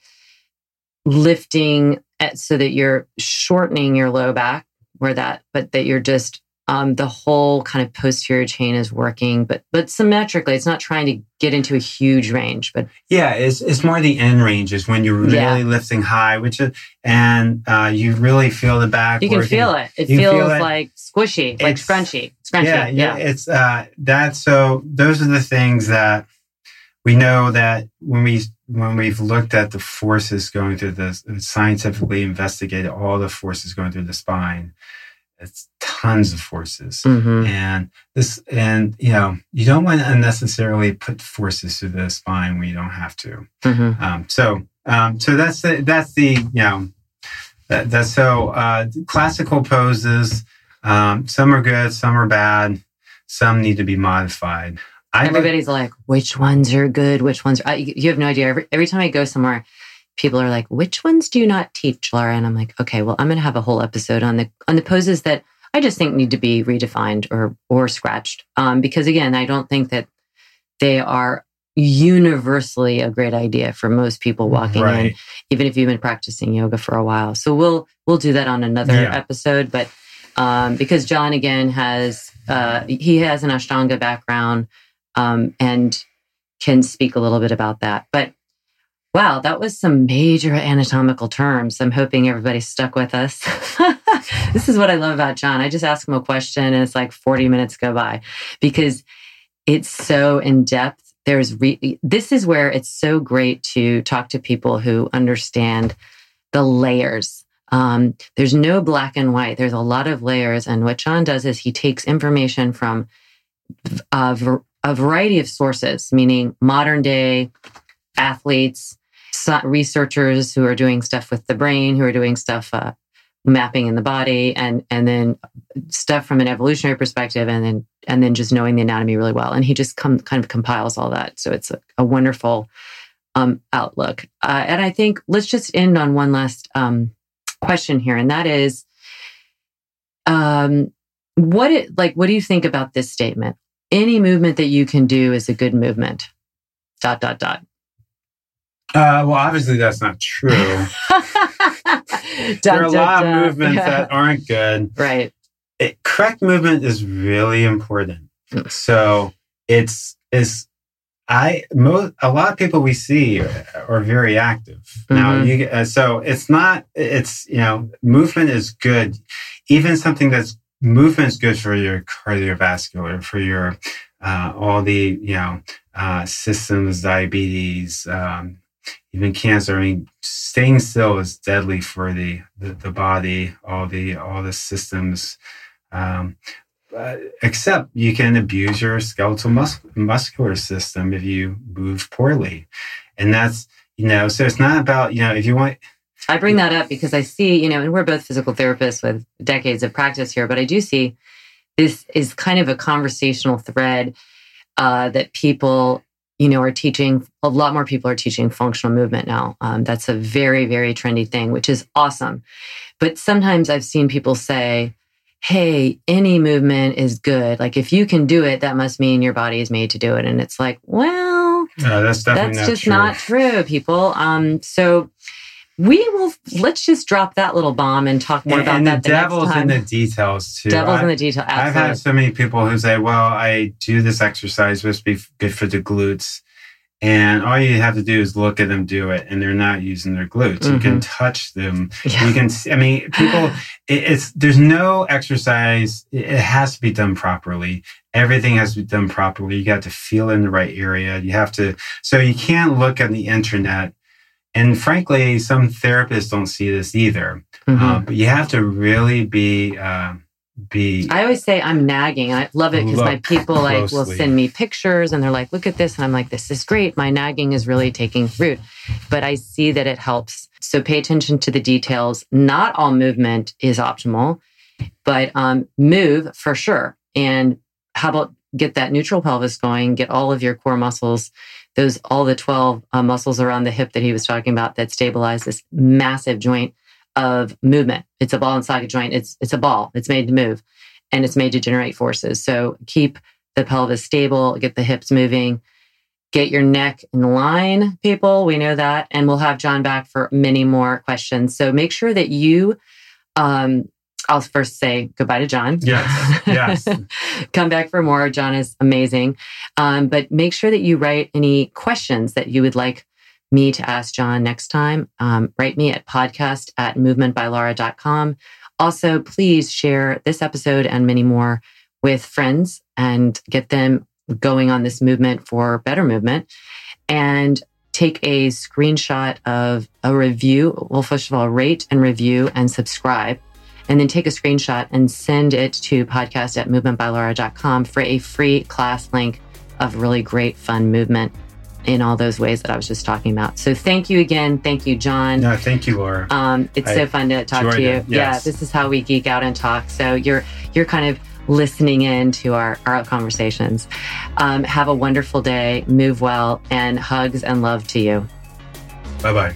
lifting 1.04 2.02
so 2.34 2.56
that 2.56 2.70
you're 2.70 3.06
shortening 3.18 3.94
your 3.94 4.08
low 4.08 4.32
back 4.32 4.66
where 5.04 5.14
that, 5.14 5.42
but 5.52 5.70
that 5.72 5.84
you're 5.84 6.00
just 6.00 6.40
um, 6.66 6.94
the 6.94 7.06
whole 7.06 7.62
kind 7.62 7.86
of 7.86 7.92
posterior 7.92 8.46
chain 8.46 8.74
is 8.74 8.90
working, 8.90 9.44
but 9.44 9.64
but 9.70 9.90
symmetrically. 9.90 10.54
It's 10.54 10.64
not 10.64 10.80
trying 10.80 11.04
to 11.06 11.22
get 11.38 11.52
into 11.52 11.74
a 11.74 11.78
huge 11.78 12.30
range, 12.30 12.72
but 12.72 12.88
yeah, 13.10 13.34
it's 13.34 13.60
it's 13.60 13.84
more 13.84 14.00
the 14.00 14.18
end 14.18 14.42
range 14.42 14.72
is 14.72 14.88
when 14.88 15.04
you're 15.04 15.14
really 15.14 15.34
yeah. 15.34 15.56
lifting 15.58 16.00
high, 16.00 16.38
which 16.38 16.60
is 16.60 16.74
and 17.02 17.62
uh, 17.66 17.90
you 17.92 18.14
really 18.14 18.48
feel 18.48 18.80
the 18.80 18.86
back. 18.86 19.20
You 19.20 19.28
can 19.28 19.38
working. 19.38 19.50
feel 19.50 19.74
it. 19.74 19.90
It 19.98 20.08
you 20.08 20.18
feels 20.18 20.34
feel 20.34 20.50
it. 20.50 20.60
like 20.60 20.94
squishy, 20.94 21.60
like 21.60 21.76
scrunchy, 21.76 22.32
scrunchy. 22.42 22.64
Yeah, 22.64 22.88
yeah, 22.88 23.16
yeah. 23.18 23.28
It's 23.28 23.46
uh, 23.46 23.86
that. 23.98 24.34
So 24.34 24.82
those 24.86 25.20
are 25.20 25.28
the 25.28 25.42
things 25.42 25.88
that 25.88 26.26
we 27.04 27.14
know 27.14 27.50
that 27.50 27.88
when 28.00 28.24
we 28.24 28.42
when 28.66 28.96
we've 28.96 29.20
looked 29.20 29.54
at 29.54 29.70
the 29.70 29.78
forces 29.78 30.50
going 30.50 30.76
through 30.76 30.92
the 30.92 31.14
scientifically 31.38 32.22
investigated 32.22 32.90
all 32.90 33.18
the 33.18 33.28
forces 33.28 33.74
going 33.74 33.92
through 33.92 34.04
the 34.04 34.14
spine 34.14 34.72
it's 35.38 35.68
tons 35.80 36.32
of 36.32 36.40
forces 36.40 37.02
mm-hmm. 37.04 37.44
and 37.46 37.90
this 38.14 38.42
and 38.50 38.94
you 38.98 39.12
know 39.12 39.36
you 39.52 39.66
don't 39.66 39.84
want 39.84 40.00
to 40.00 40.10
unnecessarily 40.10 40.92
put 40.92 41.20
forces 41.20 41.78
through 41.78 41.90
the 41.90 42.08
spine 42.08 42.58
when 42.58 42.68
you 42.68 42.74
don't 42.74 42.90
have 42.90 43.16
to 43.16 43.46
mm-hmm. 43.62 44.02
um, 44.02 44.26
so 44.28 44.62
um, 44.86 45.18
so 45.20 45.36
that's 45.36 45.62
the 45.62 45.82
that's 45.82 46.14
the 46.14 46.38
you 46.52 46.62
know 46.62 46.88
that, 47.68 47.90
that's 47.90 48.10
so 48.10 48.48
uh, 48.50 48.86
classical 49.06 49.62
poses 49.62 50.44
um, 50.82 51.26
some 51.26 51.54
are 51.54 51.62
good 51.62 51.92
some 51.92 52.16
are 52.16 52.26
bad 52.26 52.82
some 53.26 53.60
need 53.60 53.76
to 53.76 53.84
be 53.84 53.96
modified 53.96 54.78
I 55.14 55.26
Everybody's 55.28 55.68
like, 55.68 55.92
which 56.06 56.36
ones 56.36 56.74
are 56.74 56.88
good? 56.88 57.22
Which 57.22 57.44
ones? 57.44 57.60
Are, 57.60 57.76
you 57.76 58.10
have 58.10 58.18
no 58.18 58.26
idea. 58.26 58.48
Every, 58.48 58.66
every 58.72 58.86
time 58.88 59.00
I 59.00 59.08
go 59.08 59.24
somewhere, 59.24 59.64
people 60.16 60.40
are 60.40 60.50
like, 60.50 60.66
which 60.68 61.04
ones 61.04 61.28
do 61.28 61.38
you 61.38 61.46
not 61.46 61.72
teach, 61.72 62.12
Laura? 62.12 62.34
And 62.34 62.44
I'm 62.44 62.56
like, 62.56 62.78
okay, 62.80 63.02
well, 63.02 63.14
I'm 63.18 63.28
going 63.28 63.38
to 63.38 63.42
have 63.42 63.54
a 63.54 63.60
whole 63.60 63.80
episode 63.80 64.24
on 64.24 64.36
the 64.36 64.50
on 64.66 64.74
the 64.74 64.82
poses 64.82 65.22
that 65.22 65.44
I 65.72 65.80
just 65.80 65.98
think 65.98 66.14
need 66.14 66.32
to 66.32 66.36
be 66.36 66.64
redefined 66.64 67.28
or 67.30 67.56
or 67.68 67.86
scratched. 67.86 68.44
Um, 68.56 68.80
because 68.80 69.06
again, 69.06 69.36
I 69.36 69.46
don't 69.46 69.68
think 69.68 69.90
that 69.90 70.08
they 70.80 70.98
are 70.98 71.46
universally 71.76 73.00
a 73.00 73.10
great 73.10 73.34
idea 73.34 73.72
for 73.72 73.88
most 73.88 74.20
people 74.20 74.48
walking 74.48 74.82
right. 74.82 75.06
in, 75.06 75.14
even 75.50 75.66
if 75.66 75.76
you've 75.76 75.88
been 75.88 75.98
practicing 75.98 76.54
yoga 76.54 76.76
for 76.76 76.96
a 76.96 77.04
while. 77.04 77.36
So 77.36 77.54
we'll 77.54 77.86
we'll 78.06 78.18
do 78.18 78.32
that 78.32 78.48
on 78.48 78.64
another 78.64 78.94
yeah. 78.94 79.16
episode. 79.16 79.70
But 79.70 79.88
um, 80.36 80.74
because 80.74 81.04
John 81.04 81.32
again 81.32 81.70
has 81.70 82.32
uh, 82.48 82.84
he 82.88 83.18
has 83.18 83.44
an 83.44 83.50
Ashtanga 83.50 83.98
background 83.98 84.66
um, 85.16 85.54
and 85.60 86.04
can 86.60 86.82
speak 86.82 87.16
a 87.16 87.20
little 87.20 87.40
bit 87.40 87.52
about 87.52 87.80
that. 87.80 88.06
But 88.12 88.32
wow, 89.14 89.38
that 89.40 89.60
was 89.60 89.78
some 89.78 90.06
major 90.06 90.52
anatomical 90.52 91.28
terms. 91.28 91.80
I'm 91.80 91.92
hoping 91.92 92.28
everybody 92.28 92.60
stuck 92.60 92.96
with 92.96 93.14
us. 93.14 93.38
this 94.52 94.68
is 94.68 94.76
what 94.76 94.90
I 94.90 94.96
love 94.96 95.14
about 95.14 95.36
John. 95.36 95.60
I 95.60 95.68
just 95.68 95.84
ask 95.84 96.08
him 96.08 96.14
a 96.14 96.20
question 96.20 96.64
and 96.64 96.82
it's 96.82 96.96
like 96.96 97.12
40 97.12 97.48
minutes 97.48 97.76
go 97.76 97.94
by 97.94 98.22
because 98.60 99.04
it's 99.66 99.88
so 99.88 100.38
in 100.38 100.64
depth. 100.64 101.12
There's 101.26 101.58
re- 101.58 101.98
this 102.02 102.32
is 102.32 102.46
where 102.46 102.70
it's 102.70 102.88
so 102.88 103.20
great 103.20 103.62
to 103.74 104.02
talk 104.02 104.30
to 104.30 104.38
people 104.38 104.78
who 104.78 105.08
understand 105.12 105.94
the 106.52 106.62
layers. 106.62 107.44
Um, 107.72 108.14
there's 108.36 108.54
no 108.54 108.82
black 108.82 109.16
and 109.16 109.32
white. 109.32 109.56
There's 109.56 109.72
a 109.72 109.78
lot 109.78 110.06
of 110.06 110.22
layers, 110.22 110.68
and 110.68 110.84
what 110.84 110.98
John 110.98 111.24
does 111.24 111.46
is 111.46 111.58
he 111.58 111.72
takes 111.72 112.04
information 112.04 112.74
from 112.74 113.08
uh, 114.12 114.58
a 114.84 114.94
variety 114.94 115.40
of 115.40 115.48
sources, 115.48 116.12
meaning 116.12 116.54
modern 116.60 117.02
day 117.02 117.50
athletes, 118.16 118.96
researchers 119.64 120.54
who 120.54 120.64
are 120.64 120.74
doing 120.74 121.02
stuff 121.02 121.30
with 121.30 121.46
the 121.46 121.54
brain, 121.54 121.96
who 121.96 122.04
are 122.04 122.12
doing 122.12 122.36
stuff 122.36 122.70
uh, 122.72 122.92
mapping 123.44 123.86
in 123.86 123.94
the 123.94 124.02
body, 124.02 124.54
and 124.54 124.84
and 124.90 125.08
then 125.08 125.38
stuff 125.88 126.26
from 126.26 126.40
an 126.40 126.48
evolutionary 126.48 126.96
perspective, 126.96 127.48
and 127.48 127.64
then 127.64 127.86
and 128.06 128.22
then 128.22 128.34
just 128.34 128.52
knowing 128.52 128.76
the 128.76 128.82
anatomy 128.82 129.16
really 129.16 129.32
well. 129.32 129.52
And 129.52 129.64
he 129.64 129.74
just 129.74 129.96
come, 129.96 130.20
kind 130.20 130.44
of 130.44 130.48
compiles 130.48 130.96
all 130.96 131.10
that, 131.10 131.38
so 131.38 131.50
it's 131.50 131.70
a, 131.70 131.80
a 131.98 132.04
wonderful 132.04 132.68
um, 133.34 133.60
outlook. 133.72 134.26
Uh, 134.42 134.64
and 134.66 134.80
I 134.80 134.90
think 134.90 135.20
let's 135.26 135.46
just 135.46 135.74
end 135.74 135.98
on 135.98 136.14
one 136.14 136.32
last 136.32 136.68
um, 136.74 137.10
question 137.60 137.98
here, 137.98 138.16
and 138.16 138.30
that 138.30 138.46
is, 138.46 138.84
um, 140.26 140.92
what 141.34 141.70
it 141.70 141.98
like? 141.98 142.14
What 142.14 142.26
do 142.28 142.34
you 142.34 142.42
think 142.42 142.64
about 142.64 142.92
this 142.92 143.10
statement? 143.10 143.56
Any 143.94 144.18
movement 144.18 144.56
that 144.56 144.66
you 144.66 144.84
can 144.84 145.06
do 145.06 145.32
is 145.32 145.48
a 145.48 145.54
good 145.54 145.72
movement. 145.72 146.28
Dot, 147.00 147.20
dot, 147.20 147.38
dot. 147.38 147.60
Uh, 148.94 149.24
well, 149.26 149.32
obviously, 149.32 149.76
that's 149.76 150.00
not 150.00 150.20
true. 150.20 150.50
there 152.62 152.80
are 152.80 152.84
a 152.84 152.90
lot 152.90 153.26
of 153.26 153.34
movements 153.34 153.76
yeah. 153.76 153.90
that 153.90 154.12
aren't 154.12 154.46
good. 154.46 154.90
Right. 154.96 155.32
It, 155.78 156.02
correct 156.02 156.42
movement 156.42 156.84
is 156.84 157.04
really 157.04 157.64
important. 157.64 158.28
Mm. 158.52 158.70
So 158.70 159.32
it's 159.68 160.16
is 160.30 160.66
I 161.28 161.64
most 161.72 162.14
a 162.22 162.32
lot 162.32 162.52
of 162.52 162.58
people 162.58 162.80
we 162.80 162.94
see 162.94 163.40
are, 163.40 163.66
are 163.88 164.00
very 164.00 164.38
active 164.38 164.82
mm-hmm. 165.10 165.14
now. 165.14 165.42
You 165.42 165.66
uh, 165.66 165.84
so 165.84 166.18
it's 166.18 166.48
not 166.48 166.86
it's 166.94 167.48
you 167.48 167.56
know 167.56 167.90
movement 168.02 168.50
is 168.50 168.70
good. 168.70 169.16
Even 169.68 169.96
something 169.96 170.30
that's 170.30 170.56
movement 170.84 171.28
is 171.28 171.38
good 171.38 171.58
for 171.58 171.74
your 171.74 172.02
cardiovascular, 172.02 173.24
for 173.24 173.40
your 173.40 173.78
uh, 174.20 174.52
all 174.56 174.82
the 174.82 175.18
you 175.20 175.34
know 175.34 175.62
uh, 175.94 176.26
systems, 176.26 177.02
diabetes, 177.02 178.06
um, 178.06 178.58
even 179.12 179.32
cancer. 179.32 179.78
I 179.78 179.82
mean, 179.82 180.08
staying 180.22 180.80
still 180.80 181.18
is 181.18 181.38
deadly 181.38 181.80
for 181.80 182.12
the 182.12 182.42
the, 182.58 182.74
the 182.74 182.92
body, 182.92 183.54
all 183.64 183.86
the 183.86 184.16
all 184.16 184.42
the 184.42 184.52
systems. 184.52 185.38
Um, 185.92 186.36
uh, 186.96 187.16
except 187.42 187.90
you 187.94 188.14
can 188.14 188.36
abuse 188.36 188.80
your 188.80 189.00
skeletal 189.00 189.50
mus- 189.50 189.80
muscular 189.96 190.54
system 190.56 191.12
if 191.12 191.22
you 191.22 191.56
move 191.74 192.08
poorly, 192.10 192.68
and 193.18 193.34
that's 193.34 193.66
you 193.96 194.06
know. 194.06 194.28
So 194.28 194.44
it's 194.44 194.60
not 194.60 194.78
about 194.80 195.14
you 195.14 195.22
know 195.22 195.34
if 195.34 195.46
you 195.46 195.56
want 195.56 195.78
I 196.28 196.38
bring 196.38 196.56
that 196.56 196.72
up 196.72 196.88
because 196.88 197.12
I 197.12 197.22
see, 197.22 197.62
you 197.62 197.68
know, 197.68 197.80
and 197.80 197.92
we're 197.92 198.04
both 198.04 198.24
physical 198.24 198.54
therapists 198.54 199.02
with 199.02 199.26
decades 199.42 199.82
of 199.82 199.92
practice 199.92 200.32
here, 200.32 200.46
but 200.46 200.58
I 200.58 200.64
do 200.64 200.80
see 200.80 201.16
this 201.76 202.06
is 202.14 202.34
kind 202.34 202.58
of 202.58 202.68
a 202.68 202.76
conversational 202.76 203.58
thread 203.58 204.14
uh, 204.76 205.10
that 205.10 205.32
people, 205.32 206.02
you 206.38 206.48
know, 206.48 206.62
are 206.62 206.72
teaching. 206.72 207.26
A 207.42 207.48
lot 207.48 207.72
more 207.72 207.84
people 207.84 208.10
are 208.10 208.16
teaching 208.16 208.50
functional 208.50 208.94
movement 208.94 209.26
now. 209.26 209.56
Um, 209.60 209.84
that's 209.84 210.08
a 210.08 210.14
very, 210.14 210.66
very 210.66 210.94
trendy 210.94 211.28
thing, 211.28 211.52
which 211.52 211.68
is 211.68 211.86
awesome. 211.94 212.42
But 213.00 213.18
sometimes 213.18 213.70
I've 213.70 213.84
seen 213.84 214.08
people 214.08 214.34
say, 214.34 214.94
hey, 215.42 215.98
any 216.08 216.38
movement 216.38 216.96
is 216.96 217.18
good. 217.18 217.60
Like 217.60 217.76
if 217.76 217.92
you 217.92 218.06
can 218.06 218.26
do 218.26 218.44
it, 218.44 218.60
that 218.60 218.76
must 218.76 218.98
mean 218.98 219.20
your 219.20 219.34
body 219.34 219.60
is 219.60 219.70
made 219.70 219.90
to 219.90 219.98
do 219.98 220.14
it. 220.16 220.24
And 220.24 220.40
it's 220.40 220.58
like, 220.58 220.78
well, 220.84 221.66
that's, 222.24 222.56
that's 222.56 222.66
just 222.66 222.84
true. 222.84 222.92
not 222.92 223.16
true, 223.16 223.62
people. 223.64 224.14
Um, 224.14 224.62
so, 224.62 225.10
we 225.76 225.98
will 226.10 226.32
let's 226.60 226.84
just 226.84 227.08
drop 227.08 227.34
that 227.34 227.54
little 227.54 227.72
bomb 227.72 228.06
and 228.06 228.20
talk 228.20 228.46
more 228.46 228.58
and, 228.58 228.68
about 228.68 228.76
and 228.76 228.86
that 228.86 229.02
the, 229.02 229.08
the 229.08 229.14
devil's 229.14 229.56
in 229.56 229.66
the 229.66 229.80
details 229.80 230.54
too. 230.54 230.70
devil's 230.70 231.00
I- 231.00 231.02
in 231.02 231.08
the 231.08 231.16
detail. 231.16 231.44
I've 231.46 231.74
had 231.74 231.98
so 231.98 232.12
many 232.12 232.30
people 232.30 232.68
who 232.68 232.78
say, 232.78 232.98
"Well, 232.98 233.24
I 233.24 233.72
do 233.80 234.02
this 234.02 234.20
exercise 234.20 234.80
supposed 234.80 235.04
to 235.04 235.14
be 235.14 235.20
good 235.38 235.54
for 235.54 235.66
the 235.66 235.82
glutes," 235.82 236.42
and 237.02 237.42
all 237.42 237.58
you 237.58 237.80
have 237.80 237.96
to 237.96 238.02
do 238.02 238.20
is 238.20 238.36
look 238.36 238.60
at 238.60 238.68
them 238.68 238.86
do 238.86 239.10
it, 239.10 239.26
and 239.28 239.42
they're 239.42 239.52
not 239.52 239.82
using 239.82 240.14
their 240.14 240.28
glutes. 240.28 240.70
You 240.70 240.78
can 240.78 241.00
mm-hmm. 241.00 241.00
touch 241.00 241.52
them. 241.54 241.90
Yeah. 242.04 242.28
You 242.28 242.34
can. 242.34 242.48
I 242.70 242.76
mean, 242.76 243.10
people. 243.10 243.50
It, 243.86 244.04
it's 244.04 244.32
there's 244.32 244.56
no 244.56 245.04
exercise. 245.04 246.06
It, 246.10 246.22
it 246.22 246.40
has 246.40 246.76
to 246.76 246.80
be 246.80 246.90
done 246.90 247.14
properly. 247.14 247.84
Everything 248.14 248.56
has 248.56 248.72
to 248.72 248.80
be 248.80 248.86
done 248.86 249.10
properly. 249.10 249.56
You 249.56 249.64
got 249.66 249.82
to 249.82 249.90
feel 249.90 250.30
in 250.30 250.40
the 250.40 250.48
right 250.48 250.74
area. 250.74 251.18
You 251.18 251.32
have 251.32 251.52
to. 251.52 251.76
So 252.00 252.18
you 252.18 252.34
can't 252.34 252.78
look 252.78 252.98
on 252.98 253.12
the 253.12 253.26
internet. 253.26 253.92
And 254.54 254.78
frankly, 254.78 255.38
some 255.38 255.68
therapists 255.68 256.30
don't 256.30 256.46
see 256.46 256.70
this 256.70 256.94
either. 256.94 257.44
Mhm. 257.66 257.80
Um, 257.80 258.04
but 258.04 258.14
you 258.14 258.26
have 258.26 258.48
to 258.48 258.64
really 258.64 259.24
be 259.24 259.76
uh, 259.76 260.14
be 260.70 261.08
I 261.10 261.22
always 261.22 261.42
say 261.42 261.60
I'm 261.60 261.84
nagging, 261.84 262.30
and 262.30 262.38
I 262.38 262.48
love 262.54 262.74
it 262.74 262.84
because 262.84 263.00
my 263.00 263.16
people 263.16 263.56
like 263.56 263.90
will 263.90 264.04
send 264.04 264.36
me 264.36 264.48
pictures, 264.48 265.12
and 265.12 265.22
they're 265.22 265.30
like, 265.30 265.52
"Look 265.52 265.66
at 265.66 265.76
this," 265.76 265.96
and 265.96 266.04
I'm 266.04 266.12
like, 266.12 266.30
"This 266.30 266.50
is 266.50 266.62
great." 266.64 266.96
My 266.96 267.10
nagging 267.10 267.52
is 267.52 267.66
really 267.66 267.90
taking 267.90 268.30
root, 268.38 268.60
but 269.10 269.24
I 269.24 269.34
see 269.34 269.72
that 269.72 269.86
it 269.86 269.98
helps. 269.98 270.48
So 270.60 270.80
pay 270.80 270.98
attention 270.98 271.38
to 271.40 271.50
the 271.50 271.60
details. 271.60 272.24
Not 272.30 272.74
all 272.76 272.92
movement 272.92 273.54
is 273.60 273.78
optimal, 273.78 274.38
but 275.04 275.32
um, 275.34 275.66
move 275.76 276.36
for 276.36 276.54
sure. 276.54 276.96
And 277.16 277.58
how 277.94 278.10
about 278.10 278.34
get 278.56 278.74
that 278.74 278.92
neutral 278.92 279.22
pelvis 279.22 279.56
going? 279.56 279.94
Get 279.94 280.10
all 280.10 280.32
of 280.32 280.42
your 280.42 280.54
core 280.54 280.76
muscles, 280.76 281.30
those 281.76 281.98
all 282.04 282.24
the 282.24 282.34
twelve 282.34 282.82
uh, 282.92 283.02
muscles 283.02 283.40
around 283.40 283.64
the 283.64 283.70
hip 283.70 283.92
that 283.92 284.02
he 284.02 284.12
was 284.12 284.26
talking 284.26 284.52
about 284.52 284.76
that 284.76 284.92
stabilize 284.92 285.44
this 285.44 285.62
massive 285.72 286.38
joint 286.38 286.74
of 287.16 287.56
movement. 287.62 288.04
It's 288.20 288.32
a 288.32 288.38
ball 288.38 288.56
and 288.56 288.64
socket 288.64 288.90
joint. 288.90 289.12
It's 289.12 289.36
it's 289.40 289.52
a 289.52 289.58
ball. 289.58 289.90
It's 289.94 290.08
made 290.08 290.28
to 290.28 290.34
move, 290.34 290.62
and 291.12 291.24
it's 291.24 291.36
made 291.36 291.52
to 291.52 291.60
generate 291.60 291.94
forces. 291.94 292.42
So 292.42 292.76
keep 292.86 293.18
the 293.56 293.64
pelvis 293.64 294.04
stable. 294.04 294.58
Get 294.58 294.74
the 294.74 294.82
hips 294.82 295.10
moving. 295.10 295.60
Get 296.32 296.48
your 296.48 296.62
neck 296.62 297.00
in 297.12 297.22
line, 297.22 297.98
people. 298.02 298.44
We 298.44 298.58
know 298.58 298.74
that, 298.74 299.06
and 299.12 299.28
we'll 299.28 299.38
have 299.38 299.58
John 299.58 299.82
back 299.82 300.08
for 300.08 300.28
many 300.32 300.64
more 300.64 300.98
questions. 301.04 301.56
So 301.56 301.72
make 301.72 301.92
sure 301.92 302.12
that 302.12 302.30
you. 302.30 302.78
Um, 303.36 303.88
I'll 304.28 304.40
first 304.40 304.78
say 304.78 305.10
goodbye 305.16 305.40
to 305.40 305.46
John. 305.46 305.78
Yes, 305.82 306.42
yes. 306.46 306.88
Come 307.52 307.68
back 307.68 307.90
for 307.90 308.02
more. 308.02 308.30
John 308.30 308.54
is 308.54 308.76
amazing. 308.80 309.36
Um, 309.76 310.08
but 310.08 310.30
make 310.30 310.52
sure 310.52 310.70
that 310.70 310.80
you 310.80 310.96
write 310.96 311.30
any 311.34 311.66
questions 311.66 312.34
that 312.34 312.48
you 312.48 312.62
would 312.62 312.74
like 312.74 313.06
me 313.50 313.72
to 313.72 313.88
ask 313.88 314.14
John 314.14 314.42
next 314.42 314.68
time. 314.68 315.08
Um, 315.18 315.52
write 315.58 315.76
me 315.76 315.92
at 315.92 316.06
podcast 316.06 316.70
at 316.76 316.96
movementbylaura.com. 316.96 318.36
Also, 318.78 319.20
please 319.20 319.70
share 319.70 320.20
this 320.24 320.42
episode 320.42 320.86
and 320.86 321.06
many 321.06 321.22
more 321.22 321.62
with 322.02 322.24
friends 322.24 322.82
and 322.96 323.40
get 323.48 323.68
them 323.68 324.06
going 324.40 324.70
on 324.70 324.82
this 324.82 325.00
movement 325.00 325.46
for 325.46 325.78
better 325.78 326.04
movement. 326.04 326.52
And 327.08 327.62
take 327.94 328.18
a 328.24 328.48
screenshot 328.48 329.38
of 329.46 329.88
a 330.02 330.14
review. 330.14 330.86
Well, 330.90 331.02
first 331.02 331.30
of 331.30 331.34
all, 331.34 331.48
rate 331.48 331.86
and 331.90 332.00
review 332.00 332.50
and 332.54 332.70
subscribe. 332.70 333.38
And 333.88 334.00
then 334.00 334.08
take 334.08 334.26
a 334.26 334.30
screenshot 334.30 334.88
and 334.90 335.10
send 335.10 335.52
it 335.52 335.74
to 335.74 336.06
podcast 336.06 336.56
at 336.56 336.68
movementbylaura.com 336.68 337.84
for 337.84 338.00
a 338.00 338.18
free 338.18 338.64
class 338.64 339.12
link 339.12 339.40
of 339.78 339.96
really 339.96 340.22
great 340.22 340.56
fun 340.56 340.90
movement 340.90 341.32
in 341.86 342.00
all 342.00 342.16
those 342.16 342.40
ways 342.40 342.62
that 342.62 342.70
I 342.70 342.76
was 342.76 342.88
just 342.88 343.04
talking 343.04 343.32
about. 343.32 343.58
So 343.58 343.74
thank 343.74 344.08
you 344.08 344.20
again. 344.20 344.58
Thank 344.58 344.86
you, 344.86 344.96
John. 344.96 345.40
No, 345.40 345.56
thank 345.56 345.86
you, 345.86 345.98
Laura. 345.98 346.26
Um, 346.30 346.68
it's 346.74 346.90
I 346.90 346.94
so 346.94 347.06
fun 347.06 347.28
to 347.28 347.44
talk 347.44 347.74
to 347.74 347.80
you. 347.80 347.88
it, 347.88 348.04
Yeah, 348.08 348.38
this 348.38 348.62
is 348.62 348.70
how 348.70 348.88
we 348.88 349.02
geek 349.02 349.26
out 349.26 349.42
and 349.42 349.54
talk. 349.54 349.90
So 349.90 350.14
you're 350.14 350.44
you're 350.72 350.86
kind 350.86 351.10
of 351.10 351.20
listening 351.48 352.02
in 352.02 352.32
to 352.32 352.54
our, 352.54 352.78
our 352.86 353.04
conversations. 353.04 353.86
Um, 354.38 354.64
have 354.64 354.88
a 354.88 354.94
wonderful 354.94 355.42
day, 355.42 355.84
move 355.86 356.20
well, 356.20 356.62
and 356.70 356.98
hugs 356.98 357.44
and 357.44 357.60
love 357.60 357.86
to 357.88 358.00
you. 358.00 358.26
Bye 359.22 359.32
bye. 359.32 359.54